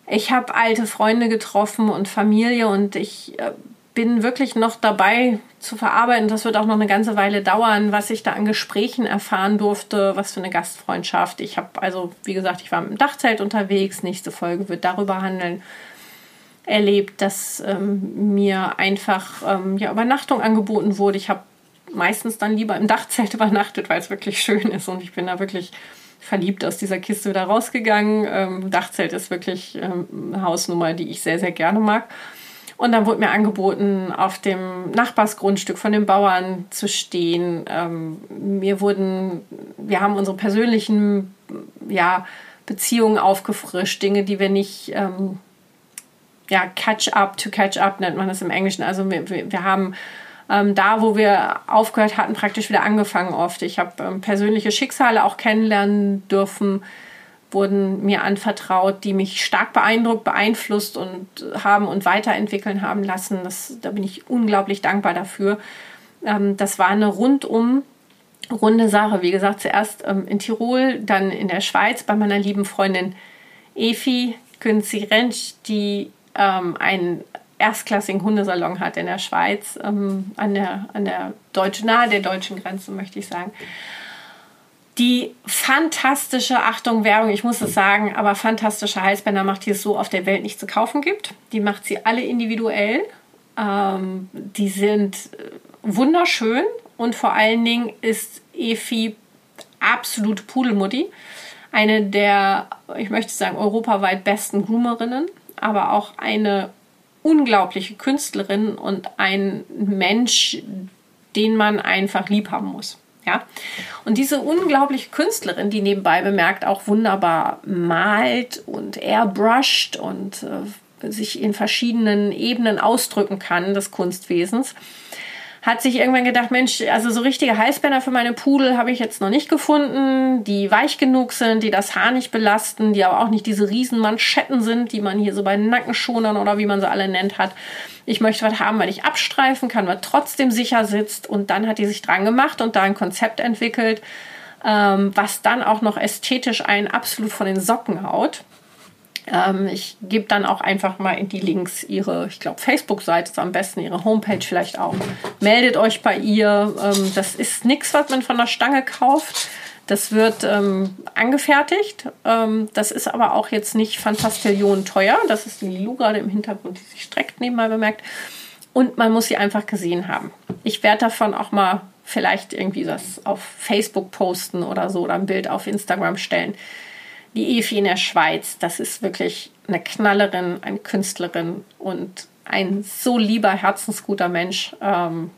Ich 0.10 0.32
habe 0.32 0.56
alte 0.56 0.88
Freunde 0.88 1.28
getroffen 1.28 1.90
und 1.90 2.08
Familie 2.08 2.70
und 2.70 2.96
ich 2.96 3.38
äh, 3.40 3.52
bin 3.94 4.24
wirklich 4.24 4.56
noch 4.56 4.76
dabei 4.76 5.40
zu 5.60 5.76
verarbeiten. 5.76 6.30
Das 6.30 6.46
wird 6.46 6.56
auch 6.56 6.68
noch 6.68 6.76
eine 6.76 6.88
ganze 6.88 7.18
Weile 7.18 7.42
dauern, 7.42 7.92
was 7.92 8.12
ich 8.12 8.24
da 8.24 8.34
an 8.34 8.46
Gesprächen 8.46 9.06
erfahren 9.06 9.58
durfte, 9.58 10.16
was 10.16 10.34
für 10.34 10.40
eine 10.40 10.52
Gastfreundschaft. 10.52 11.42
Ich 11.42 11.58
habe 11.58 11.82
also, 11.82 12.14
wie 12.24 12.36
gesagt, 12.36 12.62
ich 12.62 12.72
war 12.72 12.86
im 12.86 12.98
Dachzelt 12.98 13.42
unterwegs. 13.42 14.04
Nächste 14.04 14.32
Folge 14.32 14.70
wird 14.70 14.86
darüber 14.86 15.22
handeln, 15.22 15.64
erlebt, 16.68 17.22
dass 17.22 17.64
ähm, 17.66 18.36
mir 18.36 18.78
einfach 18.78 19.42
ähm, 19.48 19.78
ja, 19.78 19.90
Übernachtung 19.90 20.42
angeboten 20.42 20.98
wurde. 20.98 21.18
Ich 21.18 21.30
habe 21.30 21.42
meistens 21.94 22.38
dann 22.38 22.58
lieber 22.58 22.76
im 22.76 22.88
Dachzelt 22.88 23.34
übernachtet, 23.34 23.90
weil 23.90 24.00
es 24.00 24.10
wirklich 24.10 24.42
schön 24.42 24.70
ist 24.70 24.88
und 24.88 25.02
ich 25.02 25.14
bin 25.14 25.28
da 25.28 25.40
wirklich 25.40 25.72
verliebt 26.20 26.66
aus 26.66 26.78
dieser 26.78 27.00
Kiste 27.00 27.30
wieder 27.30 27.44
rausgegangen. 27.44 28.28
Ähm, 28.30 28.70
Dachzelt 28.70 29.14
ist 29.14 29.32
wirklich 29.32 29.80
ähm, 29.82 30.08
eine 30.34 30.44
Hausnummer, 30.44 30.94
die 30.94 31.10
ich 31.10 31.22
sehr, 31.22 31.40
sehr 31.40 31.52
gerne 31.52 31.80
mag. 31.80 32.10
Und 32.76 32.92
dann 32.92 33.06
wurde 33.06 33.20
mir 33.20 33.32
angeboten, 33.32 34.12
auf 34.12 34.38
dem 34.40 34.92
Nachbarsgrundstück 34.92 35.78
von 35.78 35.94
den 35.94 36.06
Bauern 36.06 36.66
zu 36.70 36.88
stehen. 36.88 37.66
Ähm, 37.70 38.18
mir 38.30 38.82
wurden, 38.82 39.42
wir 39.78 40.02
haben 40.02 40.16
unsere 40.16 40.36
persönlichen 40.36 41.34
ja, 41.88 42.28
Beziehungen 42.66 43.18
aufgefrischt, 43.18 44.04
Dinge, 44.04 44.24
die 44.24 44.38
wir 44.38 44.50
nicht 44.50 44.92
ähm, 44.94 45.40
ja, 46.50 46.68
Catch 46.76 47.10
up 47.14 47.38
to 47.38 47.50
catch 47.50 47.78
up 47.78 48.00
nennt 48.00 48.18
man 48.18 48.28
das 48.28 48.42
im 48.42 48.50
Englischen. 48.50 48.84
Also 48.84 49.10
wir, 49.10 49.52
wir 49.52 49.64
haben 49.64 49.96
ähm, 50.50 50.76
da, 50.76 51.02
wo 51.02 51.18
wir 51.18 51.60
aufgehört 51.68 52.18
hatten, 52.18 52.34
praktisch 52.34 52.70
wieder 52.70 52.84
angefangen 52.84 53.34
oft. 53.34 53.62
Ich 53.62 53.80
habe 53.80 54.04
ähm, 54.04 54.22
persönliche 54.22 54.72
Schicksale 54.72 55.24
auch 55.24 55.38
kennenlernen 55.38 56.28
dürfen, 56.30 56.84
wurden 57.52 58.06
mir 58.06 58.24
anvertraut, 58.24 59.04
die 59.04 59.14
mich 59.14 59.44
stark 59.44 59.74
beeindruckt, 59.74 60.24
beeinflusst 60.24 60.98
und 60.98 61.28
haben 61.64 61.88
und 61.88 62.06
weiterentwickeln 62.06 62.82
haben 62.82 63.04
lassen. 63.04 63.40
Das, 63.44 63.78
da 63.82 63.92
bin 63.92 64.04
ich 64.04 64.30
unglaublich 64.30 64.82
dankbar 64.82 65.14
dafür. 65.14 65.60
Ähm, 66.26 66.56
das 66.56 66.80
war 66.80 66.88
eine 66.88 67.08
rundum 67.08 67.84
runde 68.50 68.88
Sache. 68.88 69.22
Wie 69.22 69.32
gesagt, 69.32 69.60
zuerst 69.60 70.04
ähm, 70.08 70.28
in 70.28 70.40
Tirol, 70.40 71.00
dann 71.00 71.32
in 71.32 71.50
der 71.50 71.62
Schweiz 71.62 72.04
bei 72.04 72.16
meiner 72.16 72.40
lieben 72.40 72.64
Freundin 72.64 73.16
Efi 73.76 74.36
Künzi 74.60 75.04
Rentsch, 75.04 75.54
die 75.68 76.12
ähm, 76.38 76.78
einen 76.78 77.24
erstklassigen 77.58 78.22
Hundesalon 78.22 78.80
hat 78.80 78.98
in 78.98 79.08
der 79.08 79.18
Schweiz, 79.18 79.80
ähm, 79.84 80.32
an 80.38 80.54
der, 80.54 80.86
an 80.94 81.06
der 81.06 81.34
deutschen, 81.54 81.88
nahe 81.88 82.10
der 82.10 82.20
deutschen 82.20 82.62
Grenze, 82.62 82.92
möchte 82.92 83.20
ich 83.20 83.28
sagen. 83.28 83.52
Die 84.98 85.36
fantastische, 85.46 86.58
Achtung, 86.60 87.04
Werbung, 87.04 87.30
ich 87.30 87.44
muss 87.44 87.62
es 87.62 87.74
sagen, 87.74 88.16
aber 88.16 88.34
fantastische 88.34 89.04
Halsbänder 89.04 89.44
macht, 89.44 89.66
die 89.66 89.72
es 89.72 89.82
so 89.82 89.98
auf 89.98 90.10
der 90.10 90.26
Welt 90.26 90.42
nicht 90.42 90.60
zu 90.60 90.66
kaufen 90.66 91.02
gibt. 91.02 91.34
Die 91.52 91.60
macht 91.60 91.86
sie 91.86 92.04
alle 92.06 92.22
individuell. 92.22 93.02
Ähm, 93.58 94.30
die 94.34 94.70
sind 94.70 95.16
äh, 95.16 95.52
wunderschön 95.84 96.66
und 96.98 97.16
vor 97.16 97.34
allen 97.34 97.64
Dingen 97.64 97.94
ist 98.02 98.42
Efi 98.56 99.16
absolut 99.80 100.48
Pudelmutti. 100.48 101.08
Eine 101.72 102.04
der, 102.04 102.68
ich 102.98 103.10
möchte 103.10 103.32
sagen, 103.32 103.58
europaweit 103.58 104.24
besten 104.24 104.66
Groomerinnen, 104.66 105.28
aber 105.58 105.94
auch 105.94 106.14
eine 106.18 106.70
unglaubliche 107.24 107.96
Künstlerin 107.96 108.76
und 108.76 109.10
ein 109.18 109.66
Mensch, 109.70 110.58
den 111.36 111.56
man 111.56 111.80
einfach 111.80 112.30
lieb 112.30 112.52
haben 112.52 112.68
muss. 112.68 112.98
Ja? 113.26 113.44
Und 114.06 114.18
diese 114.18 114.40
unglaubliche 114.40 115.10
Künstlerin, 115.10 115.70
die 115.70 115.82
nebenbei 115.82 116.22
bemerkt 116.22 116.66
auch 116.66 116.88
wunderbar 116.88 117.60
malt 117.66 118.64
und 118.66 118.98
airbrushed 118.98 119.98
und 119.98 120.44
äh, 120.44 121.12
sich 121.12 121.42
in 121.42 121.54
verschiedenen 121.54 122.32
Ebenen 122.32 122.80
ausdrücken 122.80 123.38
kann 123.38 123.74
des 123.74 123.92
Kunstwesens, 123.92 124.74
hat 125.68 125.82
sich 125.82 125.98
irgendwann 125.98 126.24
gedacht, 126.24 126.50
Mensch, 126.50 126.82
also 126.82 127.10
so 127.10 127.20
richtige 127.20 127.58
Halsbänder 127.58 128.00
für 128.00 128.10
meine 128.10 128.32
Pudel 128.32 128.78
habe 128.78 128.90
ich 128.90 129.00
jetzt 129.00 129.20
noch 129.20 129.30
nicht 129.30 129.50
gefunden, 129.50 130.46
die 130.46 130.72
weich 130.72 130.98
genug 130.98 131.34
sind, 131.34 131.62
die 131.62 131.72
das 131.72 131.94
Haar 131.94 132.12
nicht 132.12 132.32
belasten, 132.32 132.94
die 132.94 133.04
aber 133.04 133.20
auch 133.20 133.28
nicht 133.28 133.46
diese 133.46 133.70
riesen 133.70 134.00
Manschetten 134.00 134.62
sind, 134.62 134.94
die 134.94 135.02
man 135.02 135.20
hier 135.20 135.34
so 135.34 135.44
bei 135.44 135.58
Nackenschonern 135.58 136.38
oder 136.38 136.58
wie 136.58 136.66
man 136.66 136.80
sie 136.80 136.90
alle 136.90 137.10
nennt 137.10 137.38
hat. 137.38 137.52
Ich 138.06 138.22
möchte 138.22 138.46
was 138.46 138.62
haben, 138.62 138.80
weil 138.80 138.88
ich 138.88 139.04
abstreifen 139.04 139.68
kann, 139.68 139.88
was 139.88 140.00
trotzdem 140.02 140.52
sicher 140.52 140.86
sitzt. 140.86 141.28
Und 141.28 141.50
dann 141.50 141.68
hat 141.68 141.80
die 141.80 141.86
sich 141.86 142.02
dran 142.02 142.24
gemacht 142.24 142.62
und 142.62 142.78
da 142.78 142.84
ein 142.84 142.96
Konzept 142.96 143.42
entwickelt, 143.42 144.02
ähm, 144.64 145.12
was 145.16 145.42
dann 145.42 145.62
auch 145.62 145.82
noch 145.82 145.98
ästhetisch 145.98 146.64
einen 146.64 146.88
absolut 146.88 147.34
von 147.34 147.46
den 147.46 147.60
Socken 147.60 148.10
haut. 148.10 148.46
Ähm, 149.32 149.68
ich 149.68 149.98
gebe 150.02 150.26
dann 150.26 150.46
auch 150.46 150.62
einfach 150.62 151.00
mal 151.00 151.14
in 151.14 151.30
die 151.30 151.40
Links 151.40 151.84
ihre, 151.84 152.28
ich 152.28 152.40
glaube, 152.40 152.62
Facebook-Seite 152.62 153.32
ist 153.32 153.40
am 153.40 153.52
besten, 153.52 153.82
ihre 153.82 154.04
Homepage 154.04 154.40
vielleicht 154.42 154.80
auch. 154.80 154.96
Meldet 155.40 155.78
euch 155.78 156.02
bei 156.02 156.18
ihr. 156.18 156.74
Ähm, 156.82 157.12
das 157.16 157.36
ist 157.36 157.66
nichts, 157.66 157.94
was 157.94 158.10
man 158.10 158.22
von 158.22 158.38
der 158.38 158.48
Stange 158.48 158.84
kauft. 158.84 159.50
Das 159.88 160.12
wird 160.12 160.44
ähm, 160.44 160.96
angefertigt. 161.16 162.10
Ähm, 162.26 162.70
das 162.74 162.92
ist 162.92 163.08
aber 163.08 163.34
auch 163.34 163.50
jetzt 163.50 163.76
nicht 163.76 164.00
Fantastillion 164.00 164.86
teuer. 164.86 165.18
Das 165.28 165.46
ist 165.46 165.62
die 165.62 165.68
Lilu 165.68 165.96
gerade 165.96 166.20
im 166.20 166.30
Hintergrund, 166.30 166.80
die 166.80 166.84
sich 166.92 167.04
streckt, 167.04 167.40
nebenbei 167.40 167.70
bemerkt. 167.70 168.04
Und 168.74 168.98
man 168.98 169.12
muss 169.12 169.28
sie 169.28 169.38
einfach 169.38 169.66
gesehen 169.66 170.08
haben. 170.08 170.32
Ich 170.64 170.84
werde 170.84 171.00
davon 171.00 171.34
auch 171.34 171.52
mal 171.52 171.82
vielleicht 172.04 172.54
irgendwie 172.54 172.84
das 172.84 173.26
auf 173.26 173.42
Facebook 173.42 174.12
posten 174.12 174.64
oder 174.64 174.90
so 174.90 175.02
oder 175.02 175.16
ein 175.16 175.26
Bild 175.26 175.50
auf 175.50 175.68
Instagram 175.68 176.18
stellen 176.18 176.56
die 177.38 177.60
Evi 177.60 177.78
in 177.78 177.84
der 177.84 177.98
Schweiz, 177.98 178.58
das 178.58 178.80
ist 178.80 179.04
wirklich 179.04 179.52
eine 179.68 179.80
Knallerin, 179.80 180.58
eine 180.62 180.80
Künstlerin 180.80 181.64
und 181.78 182.28
ein 182.46 182.84
so 182.84 183.18
lieber, 183.18 183.52
herzensguter 183.52 184.28
Mensch. 184.28 184.76
Ähm, 184.82 185.30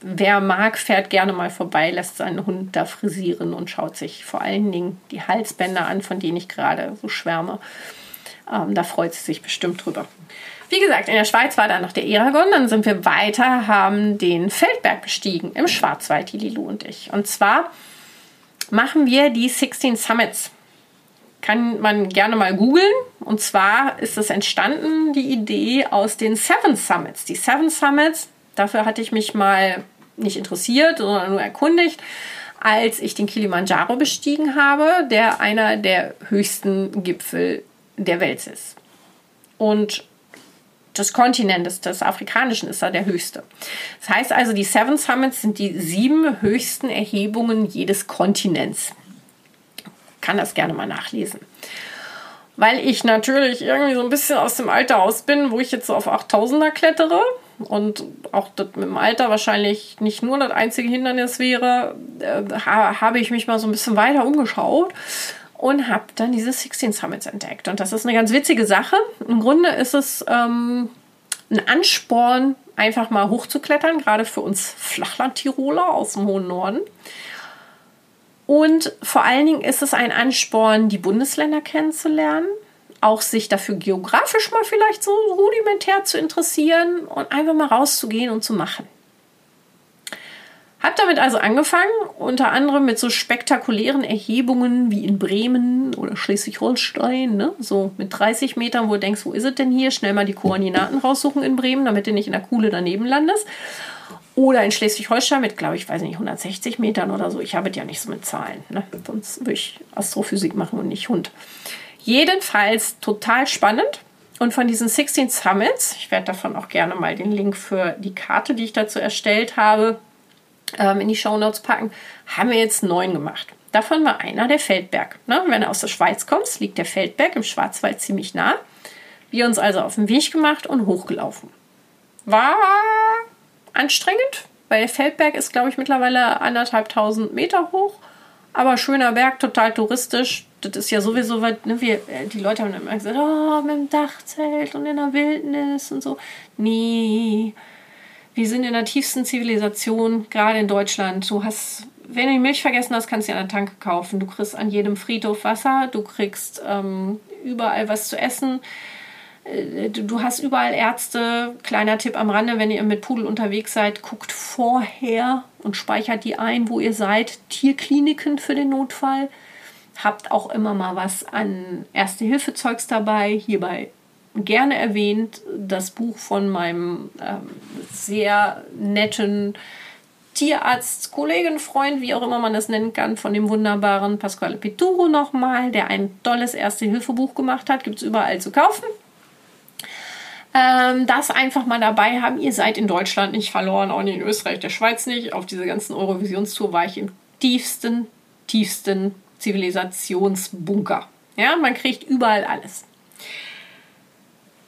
wer 0.00 0.40
mag, 0.40 0.76
fährt 0.76 1.08
gerne 1.08 1.32
mal 1.32 1.50
vorbei, 1.50 1.90
lässt 1.92 2.16
seinen 2.16 2.46
Hund 2.46 2.74
da 2.74 2.84
frisieren 2.84 3.54
und 3.54 3.70
schaut 3.70 3.96
sich 3.96 4.24
vor 4.24 4.40
allen 4.42 4.72
Dingen 4.72 5.00
die 5.12 5.22
Halsbänder 5.22 5.86
an, 5.86 6.02
von 6.02 6.18
denen 6.18 6.36
ich 6.36 6.48
gerade 6.48 6.96
so 7.00 7.08
schwärme. 7.08 7.60
Ähm, 8.52 8.74
da 8.74 8.82
freut 8.82 9.14
sie 9.14 9.22
sich 9.22 9.40
bestimmt 9.40 9.84
drüber. 9.84 10.06
Wie 10.68 10.80
gesagt, 10.80 11.08
in 11.08 11.14
der 11.14 11.24
Schweiz 11.24 11.56
war 11.56 11.68
dann 11.68 11.82
noch 11.82 11.92
der 11.92 12.06
Eragon. 12.06 12.50
Dann 12.50 12.68
sind 12.68 12.86
wir 12.86 13.04
weiter, 13.04 13.68
haben 13.68 14.18
den 14.18 14.50
Feldberg 14.50 15.02
bestiegen 15.02 15.52
im 15.52 15.68
Schwarzwald, 15.68 16.32
die 16.32 16.38
Lilu 16.38 16.62
und 16.62 16.82
ich. 16.82 17.12
Und 17.12 17.28
zwar 17.28 17.70
machen 18.70 19.06
wir 19.06 19.30
die 19.30 19.48
16 19.48 19.94
Summits 19.94 20.50
kann 21.46 21.80
man 21.80 22.08
gerne 22.08 22.34
mal 22.34 22.56
googeln. 22.56 22.92
Und 23.20 23.40
zwar 23.40 24.00
ist 24.00 24.18
es 24.18 24.30
entstanden, 24.30 25.12
die 25.12 25.32
Idee 25.32 25.86
aus 25.88 26.16
den 26.16 26.34
Seven 26.34 26.74
Summits. 26.74 27.24
Die 27.24 27.36
Seven 27.36 27.70
Summits, 27.70 28.28
dafür 28.56 28.84
hatte 28.84 29.00
ich 29.00 29.12
mich 29.12 29.32
mal 29.32 29.84
nicht 30.16 30.36
interessiert, 30.36 30.98
sondern 30.98 31.30
nur 31.30 31.40
erkundigt, 31.40 32.02
als 32.58 32.98
ich 32.98 33.14
den 33.14 33.26
Kilimanjaro 33.26 33.94
bestiegen 33.94 34.56
habe, 34.56 35.06
der 35.08 35.40
einer 35.40 35.76
der 35.76 36.16
höchsten 36.30 37.04
Gipfel 37.04 37.62
der 37.96 38.18
Welt 38.18 38.44
ist. 38.48 38.74
Und 39.56 40.04
des 40.98 41.12
Kontinentes, 41.12 41.80
des 41.80 42.02
Afrikanischen, 42.02 42.68
ist 42.68 42.82
da 42.82 42.90
der 42.90 43.04
höchste. 43.04 43.44
Das 44.00 44.08
heißt 44.16 44.32
also, 44.32 44.52
die 44.52 44.64
Seven 44.64 44.96
Summits 44.96 45.42
sind 45.42 45.60
die 45.60 45.78
sieben 45.78 46.40
höchsten 46.42 46.88
Erhebungen 46.88 47.66
jedes 47.66 48.08
Kontinents 48.08 48.92
kann 50.26 50.36
das 50.36 50.54
gerne 50.54 50.74
mal 50.74 50.86
nachlesen. 50.86 51.40
Weil 52.56 52.80
ich 52.80 53.04
natürlich 53.04 53.62
irgendwie 53.62 53.94
so 53.94 54.00
ein 54.00 54.08
bisschen 54.08 54.38
aus 54.38 54.56
dem 54.56 54.68
Alter 54.68 55.00
aus 55.00 55.22
bin, 55.22 55.52
wo 55.52 55.60
ich 55.60 55.70
jetzt 55.70 55.86
so 55.86 55.94
auf 55.94 56.08
8000er 56.08 56.70
klettere 56.70 57.20
und 57.58 58.02
auch 58.32 58.48
das 58.56 58.68
mit 58.74 58.84
dem 58.84 58.96
Alter 58.96 59.30
wahrscheinlich 59.30 60.00
nicht 60.00 60.22
nur 60.22 60.38
das 60.38 60.50
einzige 60.50 60.88
Hindernis 60.88 61.38
wäre, 61.38 61.94
äh, 62.18 62.42
habe 62.54 63.20
ich 63.20 63.30
mich 63.30 63.46
mal 63.46 63.58
so 63.58 63.68
ein 63.68 63.72
bisschen 63.72 63.94
weiter 63.94 64.26
umgeschaut 64.26 64.92
und 65.54 65.88
habe 65.88 66.04
dann 66.16 66.32
diese 66.32 66.52
16 66.52 66.92
Summits 66.92 67.26
entdeckt. 67.26 67.68
Und 67.68 67.78
das 67.78 67.92
ist 67.92 68.04
eine 68.04 68.16
ganz 68.16 68.32
witzige 68.32 68.66
Sache. 68.66 68.96
Im 69.28 69.40
Grunde 69.40 69.68
ist 69.68 69.94
es 69.94 70.24
ähm, 70.28 70.88
ein 71.50 71.68
Ansporn, 71.68 72.56
einfach 72.74 73.10
mal 73.10 73.30
hochzuklettern, 73.30 73.98
gerade 73.98 74.24
für 74.24 74.40
uns 74.40 74.74
Flachland-Tiroler 74.76 75.94
aus 75.94 76.14
dem 76.14 76.26
hohen 76.26 76.48
Norden. 76.48 76.80
Und 78.46 78.92
vor 79.02 79.24
allen 79.24 79.46
Dingen 79.46 79.60
ist 79.62 79.82
es 79.82 79.92
ein 79.92 80.12
Ansporn, 80.12 80.88
die 80.88 80.98
Bundesländer 80.98 81.60
kennenzulernen, 81.60 82.46
auch 83.00 83.20
sich 83.20 83.48
dafür 83.48 83.74
geografisch 83.76 84.50
mal 84.52 84.64
vielleicht 84.64 85.02
so 85.02 85.10
rudimentär 85.10 86.04
zu 86.04 86.18
interessieren 86.18 87.00
und 87.00 87.32
einfach 87.32 87.54
mal 87.54 87.66
rauszugehen 87.66 88.30
und 88.30 88.44
zu 88.44 88.54
machen. 88.54 88.86
Hab 90.86 90.94
damit 90.94 91.18
also 91.18 91.38
angefangen, 91.38 91.90
unter 92.16 92.52
anderem 92.52 92.84
mit 92.84 92.98
so 92.98 93.10
spektakulären 93.10 94.04
Erhebungen 94.04 94.90
wie 94.90 95.04
in 95.04 95.18
Bremen 95.18 95.94
oder 95.94 96.16
Schleswig-Holstein, 96.16 97.36
ne? 97.36 97.52
so 97.58 97.90
mit 97.96 98.16
30 98.16 98.56
Metern, 98.56 98.88
wo 98.88 98.94
du 98.94 99.00
denkst, 99.00 99.22
wo 99.24 99.32
ist 99.32 99.44
es 99.44 99.56
denn 99.56 99.72
hier? 99.72 99.90
Schnell 99.90 100.12
mal 100.12 100.26
die 100.26 100.34
Koordinaten 100.34 100.98
raussuchen 100.98 101.42
in 101.42 101.56
Bremen, 101.56 101.86
damit 101.86 102.06
du 102.06 102.12
nicht 102.12 102.26
in 102.26 102.32
der 102.34 102.42
Kuhle 102.42 102.70
daneben 102.70 103.04
landest. 103.04 103.46
Oder 104.36 104.62
in 104.62 104.70
Schleswig-Holstein 104.70 105.40
mit, 105.40 105.56
glaube 105.56 105.76
ich, 105.76 105.88
weiß 105.88 106.02
nicht, 106.02 106.14
160 106.14 106.78
Metern 106.78 107.10
oder 107.10 107.30
so. 107.30 107.40
Ich 107.40 107.54
habe 107.54 107.70
ja 107.70 107.84
nicht 107.84 108.00
so 108.00 108.10
mit 108.10 108.24
Zahlen. 108.24 108.62
Ne? 108.68 108.84
Sonst 109.06 109.40
würde 109.40 109.54
ich 109.54 109.80
Astrophysik 109.94 110.54
machen 110.54 110.78
und 110.78 110.88
nicht 110.88 111.08
Hund. 111.08 111.32
Jedenfalls 112.04 113.00
total 113.00 113.46
spannend. 113.46 114.00
Und 114.38 114.52
von 114.52 114.68
diesen 114.68 114.88
16 114.88 115.30
Summits, 115.30 115.96
ich 115.98 116.10
werde 116.10 116.26
davon 116.26 116.54
auch 116.54 116.68
gerne 116.68 116.94
mal 116.94 117.14
den 117.14 117.32
Link 117.32 117.56
für 117.56 117.96
die 117.98 118.14
Karte, 118.14 118.54
die 118.54 118.64
ich 118.64 118.74
dazu 118.74 119.00
erstellt 119.00 119.56
habe, 119.56 119.98
ähm, 120.78 121.00
in 121.00 121.08
die 121.08 121.16
Show 121.16 121.38
Notes 121.38 121.60
packen, 121.60 121.90
haben 122.26 122.50
wir 122.50 122.58
jetzt 122.58 122.82
neun 122.82 123.14
gemacht. 123.14 123.46
Davon 123.72 124.04
war 124.04 124.20
einer 124.20 124.48
der 124.48 124.58
Feldberg. 124.58 125.18
Ne? 125.26 125.42
Wenn 125.46 125.62
du 125.62 125.68
aus 125.68 125.80
der 125.80 125.88
Schweiz 125.88 126.26
kommst, 126.26 126.60
liegt 126.60 126.76
der 126.76 126.84
Feldberg 126.84 127.34
im 127.36 127.42
Schwarzwald 127.42 128.02
ziemlich 128.02 128.34
nah. 128.34 128.56
Wir 129.30 129.46
uns 129.46 129.58
also 129.58 129.80
auf 129.80 129.94
den 129.94 130.10
Weg 130.10 130.30
gemacht 130.30 130.66
und 130.66 130.84
hochgelaufen. 130.84 131.48
War 132.26 132.56
anstrengend, 133.76 134.48
weil 134.68 134.80
der 134.80 134.88
Feldberg 134.88 135.34
ist, 135.34 135.52
glaube 135.52 135.68
ich, 135.68 135.78
mittlerweile 135.78 136.40
anderthalbtausend 136.40 137.32
Meter 137.32 137.70
hoch. 137.72 137.94
Aber 138.52 138.78
schöner 138.78 139.12
Berg, 139.12 139.38
total 139.38 139.74
touristisch. 139.74 140.46
Das 140.62 140.76
ist 140.76 140.90
ja 140.90 141.02
sowieso 141.02 141.42
was, 141.42 141.56
ne, 141.64 141.80
wir, 141.80 141.96
äh, 142.08 142.26
die 142.32 142.40
Leute 142.40 142.62
haben 142.62 142.72
immer 142.72 142.94
gesagt, 142.94 143.16
oh, 143.18 143.60
mit 143.60 143.76
dem 143.76 143.90
Dachzelt 143.90 144.74
und 144.74 144.86
in 144.86 144.96
der 144.96 145.12
Wildnis 145.12 145.92
und 145.92 146.02
so. 146.02 146.16
Nee, 146.56 147.52
wir 148.34 148.48
sind 148.48 148.64
in 148.64 148.72
der 148.72 148.84
tiefsten 148.84 149.24
Zivilisation, 149.24 150.26
gerade 150.30 150.58
in 150.58 150.68
Deutschland. 150.68 151.30
Du 151.30 151.44
hast, 151.44 151.86
wenn 152.08 152.26
du 152.26 152.32
die 152.32 152.38
Milch 152.38 152.62
vergessen 152.62 152.94
hast, 152.94 153.06
kannst 153.06 153.28
du 153.28 153.32
dir 153.32 153.38
eine 153.38 153.48
Tanke 153.48 153.72
kaufen. 153.78 154.20
Du 154.20 154.26
kriegst 154.26 154.56
an 154.56 154.70
jedem 154.70 154.96
Friedhof 154.96 155.44
Wasser, 155.44 155.88
du 155.92 156.02
kriegst 156.02 156.62
ähm, 156.66 157.20
überall 157.44 157.88
was 157.88 158.08
zu 158.08 158.18
essen. 158.18 158.60
Äh, 159.46 159.90
du 159.90 160.22
hast 160.22 160.40
überall 160.40 160.74
Ärzte. 160.74 161.54
Kleiner 161.62 161.98
Tipp 161.98 162.18
am 162.18 162.30
Rande, 162.30 162.58
wenn 162.58 162.70
ihr 162.70 162.82
mit 162.82 163.00
Pudel 163.00 163.26
unterwegs 163.26 163.72
seid, 163.72 164.02
guckt 164.02 164.32
vorher 164.32 165.44
und 165.62 165.76
speichert 165.76 166.24
die 166.24 166.38
ein, 166.38 166.68
wo 166.68 166.80
ihr 166.80 166.92
seid. 166.92 167.38
Tierkliniken 167.48 168.38
für 168.38 168.54
den 168.54 168.70
Notfall. 168.70 169.28
Habt 170.02 170.30
auch 170.30 170.50
immer 170.50 170.74
mal 170.74 170.94
was 170.96 171.24
an 171.24 171.86
Erste-Hilfe-Zeugs 171.92 172.86
dabei. 172.86 173.30
Hierbei 173.30 173.90
gerne 174.34 174.76
erwähnt 174.76 175.40
das 175.56 175.90
Buch 175.90 176.18
von 176.18 176.50
meinem 176.50 177.10
ähm, 177.20 177.50
sehr 177.90 178.64
netten 178.78 179.54
Tierarzt, 180.34 181.12
Kollegen, 181.12 181.58
Freund, 181.58 182.02
wie 182.02 182.12
auch 182.12 182.20
immer 182.20 182.38
man 182.38 182.52
das 182.52 182.68
nennen 182.68 182.92
kann, 182.92 183.16
von 183.16 183.32
dem 183.32 183.48
wunderbaren 183.48 184.18
Pasquale 184.18 184.58
Pituro 184.58 185.08
nochmal, 185.08 185.70
der 185.72 185.88
ein 185.88 186.10
tolles 186.22 186.52
Erste-Hilfe-Buch 186.52 187.34
gemacht 187.34 187.70
hat. 187.70 187.84
Gibt 187.84 187.96
es 187.96 188.02
überall 188.02 188.38
zu 188.38 188.52
kaufen. 188.52 188.84
Ähm, 190.56 191.06
das 191.06 191.30
einfach 191.30 191.66
mal 191.66 191.80
dabei 191.80 192.22
haben. 192.22 192.40
Ihr 192.40 192.52
seid 192.52 192.78
in 192.78 192.86
Deutschland 192.86 193.32
nicht 193.32 193.50
verloren, 193.50 193.90
auch 193.90 194.02
nicht 194.02 194.16
in 194.16 194.22
Österreich, 194.22 194.58
der 194.58 194.70
Schweiz 194.70 195.06
nicht. 195.06 195.34
Auf 195.34 195.44
dieser 195.44 195.66
ganzen 195.66 195.92
Eurovisionstour 195.92 196.72
war 196.72 196.86
ich 196.86 196.96
im 196.96 197.12
tiefsten, 197.40 198.06
tiefsten 198.46 199.14
Zivilisationsbunker. 199.38 201.08
Ja, 201.36 201.56
man 201.56 201.74
kriegt 201.74 202.04
überall 202.04 202.44
alles. 202.44 202.84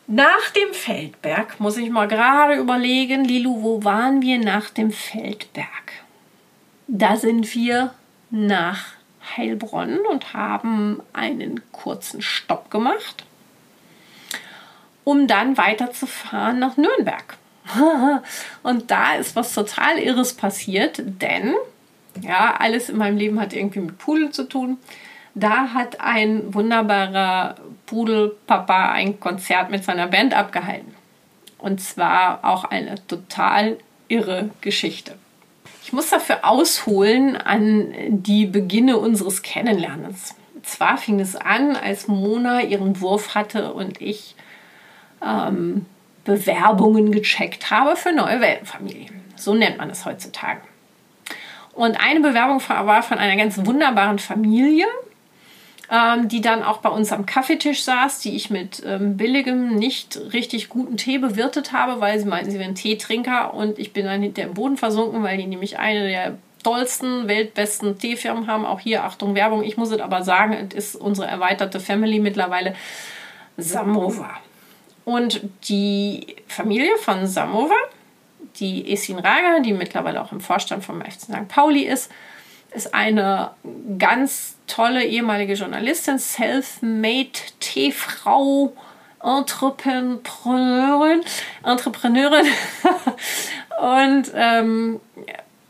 Nach 0.06 0.50
dem 0.54 0.74
Feldberg 0.74 1.58
muss 1.58 1.78
ich 1.78 1.88
mal 1.88 2.06
gerade 2.06 2.56
überlegen, 2.56 3.24
Lilu, 3.24 3.62
wo 3.62 3.82
waren 3.82 4.20
wir 4.20 4.38
nach 4.38 4.68
dem 4.68 4.90
Feldberg? 4.90 5.92
Da 6.86 7.16
sind 7.16 7.54
wir 7.54 7.94
nach 8.30 8.88
Heilbronn 9.36 10.00
und 10.10 10.34
haben 10.34 11.00
einen 11.14 11.62
kurzen 11.72 12.20
Stopp 12.20 12.70
gemacht, 12.70 13.24
um 15.08 15.26
dann 15.26 15.56
weiterzufahren 15.56 16.58
nach 16.58 16.76
Nürnberg. 16.76 17.38
und 18.62 18.90
da 18.90 19.14
ist 19.14 19.34
was 19.36 19.54
total 19.54 19.96
Irres 19.96 20.34
passiert, 20.34 21.02
denn 21.02 21.54
ja, 22.20 22.54
alles 22.58 22.90
in 22.90 22.98
meinem 22.98 23.16
Leben 23.16 23.40
hat 23.40 23.54
irgendwie 23.54 23.80
mit 23.80 23.96
Pudel 23.96 24.32
zu 24.32 24.44
tun. 24.44 24.76
Da 25.34 25.72
hat 25.72 26.02
ein 26.02 26.52
wunderbarer 26.52 27.54
Pudelpapa 27.86 28.90
ein 28.90 29.18
Konzert 29.18 29.70
mit 29.70 29.82
seiner 29.82 30.08
Band 30.08 30.34
abgehalten. 30.34 30.94
Und 31.56 31.80
zwar 31.80 32.44
auch 32.44 32.64
eine 32.64 32.96
total 33.06 33.78
irre 34.08 34.50
Geschichte. 34.60 35.14
Ich 35.84 35.94
muss 35.94 36.10
dafür 36.10 36.40
ausholen 36.42 37.34
an 37.34 37.94
die 38.08 38.44
Beginne 38.44 38.98
unseres 38.98 39.40
Kennenlernens. 39.40 40.34
Zwar 40.64 40.98
fing 40.98 41.18
es 41.18 41.34
an, 41.34 41.76
als 41.76 42.08
Mona 42.08 42.60
ihren 42.60 43.00
Wurf 43.00 43.34
hatte 43.34 43.72
und 43.72 44.02
ich 44.02 44.34
ähm, 45.24 45.86
Bewerbungen 46.24 47.10
gecheckt 47.10 47.70
habe 47.70 47.96
für 47.96 48.12
neue 48.12 48.40
Weltenfamilien. 48.40 49.22
So 49.36 49.54
nennt 49.54 49.78
man 49.78 49.90
es 49.90 50.04
heutzutage. 50.04 50.60
Und 51.72 51.98
eine 52.00 52.20
Bewerbung 52.20 52.60
war 52.68 53.02
von 53.02 53.18
einer 53.18 53.36
ganz 53.36 53.64
wunderbaren 53.64 54.18
Familie, 54.18 54.86
ähm, 55.90 56.28
die 56.28 56.40
dann 56.40 56.62
auch 56.62 56.78
bei 56.78 56.88
uns 56.88 57.12
am 57.12 57.24
Kaffeetisch 57.24 57.82
saß, 57.84 58.20
die 58.20 58.34
ich 58.34 58.50
mit 58.50 58.82
ähm, 58.84 59.16
billigem, 59.16 59.76
nicht 59.76 60.18
richtig 60.32 60.68
guten 60.68 60.96
Tee 60.96 61.18
bewirtet 61.18 61.72
habe, 61.72 62.00
weil 62.00 62.18
sie 62.18 62.26
meinten, 62.26 62.50
sie 62.50 62.58
wären 62.58 62.74
Teetrinker 62.74 63.54
und 63.54 63.78
ich 63.78 63.92
bin 63.92 64.06
dann 64.06 64.20
hinter 64.20 64.42
im 64.42 64.54
Boden 64.54 64.76
versunken, 64.76 65.22
weil 65.22 65.38
die 65.38 65.46
nämlich 65.46 65.78
eine 65.78 66.08
der 66.08 66.38
tollsten, 66.62 67.28
weltbesten 67.28 67.96
Teefirmen 67.98 68.48
haben. 68.48 68.66
Auch 68.66 68.80
hier, 68.80 69.04
Achtung, 69.04 69.34
Werbung. 69.34 69.62
Ich 69.62 69.76
muss 69.76 69.90
es 69.90 70.00
aber 70.00 70.24
sagen, 70.24 70.68
es 70.74 70.94
ist 70.94 70.96
unsere 70.96 71.28
erweiterte 71.28 71.80
Family 71.80 72.18
mittlerweile 72.18 72.74
Samova. 73.56 74.30
Und 75.08 75.40
die 75.70 76.36
Familie 76.48 76.98
von 76.98 77.26
Samova, 77.26 77.72
die 78.56 78.92
Esin 78.92 79.18
Raga, 79.18 79.60
die 79.60 79.72
mittlerweile 79.72 80.20
auch 80.20 80.32
im 80.32 80.40
Vorstand 80.42 80.84
vom 80.84 81.00
FC 81.00 81.22
St. 81.22 81.48
Pauli 81.48 81.84
ist, 81.84 82.12
ist 82.74 82.92
eine 82.92 83.52
ganz 83.98 84.58
tolle 84.66 85.02
ehemalige 85.02 85.54
Journalistin, 85.54 86.18
self-made 86.18 87.30
T-Frau, 87.58 88.76
Entrepreneurin, 89.24 91.22
Entrepreneurin 91.64 92.44
und 93.80 94.30
ähm, 94.34 95.00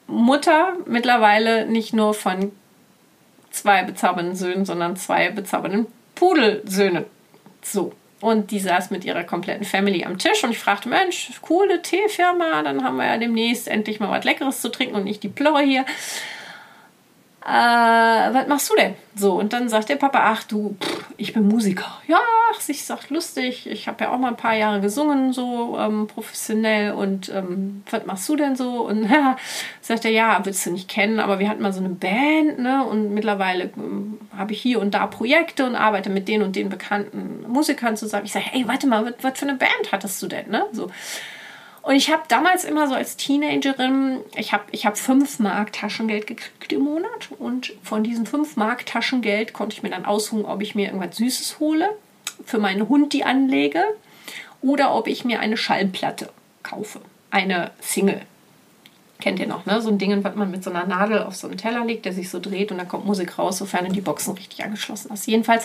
Mutter 0.09 0.73
mittlerweile 0.85 1.65
nicht 1.67 1.93
nur 1.93 2.13
von 2.13 2.51
zwei 3.53 3.85
bezaubernden 3.85 4.35
Söhnen, 4.35 4.65
sondern 4.65 4.97
zwei 4.97 5.31
bezaubernden 5.31 5.87
Pudelsöhnen. 6.17 7.05
So. 7.63 7.93
Und 8.21 8.51
die 8.51 8.59
saß 8.59 8.91
mit 8.91 9.05
ihrer 9.05 9.23
kompletten 9.23 9.65
Family 9.65 10.05
am 10.05 10.19
Tisch 10.19 10.43
und 10.43 10.51
ich 10.51 10.59
fragte, 10.59 10.89
Mensch, 10.89 11.31
coole 11.41 11.83
Teefirma, 11.83 12.63
dann 12.63 12.83
haben 12.83 12.97
wir 12.97 13.07
ja 13.07 13.17
demnächst 13.17 13.69
endlich 13.69 14.01
mal 14.01 14.11
was 14.11 14.25
Leckeres 14.25 14.61
zu 14.61 14.71
trinken 14.71 14.97
und 14.97 15.05
nicht 15.05 15.23
die 15.23 15.29
Plörre 15.29 15.63
hier 15.63 15.85
äh, 17.49 18.35
was 18.35 18.47
machst 18.47 18.69
du 18.69 18.75
denn? 18.75 18.95
So, 19.15 19.33
und 19.33 19.55
dann 19.55 19.71
sagt 19.71 19.89
der 19.89 19.97
Papa, 19.97 20.21
ach 20.23 20.45
du, 20.45 20.77
pff, 20.79 21.07
ich 21.17 21.33
bin 21.33 21.49
Musiker. 21.49 22.03
Ja, 22.07 22.19
ach, 22.53 22.61
ich 22.69 22.85
sag 22.85 23.09
lustig, 23.09 23.67
ich 23.67 23.89
habe 23.89 24.05
ja 24.05 24.13
auch 24.13 24.19
mal 24.19 24.29
ein 24.29 24.37
paar 24.37 24.55
Jahre 24.55 24.83
gesungen, 24.83 25.33
so 25.33 25.79
ähm, 25.79 26.09
professionell 26.09 26.93
und 26.93 27.31
ähm, 27.31 27.85
was 27.91 28.05
machst 28.05 28.29
du 28.29 28.37
denn 28.37 28.55
so? 28.55 28.87
Und 28.87 29.11
ja, 29.11 29.37
sagt 29.81 30.05
er, 30.05 30.11
ja, 30.11 30.41
willst 30.45 30.67
du 30.67 30.73
nicht 30.73 30.91
kennen, 30.91 31.21
aber 31.21 31.39
wir 31.39 31.49
hatten 31.49 31.63
mal 31.63 31.73
so 31.73 31.81
eine 31.81 31.89
Band, 31.89 32.59
ne? 32.59 32.85
Und 32.85 33.15
mittlerweile 33.15 33.71
ähm, 33.77 34.19
habe 34.37 34.53
ich 34.53 34.61
hier 34.61 34.79
und 34.79 34.93
da 34.93 35.07
Projekte 35.07 35.65
und 35.65 35.75
arbeite 35.75 36.11
mit 36.11 36.29
den 36.29 36.43
und 36.43 36.55
den 36.55 36.69
bekannten 36.69 37.51
Musikern 37.51 37.97
zusammen. 37.97 38.27
Ich 38.27 38.33
sage, 38.33 38.47
hey, 38.51 38.69
warte 38.69 38.87
mal, 38.87 39.15
was 39.23 39.39
für 39.39 39.49
eine 39.49 39.57
Band 39.57 39.91
hattest 39.91 40.21
du 40.23 40.27
denn, 40.27 40.51
ne? 40.51 40.67
So. 40.73 40.91
Und 41.89 41.95
ich 41.95 42.13
habe 42.13 42.25
damals 42.29 42.65
immer 42.65 42.87
so 42.87 42.93
als 42.93 43.17
Teenagerin, 43.17 44.21
ich 44.37 44.53
habe 44.53 44.65
ich 44.73 44.85
hab 44.85 44.99
5 44.99 45.39
Mark 45.39 45.73
Taschengeld 45.73 46.27
gekriegt 46.27 46.71
im 46.71 46.83
Monat. 46.83 47.31
Und 47.39 47.73
von 47.83 48.05
diesen 48.05 48.27
5 48.27 48.57
Mark 48.57 48.85
Taschengeld 48.85 49.55
konnte 49.55 49.75
ich 49.75 49.83
mir 49.83 49.89
dann 49.89 50.05
aussuchen, 50.05 50.45
ob 50.45 50.61
ich 50.61 50.75
mir 50.75 50.89
irgendwas 50.89 51.17
Süßes 51.17 51.61
hole, 51.61 51.89
für 52.45 52.59
meinen 52.59 52.91
Hund 52.91 53.15
die 53.15 53.25
anlege, 53.25 53.83
oder 54.61 54.95
ob 54.95 55.07
ich 55.07 55.25
mir 55.25 55.41
eine 55.41 55.57
Schallplatte 55.57 56.29
kaufe. 56.63 57.01
Eine 57.31 57.71
Single. 57.81 58.21
Kennt 59.19 59.41
ihr 59.41 59.47
noch, 59.47 59.65
ne? 59.65 59.81
So 59.81 59.89
ein 59.89 59.97
Ding, 59.97 60.23
was 60.23 60.35
man 60.35 60.51
mit 60.51 60.63
so 60.63 60.69
einer 60.69 60.85
Nadel 60.85 61.23
auf 61.23 61.37
so 61.37 61.47
einen 61.47 61.57
Teller 61.57 61.87
legt, 61.87 62.05
der 62.05 62.13
sich 62.13 62.29
so 62.29 62.39
dreht 62.39 62.71
und 62.71 62.77
dann 62.77 62.89
kommt 62.89 63.07
Musik 63.07 63.39
raus, 63.39 63.57
sofern 63.57 63.91
die 63.95 64.03
Boxen 64.03 64.35
richtig 64.35 64.63
angeschlossen 64.63 65.11
ist. 65.11 65.27
Jedenfalls, 65.27 65.65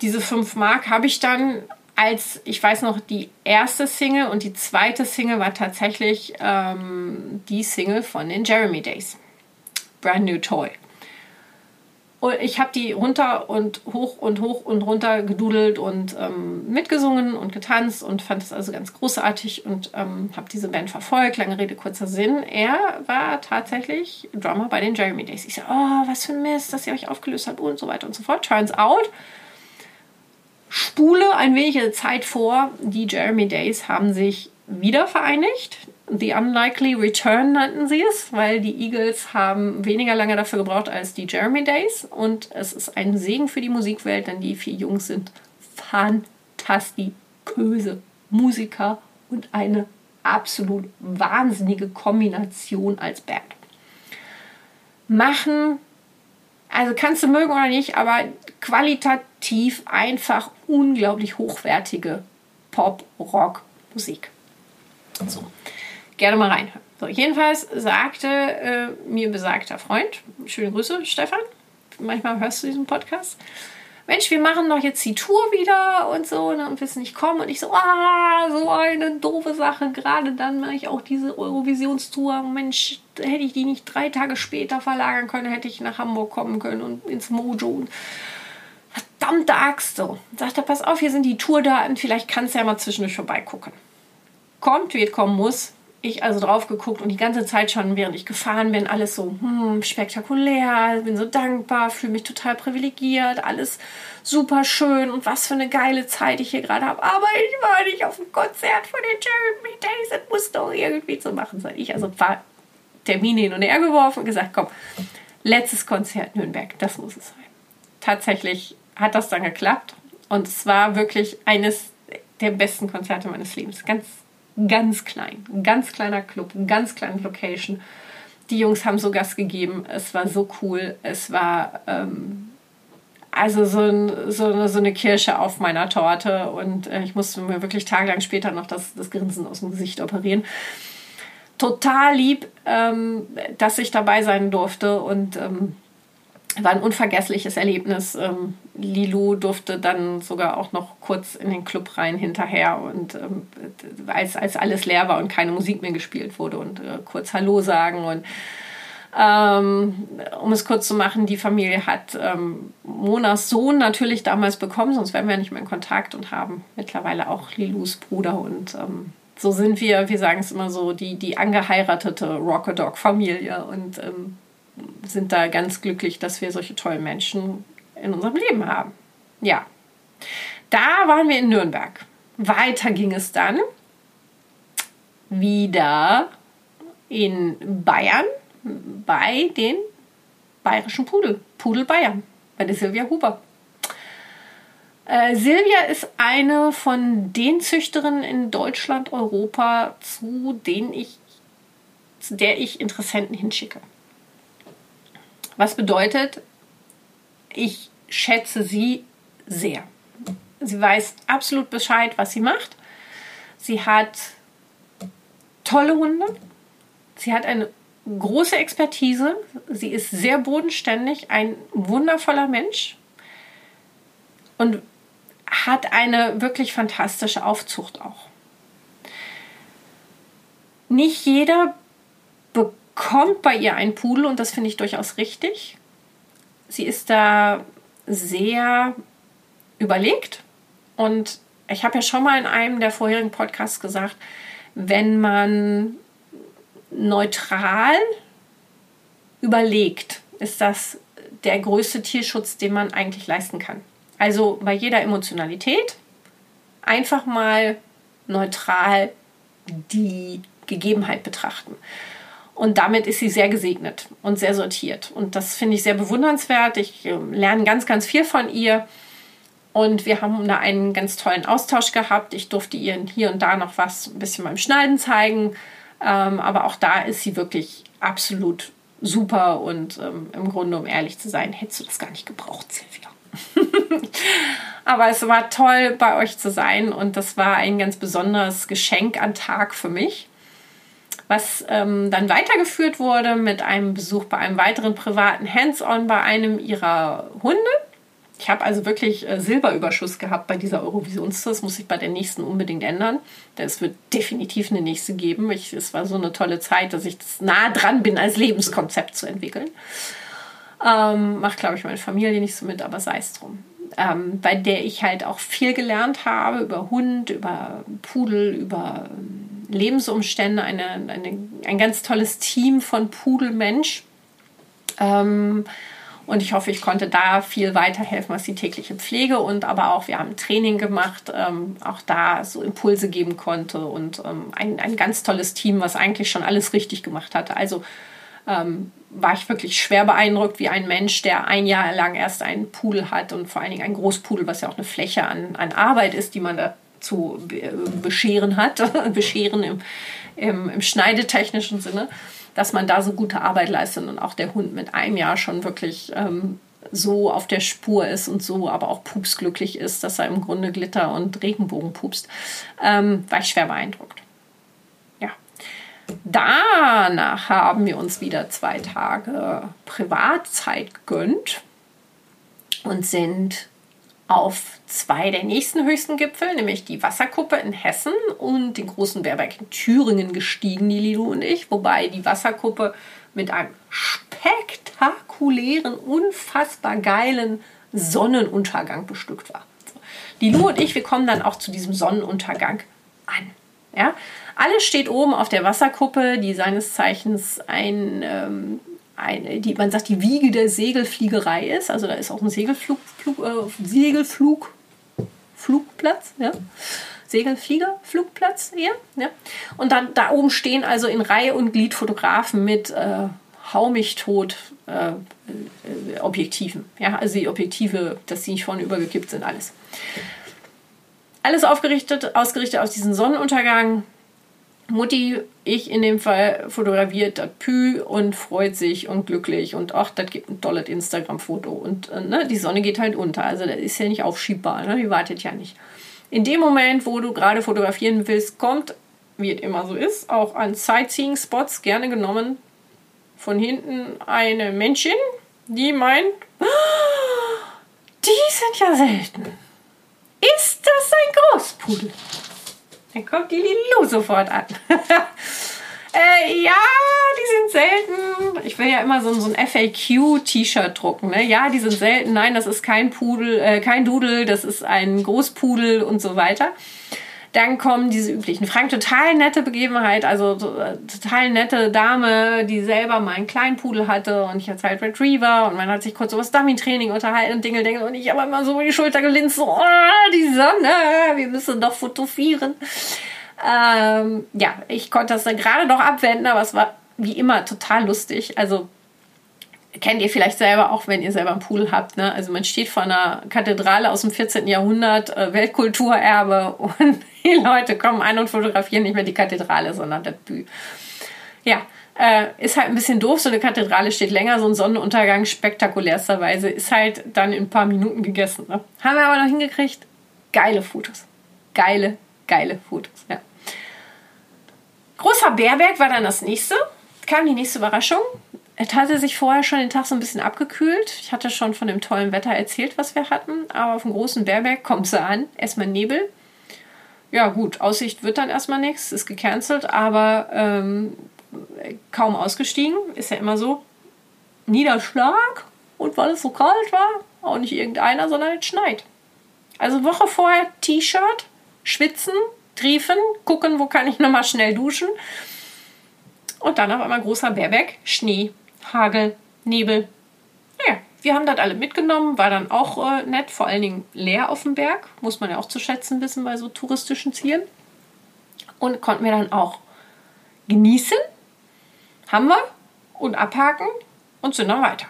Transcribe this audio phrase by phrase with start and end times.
[0.00, 1.62] diese 5 Mark habe ich dann
[1.96, 7.62] als, ich weiß noch, die erste Single und die zweite Single war tatsächlich ähm, die
[7.62, 9.16] Single von den Jeremy Days.
[10.00, 10.70] Brand New Toy.
[12.24, 17.34] Und ich habe die runter und hoch und hoch und runter gedudelt und ähm, mitgesungen
[17.34, 21.36] und getanzt und fand es also ganz großartig und ähm, habe diese Band verfolgt.
[21.36, 22.42] Lange Rede, kurzer Sinn.
[22.42, 25.44] Er war tatsächlich Drummer bei den Jeremy Days.
[25.44, 28.06] Ich so, oh, was für ein Mist, dass ihr euch aufgelöst habt und so weiter
[28.06, 28.42] und so fort.
[28.42, 29.10] Turns out,
[30.74, 32.72] spule ein wenig Zeit vor.
[32.82, 35.78] Die Jeremy Days haben sich wieder vereinigt.
[36.08, 41.14] The Unlikely Return nannten sie es, weil die Eagles haben weniger lange dafür gebraucht als
[41.14, 42.08] die Jeremy Days.
[42.10, 45.30] Und es ist ein Segen für die Musikwelt, denn die vier Jungs sind
[45.76, 48.98] fantastiköse Musiker
[49.30, 49.86] und eine
[50.24, 53.42] absolut wahnsinnige Kombination als Band.
[55.06, 55.78] Machen
[56.74, 58.24] also kannst du mögen oder nicht, aber
[58.60, 62.24] qualitativ einfach unglaublich hochwertige
[62.72, 64.28] Pop-Rock-Musik.
[65.28, 65.44] So,
[66.16, 66.80] gerne mal reinhören.
[66.98, 71.38] So, jedenfalls sagte äh, mir besagter Freund, schöne Grüße, Stefan,
[72.00, 73.38] manchmal hörst du diesen Podcast,
[74.06, 77.40] Mensch, wir machen doch jetzt die Tour wieder und so ne, und wissen nicht kommen.
[77.40, 79.92] Und ich so, ah, so eine doofe Sache.
[79.92, 82.42] Gerade dann mache ich auch diese Eurovisionstour.
[82.42, 86.58] Mensch, hätte ich die nicht drei Tage später verlagern können, hätte ich nach Hamburg kommen
[86.58, 87.84] können und ins Mojo.
[88.90, 90.18] Verdammte Axt so.
[90.36, 93.72] Sagt er, pass auf, hier sind die Tourdaten, vielleicht kannst du ja mal zwischendurch vorbeigucken.
[94.60, 95.72] Kommt, wie es kommen muss
[96.04, 99.34] ich also drauf geguckt und die ganze Zeit schon, während ich gefahren bin, alles so
[99.40, 103.78] hm, spektakulär, bin so dankbar, fühle mich total privilegiert, alles
[104.22, 107.02] super schön und was für eine geile Zeit ich hier gerade habe.
[107.02, 111.18] Aber ich war nicht auf dem Konzert von den Jeremy Days, das muss doch irgendwie
[111.18, 111.74] zu machen sein.
[111.76, 112.44] Ich also war
[113.04, 114.66] Termine hin und her geworfen und gesagt, komm,
[115.42, 117.44] letztes Konzert Nürnberg, das muss es sein.
[118.00, 119.94] Tatsächlich hat das dann geklappt
[120.28, 121.92] und es war wirklich eines
[122.40, 123.84] der besten Konzerte meines Lebens.
[123.84, 124.04] Ganz,
[124.68, 125.44] ganz klein.
[125.62, 127.80] Ganz kleiner Club, ganz kleine Location.
[128.50, 129.84] Die Jungs haben so Gas gegeben.
[129.88, 130.96] Es war so cool.
[131.02, 132.50] Es war ähm,
[133.30, 136.50] also so, ein, so, eine, so, eine, Kirsche auf meiner Torte.
[136.50, 140.00] Und äh, ich musste mir wirklich tagelang später noch das, das Grinsen aus dem Gesicht
[140.00, 140.44] operieren.
[141.58, 143.26] Total lieb, ähm,
[143.58, 145.00] dass ich dabei sein durfte.
[145.00, 145.76] Und ähm,
[146.62, 148.14] war ein unvergessliches Erlebnis.
[148.14, 153.48] Ähm, Lilo durfte dann sogar auch noch kurz in den Club rein hinterher und ähm,
[154.06, 157.60] als, als alles leer war und keine Musik mehr gespielt wurde und äh, kurz Hallo
[157.60, 158.24] sagen und
[159.16, 160.08] ähm,
[160.40, 165.14] um es kurz zu machen, die Familie hat ähm, Monas Sohn natürlich damals bekommen, sonst
[165.14, 169.52] wären wir nicht mehr in Kontakt und haben mittlerweile auch Lilus Bruder und ähm, so
[169.52, 174.36] sind wir, wir sagen es immer so, die, die angeheiratete Rockadog-Familie und ähm,
[175.06, 177.64] sind da ganz glücklich, dass wir solche tollen Menschen
[178.02, 178.92] in unserem Leben haben.
[179.40, 179.66] Ja,
[180.70, 182.04] da waren wir in Nürnberg.
[182.36, 183.60] Weiter ging es dann
[185.30, 186.30] wieder
[187.08, 188.24] in Bayern
[189.06, 189.76] bei den
[190.62, 192.22] bayerischen Pudel, Pudel Bayern,
[192.56, 193.40] bei der Silvia Huber.
[195.04, 201.18] Äh, Silvia ist eine von den Züchterinnen in Deutschland, Europa, zu denen ich,
[202.20, 203.80] zu der ich Interessenten hinschicke.
[205.56, 206.40] Was bedeutet,
[207.52, 209.04] ich schätze sie
[209.46, 209.84] sehr.
[210.60, 212.76] Sie weiß absolut Bescheid, was sie macht.
[213.58, 214.18] Sie hat
[215.62, 216.26] tolle Hunde.
[217.16, 217.70] Sie hat eine
[218.06, 219.36] große Expertise.
[219.68, 222.96] Sie ist sehr bodenständig, ein wundervoller Mensch
[224.58, 224.82] und
[225.46, 228.26] hat eine wirklich fantastische Aufzucht auch.
[230.88, 231.74] Nicht jeder
[232.52, 235.76] bekommt kommt bei ihr ein Pudel und das finde ich durchaus richtig.
[236.68, 237.64] Sie ist da
[238.06, 238.94] sehr
[239.78, 240.42] überlegt
[240.96, 241.38] und
[241.68, 244.16] ich habe ja schon mal in einem der vorherigen Podcasts gesagt,
[244.74, 245.96] wenn man
[246.90, 247.94] neutral
[249.40, 250.98] überlegt, ist das
[251.44, 253.82] der größte Tierschutz, den man eigentlich leisten kann.
[254.18, 255.96] Also bei jeder Emotionalität
[256.82, 257.76] einfach mal
[258.26, 259.12] neutral
[259.66, 261.74] die Gegebenheit betrachten.
[262.54, 265.10] Und damit ist sie sehr gesegnet und sehr sortiert.
[265.12, 266.76] Und das finde ich sehr bewundernswert.
[266.76, 268.86] Ich äh, lerne ganz, ganz viel von ihr.
[269.72, 272.32] Und wir haben da einen ganz tollen Austausch gehabt.
[272.32, 275.56] Ich durfte ihr hier und da noch was ein bisschen beim Schneiden zeigen.
[276.00, 278.70] Ähm, aber auch da ist sie wirklich absolut
[279.00, 279.60] super.
[279.60, 283.08] Und ähm, im Grunde, um ehrlich zu sein, hättest du das gar nicht gebraucht, Silvia.
[284.84, 286.92] aber es war toll, bei euch zu sein.
[286.92, 290.28] Und das war ein ganz besonderes Geschenk an Tag für mich
[291.28, 296.58] was ähm, dann weitergeführt wurde mit einem Besuch bei einem weiteren privaten Hands-on bei einem
[296.58, 297.58] ihrer Hunde.
[298.38, 301.52] Ich habe also wirklich äh, Silberüberschuss gehabt bei dieser Eurovisionstour.
[301.52, 303.20] Das muss ich bei der nächsten unbedingt ändern.
[303.56, 305.50] Es wird definitiv eine nächste geben.
[305.50, 309.16] Ich, es war so eine tolle Zeit, dass ich das nah dran bin, als Lebenskonzept
[309.16, 309.70] zu entwickeln.
[310.84, 313.62] Ähm, macht, glaube ich, meine Familie nicht so mit, aber sei es drum.
[313.96, 319.53] Ähm, bei der ich halt auch viel gelernt habe über Hund, über Pudel, über ähm,
[319.68, 324.04] Lebensumstände, eine, eine, ein ganz tolles Team von Pudelmensch.
[324.98, 325.64] Ähm,
[326.26, 330.08] und ich hoffe, ich konnte da viel weiterhelfen, was die tägliche Pflege und aber auch,
[330.08, 334.96] wir haben Training gemacht, ähm, auch da so Impulse geben konnte und ähm, ein, ein
[334.96, 337.56] ganz tolles Team, was eigentlich schon alles richtig gemacht hatte.
[337.56, 337.84] Also
[338.46, 342.72] ähm, war ich wirklich schwer beeindruckt, wie ein Mensch, der ein Jahr lang erst einen
[342.72, 345.72] Pudel hat und vor allen Dingen ein Großpudel, was ja auch eine Fläche an, an
[345.72, 346.74] Arbeit ist, die man da
[347.04, 347.40] zu
[348.02, 348.82] bescheren hat,
[349.14, 349.80] bescheren im,
[350.36, 352.08] im, im schneidetechnischen Sinne,
[352.54, 355.64] dass man da so gute Arbeit leistet und auch der Hund mit einem Jahr schon
[355.64, 356.60] wirklich ähm,
[356.92, 360.72] so auf der Spur ist und so aber auch pupsglücklich ist, dass er im Grunde
[360.72, 362.28] Glitter und Regenbogen pupst,
[362.82, 364.20] ähm, war ich schwer beeindruckt.
[365.20, 365.30] Ja.
[366.24, 371.62] Danach haben wir uns wieder zwei Tage Privatzeit gegönnt
[372.84, 373.68] und sind
[374.26, 379.60] auf zwei der nächsten höchsten Gipfel, nämlich die Wasserkuppe in Hessen und den großen Berberg
[379.60, 382.94] in Thüringen gestiegen, die Lilo und ich, wobei die Wasserkuppe
[383.34, 389.66] mit einem spektakulären, unfassbar geilen Sonnenuntergang bestückt war.
[390.40, 392.80] Lilo und ich, wir kommen dann auch zu diesem Sonnenuntergang
[393.26, 393.50] an.
[393.94, 394.14] Ja?
[394.56, 398.80] Alles steht oben auf der Wasserkuppe, die seines Zeichens ein ähm,
[399.16, 401.90] eine, die, man sagt, die Wiege der Segelfliegerei ist.
[401.90, 404.72] Also da ist auch ein Segelflug, Flug, äh, Segelflug,
[405.56, 406.52] Flugplatz, ja.
[407.26, 408.92] Segelflieger, Flugplatz eher.
[409.16, 409.28] Ja.
[409.76, 413.28] Und dann da oben stehen also in Reihe und Glied Fotografen mit äh,
[413.72, 416.84] Hau mich tot äh, äh, Objektiven.
[416.98, 419.72] Ja, also die Objektive, dass sie nicht vorne übergekippt sind, alles.
[421.42, 424.02] alles aufgerichtet, ausgerichtet auf diesen Sonnenuntergang.
[424.88, 430.10] Mutti, ich in dem Fall, fotografiert das Pü und freut sich und glücklich und ach,
[430.10, 431.70] das gibt ein tolles Instagram-Foto.
[431.70, 434.96] Und äh, ne, die Sonne geht halt unter, also das ist ja nicht aufschiebbar, ne?
[434.96, 435.76] die wartet ja nicht.
[436.30, 438.94] In dem Moment, wo du gerade fotografieren willst, kommt,
[439.38, 442.58] wie es immer so ist, auch an Sightseeing-Spots gerne genommen
[443.36, 445.14] von hinten eine Männchen,
[445.66, 446.26] die meint,
[446.60, 446.64] ah,
[448.24, 449.58] die sind ja selten.
[450.56, 452.12] Ist das ein Großpudel?
[453.14, 454.64] Dann kommt die Lilu sofort an.
[454.88, 456.72] äh, ja,
[457.38, 458.66] die sind selten.
[458.66, 461.30] Ich will ja immer so, so ein FAQ-T-Shirt drucken.
[461.30, 461.44] Ne?
[461.44, 462.32] Ja, die sind selten.
[462.32, 466.72] Nein, das ist kein Pudel, äh, kein Dudel, das ist ein Großpudel und so weiter.
[467.54, 468.88] Dann kommen diese üblichen Fragen.
[468.88, 474.58] Total nette Begebenheit, also total nette Dame, die selber mal einen kleinen Pudel hatte und
[474.58, 477.84] ich hatte halt Retriever und man hat sich kurz über das Dummy-Training unterhalten und Dinge,
[477.84, 481.46] Dinge und ich habe immer so über die Schulter gelinst, so, oh, die Sonne, wir
[481.46, 482.74] müssen doch fotografieren.
[483.64, 488.04] Ähm, ja, ich konnte das dann gerade noch abwenden, aber es war wie immer total
[488.04, 488.58] lustig.
[488.58, 488.88] Also
[490.00, 492.16] kennt ihr vielleicht selber auch, wenn ihr selber einen Pool habt.
[492.16, 492.32] Ne?
[492.32, 494.66] Also man steht vor einer Kathedrale aus dem 14.
[494.66, 500.22] Jahrhundert, äh, Weltkulturerbe und die Leute kommen an und fotografieren nicht mehr die Kathedrale, sondern
[500.22, 500.64] das Bü.
[501.64, 501.82] Ja,
[502.18, 503.40] äh, ist halt ein bisschen doof.
[503.40, 507.86] So eine Kathedrale steht länger, so ein Sonnenuntergang spektakulärsterweise ist halt dann in ein paar
[507.86, 508.66] Minuten gegessen.
[508.68, 508.80] Ne?
[509.02, 510.06] Haben wir aber noch hingekriegt.
[510.52, 511.24] Geile Fotos.
[511.74, 512.16] Geile,
[512.46, 513.24] geile Fotos.
[513.28, 513.40] Ja.
[515.18, 516.74] Großer Bärberg war dann das nächste.
[517.26, 518.20] Kam die nächste Überraschung.
[518.76, 521.16] Es hatte sich vorher schon den Tag so ein bisschen abgekühlt.
[521.20, 523.70] Ich hatte schon von dem tollen Wetter erzählt, was wir hatten.
[523.72, 525.46] Aber auf dem großen Bergberg kommt sie an.
[525.56, 526.28] Erstmal Nebel.
[527.30, 531.16] Ja, gut, Aussicht wird dann erstmal nichts, ist gecancelt, aber ähm,
[532.12, 532.96] kaum ausgestiegen.
[533.14, 533.82] Ist ja immer so.
[534.66, 535.64] Niederschlag
[535.98, 539.04] und weil es so kalt war, auch nicht irgendeiner, sondern es schneit.
[539.78, 541.46] Also Woche vorher T-Shirt,
[541.82, 542.34] schwitzen,
[542.76, 545.08] triefen, gucken, wo kann ich nochmal schnell duschen.
[546.60, 548.52] Und dann auf einmal großer Bärberg, Schnee.
[548.92, 550.08] Hagel, Nebel.
[550.86, 554.50] Ja, wir haben das alle mitgenommen, war dann auch äh, nett, vor allen Dingen leer
[554.50, 557.62] auf dem Berg, muss man ja auch zu schätzen wissen bei so touristischen Zielen.
[558.78, 559.78] Und konnten wir dann auch
[560.68, 561.16] genießen,
[562.28, 562.62] haben wir
[563.14, 563.86] und abhaken
[564.40, 565.06] und sind dann weiter.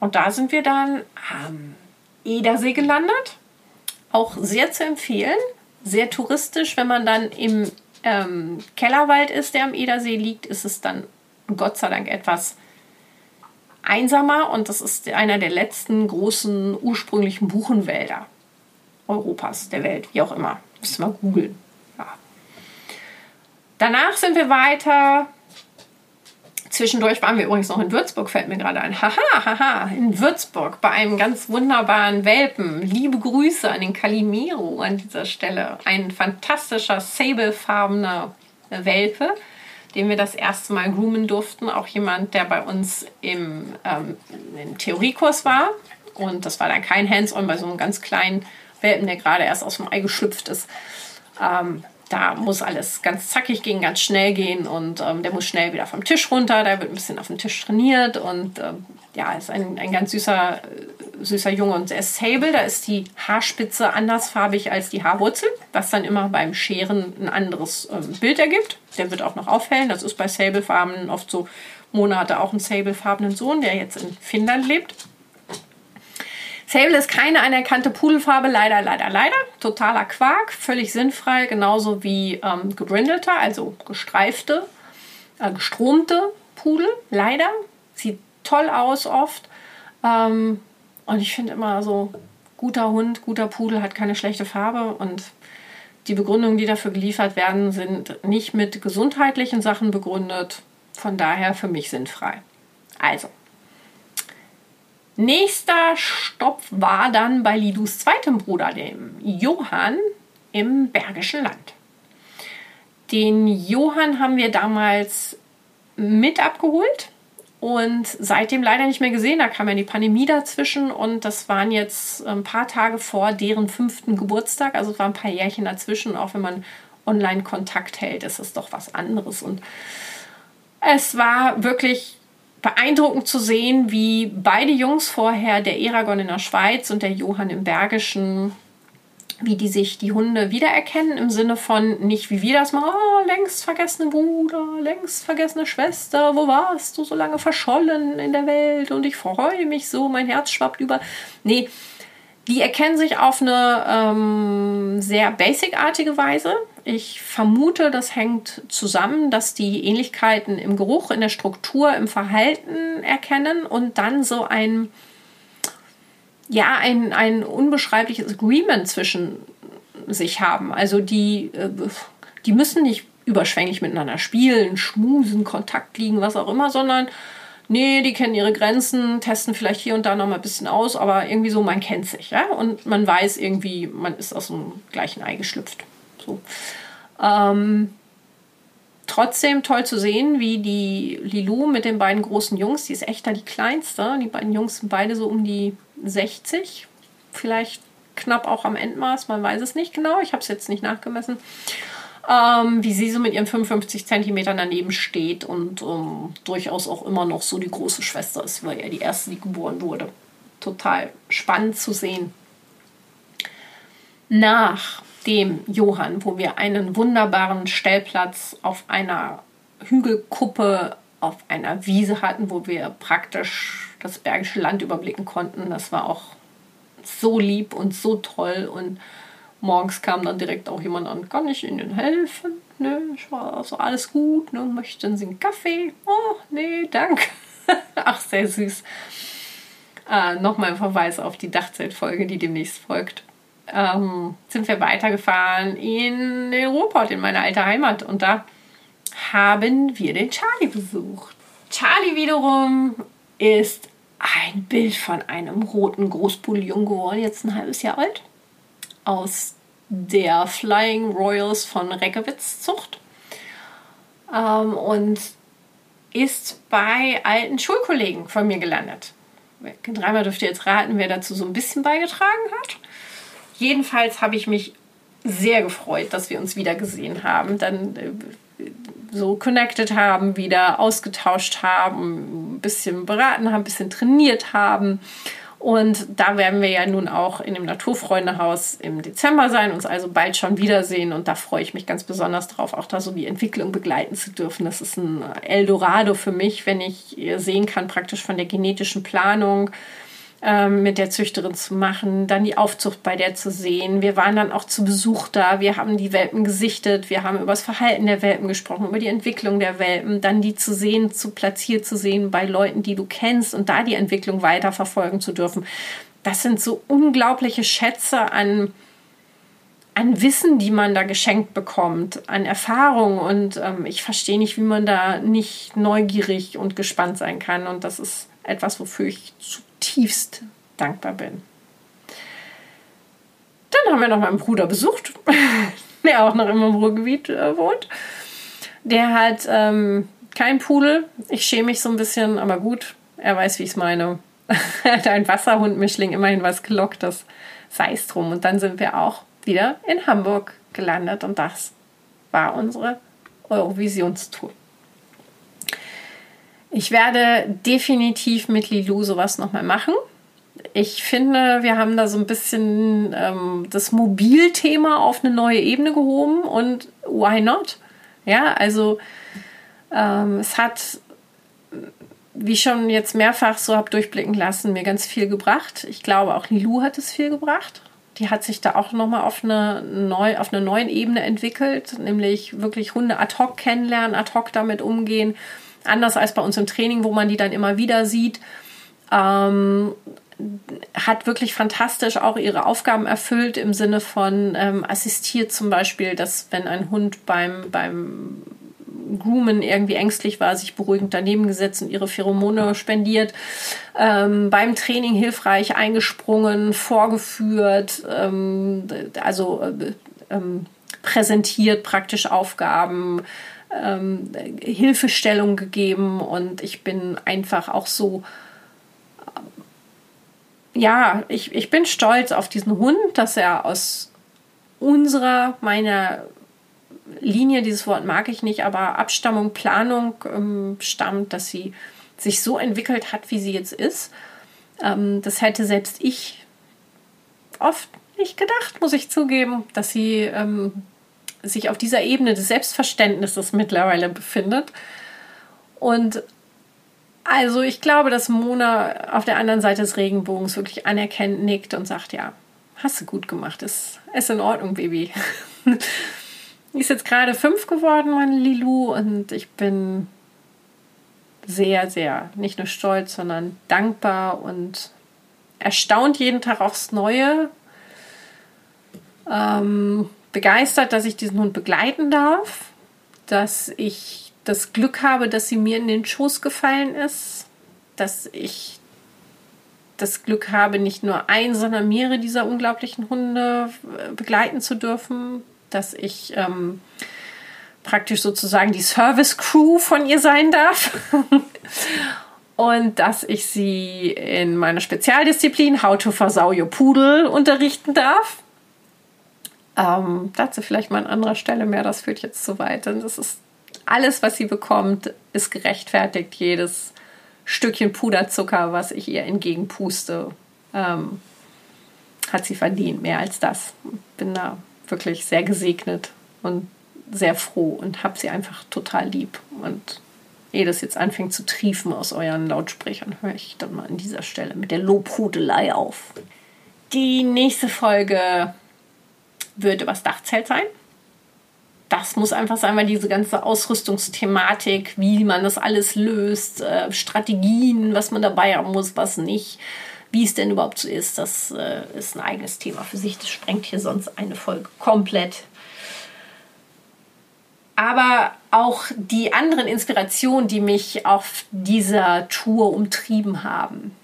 [0.00, 1.02] Und da sind wir dann
[1.32, 1.74] am
[2.24, 3.36] Edersee gelandet.
[4.12, 5.38] Auch sehr zu empfehlen,
[5.84, 7.70] sehr touristisch, wenn man dann im
[8.04, 11.04] ähm, Kellerwald ist, der am Edersee liegt, ist es dann
[11.56, 12.56] Gott sei Dank etwas
[13.82, 18.26] einsamer und das ist einer der letzten großen ursprünglichen Buchenwälder
[19.08, 20.60] Europas, der Welt, wie auch immer.
[20.80, 21.58] Müssen wir googeln.
[21.96, 22.06] Ja.
[23.78, 25.28] Danach sind wir weiter.
[26.70, 29.00] Zwischendurch waren wir übrigens noch in Würzburg, fällt mir gerade ein.
[29.00, 32.82] Haha, haha, in Würzburg bei einem ganz wunderbaren Welpen.
[32.82, 35.78] Liebe Grüße an den Calimero an dieser Stelle.
[35.84, 38.34] Ein fantastischer, sablefarbener
[38.68, 39.34] Welpe
[39.98, 41.68] den wir das erste Mal groomen durften.
[41.68, 44.16] Auch jemand, der bei uns im, ähm,
[44.56, 45.70] im Theoriekurs war.
[46.14, 48.46] Und das war dann kein Hands-on bei so einem ganz kleinen
[48.80, 50.68] Welpen, der gerade erst aus dem Ei geschlüpft ist.
[51.42, 55.72] Ähm, da muss alles ganz zackig gehen, ganz schnell gehen und ähm, der muss schnell
[55.72, 56.64] wieder vom Tisch runter.
[56.64, 60.12] Da wird ein bisschen auf dem Tisch trainiert und ähm, ja, ist ein, ein ganz
[60.12, 60.60] süßer,
[61.20, 62.52] süßer Junge und er ist Sable.
[62.52, 67.88] Da ist die Haarspitze andersfarbig als die Haarwurzel, was dann immer beim Scheren ein anderes
[67.92, 68.78] ähm, Bild ergibt.
[68.96, 69.88] Der wird auch noch aufhellen.
[69.88, 71.48] Das ist bei Sable-Farben oft so.
[71.92, 75.07] Mona hatte auch einen Sable-farbenen Sohn, der jetzt in Finnland lebt.
[76.68, 79.36] Sable ist keine anerkannte Pudelfarbe, leider, leider, leider.
[79.58, 84.66] Totaler Quark, völlig sinnfrei, genauso wie ähm, gebrindelte, also gestreifte,
[85.38, 87.48] äh, gestromte Pudel, leider.
[87.94, 89.48] Sieht toll aus oft.
[90.04, 90.60] Ähm,
[91.06, 92.12] und ich finde immer so,
[92.58, 95.22] guter Hund, guter Pudel hat keine schlechte Farbe und
[96.06, 100.60] die Begründungen, die dafür geliefert werden, sind nicht mit gesundheitlichen Sachen begründet.
[100.92, 102.42] Von daher für mich sinnfrei.
[102.98, 103.30] Also,
[105.20, 109.98] Nächster Stopp war dann bei Lidus zweitem Bruder, dem Johann,
[110.52, 111.74] im Bergischen Land.
[113.10, 115.36] Den Johann haben wir damals
[115.96, 117.10] mit abgeholt
[117.58, 119.40] und seitdem leider nicht mehr gesehen.
[119.40, 123.68] Da kam ja die Pandemie dazwischen und das waren jetzt ein paar Tage vor deren
[123.68, 124.76] fünften Geburtstag.
[124.76, 126.16] Also es waren ein paar Jährchen dazwischen.
[126.16, 126.64] auch wenn man
[127.06, 129.42] online Kontakt hält, ist es doch was anderes.
[129.42, 129.62] Und
[130.80, 132.17] es war wirklich
[132.62, 137.50] beeindruckend zu sehen, wie beide Jungs vorher, der Eragon in der Schweiz und der Johann
[137.50, 138.52] im Bergischen,
[139.40, 143.26] wie die sich die Hunde wiedererkennen im Sinne von nicht wie wir das mal, oh,
[143.26, 148.90] längst vergessene Bruder, längst vergessene Schwester, wo warst du so lange verschollen in der Welt
[148.90, 151.00] und ich freue mich so, mein Herz schwappt über.
[151.44, 151.68] Nee,
[152.48, 156.54] Die erkennen sich auf eine ähm, sehr basicartige Weise.
[156.84, 163.02] Ich vermute, das hängt zusammen, dass die Ähnlichkeiten im Geruch, in der Struktur, im Verhalten
[163.02, 164.88] erkennen und dann so ein,
[166.48, 169.36] ja, ein, ein unbeschreibliches Agreement zwischen
[170.06, 170.72] sich haben.
[170.72, 171.70] Also die, äh,
[172.46, 177.08] die müssen nicht überschwänglich miteinander spielen, schmusen, Kontakt liegen, was auch immer, sondern
[177.68, 180.96] nee, die kennen ihre Grenzen, testen vielleicht hier und da noch mal ein bisschen aus,
[180.96, 184.72] aber irgendwie so, man kennt sich, ja, und man weiß irgendwie, man ist aus dem
[184.90, 185.84] gleichen Ei geschlüpft.
[186.28, 186.40] So.
[187.22, 187.94] Ähm,
[189.06, 193.26] trotzdem toll zu sehen, wie die Lilou mit den beiden großen Jungs, die ist echt
[193.26, 196.86] da die kleinste, die beiden Jungs sind beide so um die 60,
[197.32, 197.82] vielleicht
[198.14, 201.38] knapp auch am Endmaß, man weiß es nicht genau, ich habe es jetzt nicht nachgemessen
[202.28, 207.24] ähm, wie sie so mit ihren 55 Zentimetern daneben steht und ähm, durchaus auch immer
[207.24, 210.10] noch so die große Schwester ist, weil ja die erste, die geboren wurde.
[210.60, 212.34] Total spannend zu sehen.
[214.28, 219.42] Nach dem Johann, wo wir einen wunderbaren Stellplatz auf einer
[219.84, 225.68] Hügelkuppe auf einer Wiese hatten, wo wir praktisch das Bergische Land überblicken konnten.
[225.68, 226.22] Das war auch
[227.02, 228.98] so lieb und so toll und
[229.60, 232.52] morgens kam dann direkt auch jemand an, kann ich Ihnen helfen?
[232.78, 234.60] Ne, ich war also alles gut, ne?
[234.60, 235.92] möchten Sie einen Kaffee?
[236.06, 237.24] Oh, nee, danke.
[237.96, 238.82] Ach, sehr süß.
[240.10, 243.24] Äh, Nochmal ein Verweis auf die Dachzeltfolge, die demnächst folgt.
[243.72, 248.02] Ähm, sind wir weitergefahren in den Ruhrpott, in meine alte Heimat.
[248.02, 248.44] Und da
[249.32, 251.36] haben wir den Charlie besucht.
[251.70, 252.94] Charlie wiederum
[253.38, 253.88] ist
[254.18, 258.22] ein Bild von einem roten Großbullion geworden, jetzt ein halbes Jahr alt
[259.04, 259.54] aus
[259.88, 262.98] der Flying Royals von Reckewitz Zucht
[264.32, 265.18] ähm, und
[266.12, 269.14] ist bei alten Schulkollegen von mir gelandet.
[269.82, 272.76] Dreimal dürft ihr jetzt raten, wer dazu so ein bisschen beigetragen hat.
[273.58, 274.72] Jedenfalls habe ich mich
[275.24, 278.64] sehr gefreut, dass wir uns wieder gesehen haben, dann äh,
[279.12, 285.00] so connected haben, wieder ausgetauscht haben, ein bisschen beraten haben, ein bisschen trainiert haben
[285.58, 290.08] und da werden wir ja nun auch in dem Naturfreundehaus im Dezember sein, uns also
[290.08, 291.12] bald schon wiedersehen.
[291.12, 294.30] Und da freue ich mich ganz besonders drauf, auch da so die Entwicklung begleiten zu
[294.30, 294.64] dürfen.
[294.64, 299.70] Das ist ein Eldorado für mich, wenn ich sehen kann, praktisch von der genetischen Planung
[300.40, 304.02] ähm, mit der Züchterin zu machen, dann die Aufzucht bei der zu sehen.
[304.02, 307.52] Wir waren dann auch zu Besuch da, wir haben die Welpen gesichtet, wir haben über
[307.52, 311.32] das Verhalten der Welpen gesprochen, über die Entwicklung der Welpen, dann die zu sehen, zu
[311.32, 315.32] platziert zu sehen bei Leuten, die du kennst und da die Entwicklung weiter verfolgen zu
[315.32, 315.66] dürfen.
[316.22, 318.72] Das sind so unglaubliche Schätze an,
[319.94, 323.18] an Wissen, die man da geschenkt bekommt, an Erfahrung.
[323.18, 327.66] Und ähm, ich verstehe nicht, wie man da nicht neugierig und gespannt sein kann.
[327.66, 329.32] Und das ist etwas, wofür ich
[329.80, 330.42] zutiefst
[330.76, 331.42] dankbar bin.
[333.70, 335.12] Dann haben wir noch meinen Bruder besucht,
[336.04, 337.88] der auch noch immer im Ruhrgebiet äh, wohnt.
[338.84, 341.04] Der hat ähm, keinen Pudel.
[341.28, 344.18] Ich schäme mich so ein bisschen, aber gut, er weiß, wie ich es meine.
[344.84, 347.24] er hat ein Wasserhund-Mischling, immerhin was gelocktes.
[347.68, 348.32] Sei es drum.
[348.32, 351.72] Und dann sind wir auch wieder in Hamburg gelandet und das
[352.30, 352.98] war unsere
[353.48, 354.50] Eurovisionstour.
[356.70, 359.94] Ich werde definitiv mit Lilou sowas nochmal machen.
[360.74, 365.92] Ich finde, wir haben da so ein bisschen ähm, das Mobilthema auf eine neue Ebene
[365.92, 367.78] gehoben und why not?
[368.24, 368.98] Ja, also
[369.90, 370.98] ähm, es hat,
[372.34, 375.86] wie schon jetzt mehrfach so habe durchblicken lassen, mir ganz viel gebracht.
[375.88, 377.80] Ich glaube, auch Lilou hat es viel gebracht.
[378.18, 382.60] Die hat sich da auch nochmal auf, eine neu, auf einer neuen Ebene entwickelt, nämlich
[382.60, 385.36] wirklich Hunde ad hoc kennenlernen, ad hoc damit umgehen
[385.84, 388.40] anders als bei uns im Training, wo man die dann immer wieder sieht.
[389.10, 389.94] Ähm,
[390.94, 396.46] hat wirklich fantastisch auch ihre Aufgaben erfüllt im Sinne von ähm, assistiert zum Beispiel, dass
[396.50, 398.42] wenn ein Hund beim, beim
[399.18, 403.32] Groomen irgendwie ängstlich war, sich beruhigend daneben gesetzt und ihre Pheromone spendiert.
[403.98, 408.86] Ähm, beim Training hilfreich eingesprungen, vorgeführt, ähm,
[409.20, 409.92] also äh,
[410.30, 410.66] ähm,
[411.02, 413.22] präsentiert praktisch Aufgaben,
[413.74, 414.30] ähm,
[414.60, 418.22] Hilfestellung gegeben und ich bin einfach auch so,
[420.74, 424.12] ja, ich, ich bin stolz auf diesen Hund, dass er aus
[424.80, 426.24] unserer, meiner
[427.20, 431.72] Linie, dieses Wort mag ich nicht, aber Abstammung, Planung ähm, stammt, dass sie
[432.16, 434.12] sich so entwickelt hat, wie sie jetzt ist.
[434.82, 436.44] Ähm, das hätte selbst ich
[437.58, 437.88] oft
[438.18, 440.82] nicht gedacht, muss ich zugeben, dass sie ähm,
[441.42, 444.72] sich auf dieser Ebene des Selbstverständnisses mittlerweile befindet
[445.80, 446.22] und
[447.30, 451.86] Also ich glaube, dass Mona auf der anderen Seite des Regenbogens wirklich anerkennt, nickt und
[451.86, 452.32] sagt, ja,
[452.76, 455.12] hast du gut gemacht, ist, ist in Ordnung, Baby.
[456.72, 460.06] Die ist jetzt gerade fünf geworden, meine Lilu, und ich bin
[461.46, 464.90] sehr, sehr nicht nur stolz, sondern dankbar und
[465.58, 467.50] erstaunt jeden Tag aufs Neue.
[469.30, 470.08] Ähm,
[470.38, 472.66] begeistert, dass ich diesen Hund begleiten darf,
[473.26, 477.46] dass ich das Glück habe, dass sie mir in den Schoß gefallen ist,
[477.96, 478.78] dass ich
[479.96, 485.42] das Glück habe, nicht nur ein, sondern mehrere dieser unglaublichen Hunde äh, begleiten zu dürfen,
[485.70, 486.80] dass ich ähm,
[487.82, 490.96] praktisch sozusagen die Service Crew von ihr sein darf.
[492.54, 498.36] und dass ich sie in meiner Spezialdisziplin How to Versau Your Pudel unterrichten darf.
[499.78, 502.86] Ähm, dazu vielleicht mal an anderer Stelle mehr, das führt jetzt zu weit.
[502.86, 503.38] Denn das ist
[503.86, 506.34] alles, was sie bekommt, ist gerechtfertigt.
[506.34, 506.92] Jedes
[507.44, 510.32] Stückchen Puderzucker, was ich ihr entgegenpuste,
[510.74, 511.20] ähm,
[512.32, 513.02] hat sie verdient.
[513.02, 513.72] Mehr als das.
[514.16, 516.10] Bin da wirklich sehr gesegnet
[516.42, 516.68] und
[517.12, 519.38] sehr froh und habe sie einfach total lieb.
[519.62, 520.00] Und
[520.52, 524.22] ehe das jetzt anfängt zu triefen aus euren Lautsprechern, höre ich dann mal an dieser
[524.22, 526.14] Stelle mit der Lobhudelei auf.
[526.92, 528.54] Die nächste Folge
[529.58, 530.62] wird übers Dachzelt sein.
[531.88, 537.94] Das muss einfach sein, weil diese ganze Ausrüstungsthematik, wie man das alles löst, äh, Strategien,
[537.94, 539.58] was man dabei haben muss, was nicht,
[540.10, 543.18] wie es denn überhaupt so ist, das äh, ist ein eigenes Thema für sich.
[543.18, 545.44] Das sprengt hier sonst eine Folge komplett.
[547.74, 553.94] Aber auch die anderen Inspirationen, die mich auf dieser Tour umtrieben haben,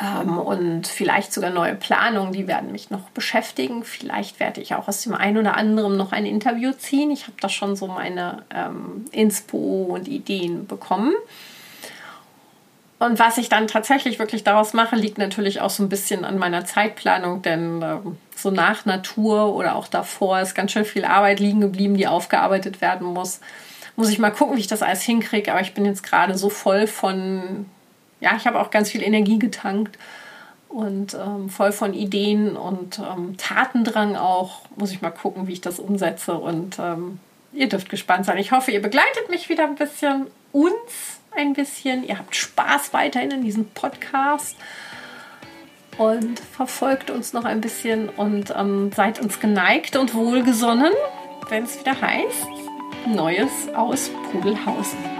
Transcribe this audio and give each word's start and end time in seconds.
ähm, 0.00 0.38
und 0.38 0.86
vielleicht 0.86 1.32
sogar 1.32 1.50
neue 1.50 1.74
Planungen, 1.74 2.32
die 2.32 2.46
werden 2.46 2.72
mich 2.72 2.90
noch 2.90 3.08
beschäftigen. 3.10 3.82
Vielleicht 3.84 4.40
werde 4.40 4.60
ich 4.60 4.74
auch 4.74 4.88
aus 4.88 5.02
dem 5.02 5.14
einen 5.14 5.38
oder 5.38 5.56
anderen 5.56 5.96
noch 5.96 6.12
ein 6.12 6.26
Interview 6.26 6.72
ziehen. 6.72 7.10
Ich 7.10 7.22
habe 7.22 7.36
da 7.40 7.48
schon 7.48 7.76
so 7.76 7.86
meine 7.86 8.42
ähm, 8.54 9.06
Inspo 9.12 9.86
und 9.88 10.06
Ideen 10.06 10.66
bekommen. 10.66 11.14
Und 12.98 13.18
was 13.18 13.36
ich 13.36 13.48
dann 13.48 13.66
tatsächlich 13.66 14.18
wirklich 14.18 14.42
daraus 14.42 14.72
mache, 14.72 14.96
liegt 14.96 15.18
natürlich 15.18 15.60
auch 15.60 15.70
so 15.70 15.82
ein 15.82 15.88
bisschen 15.88 16.24
an 16.24 16.38
meiner 16.38 16.64
Zeitplanung, 16.64 17.42
denn 17.42 17.82
äh, 17.82 17.96
so 18.34 18.50
nach 18.50 18.86
Natur 18.86 19.54
oder 19.54 19.76
auch 19.76 19.88
davor 19.88 20.40
ist 20.40 20.54
ganz 20.54 20.72
schön 20.72 20.84
viel 20.84 21.04
Arbeit 21.04 21.40
liegen 21.40 21.60
geblieben, 21.60 21.96
die 21.96 22.06
aufgearbeitet 22.06 22.80
werden 22.80 23.06
muss. 23.06 23.40
Muss 23.96 24.10
ich 24.10 24.18
mal 24.18 24.30
gucken, 24.30 24.56
wie 24.56 24.60
ich 24.60 24.66
das 24.66 24.82
alles 24.82 25.02
hinkriege, 25.02 25.50
aber 25.50 25.62
ich 25.62 25.72
bin 25.72 25.86
jetzt 25.86 26.02
gerade 26.02 26.36
so 26.36 26.50
voll 26.50 26.86
von 26.86 27.66
ja, 28.20 28.36
ich 28.36 28.46
habe 28.46 28.60
auch 28.60 28.70
ganz 28.70 28.90
viel 28.90 29.02
Energie 29.02 29.38
getankt 29.38 29.98
und 30.68 31.14
ähm, 31.14 31.48
voll 31.48 31.72
von 31.72 31.94
Ideen 31.94 32.56
und 32.56 32.98
ähm, 32.98 33.36
Tatendrang 33.36 34.16
auch. 34.16 34.62
Muss 34.76 34.92
ich 34.92 35.02
mal 35.02 35.10
gucken, 35.10 35.46
wie 35.46 35.54
ich 35.54 35.60
das 35.60 35.78
umsetze. 35.78 36.34
Und 36.34 36.78
ähm, 36.78 37.18
ihr 37.52 37.68
dürft 37.68 37.88
gespannt 37.88 38.26
sein. 38.26 38.38
Ich 38.38 38.52
hoffe, 38.52 38.72
ihr 38.72 38.82
begleitet 38.82 39.30
mich 39.30 39.48
wieder 39.48 39.64
ein 39.64 39.76
bisschen, 39.76 40.26
uns 40.52 41.20
ein 41.36 41.52
bisschen. 41.52 42.04
Ihr 42.04 42.18
habt 42.18 42.34
Spaß 42.34 42.92
weiterhin 42.92 43.30
in 43.30 43.42
diesem 43.42 43.66
Podcast 43.70 44.56
und 45.98 46.38
verfolgt 46.40 47.10
uns 47.10 47.32
noch 47.32 47.44
ein 47.44 47.60
bisschen 47.60 48.08
und 48.08 48.52
ähm, 48.56 48.90
seid 48.94 49.20
uns 49.20 49.40
geneigt 49.40 49.96
und 49.96 50.14
wohlgesonnen, 50.14 50.92
wenn 51.48 51.64
es 51.64 51.80
wieder 51.80 51.98
heißt 52.00 52.46
Neues 53.06 53.68
aus 53.74 54.10
Pudelhausen. 54.32 55.15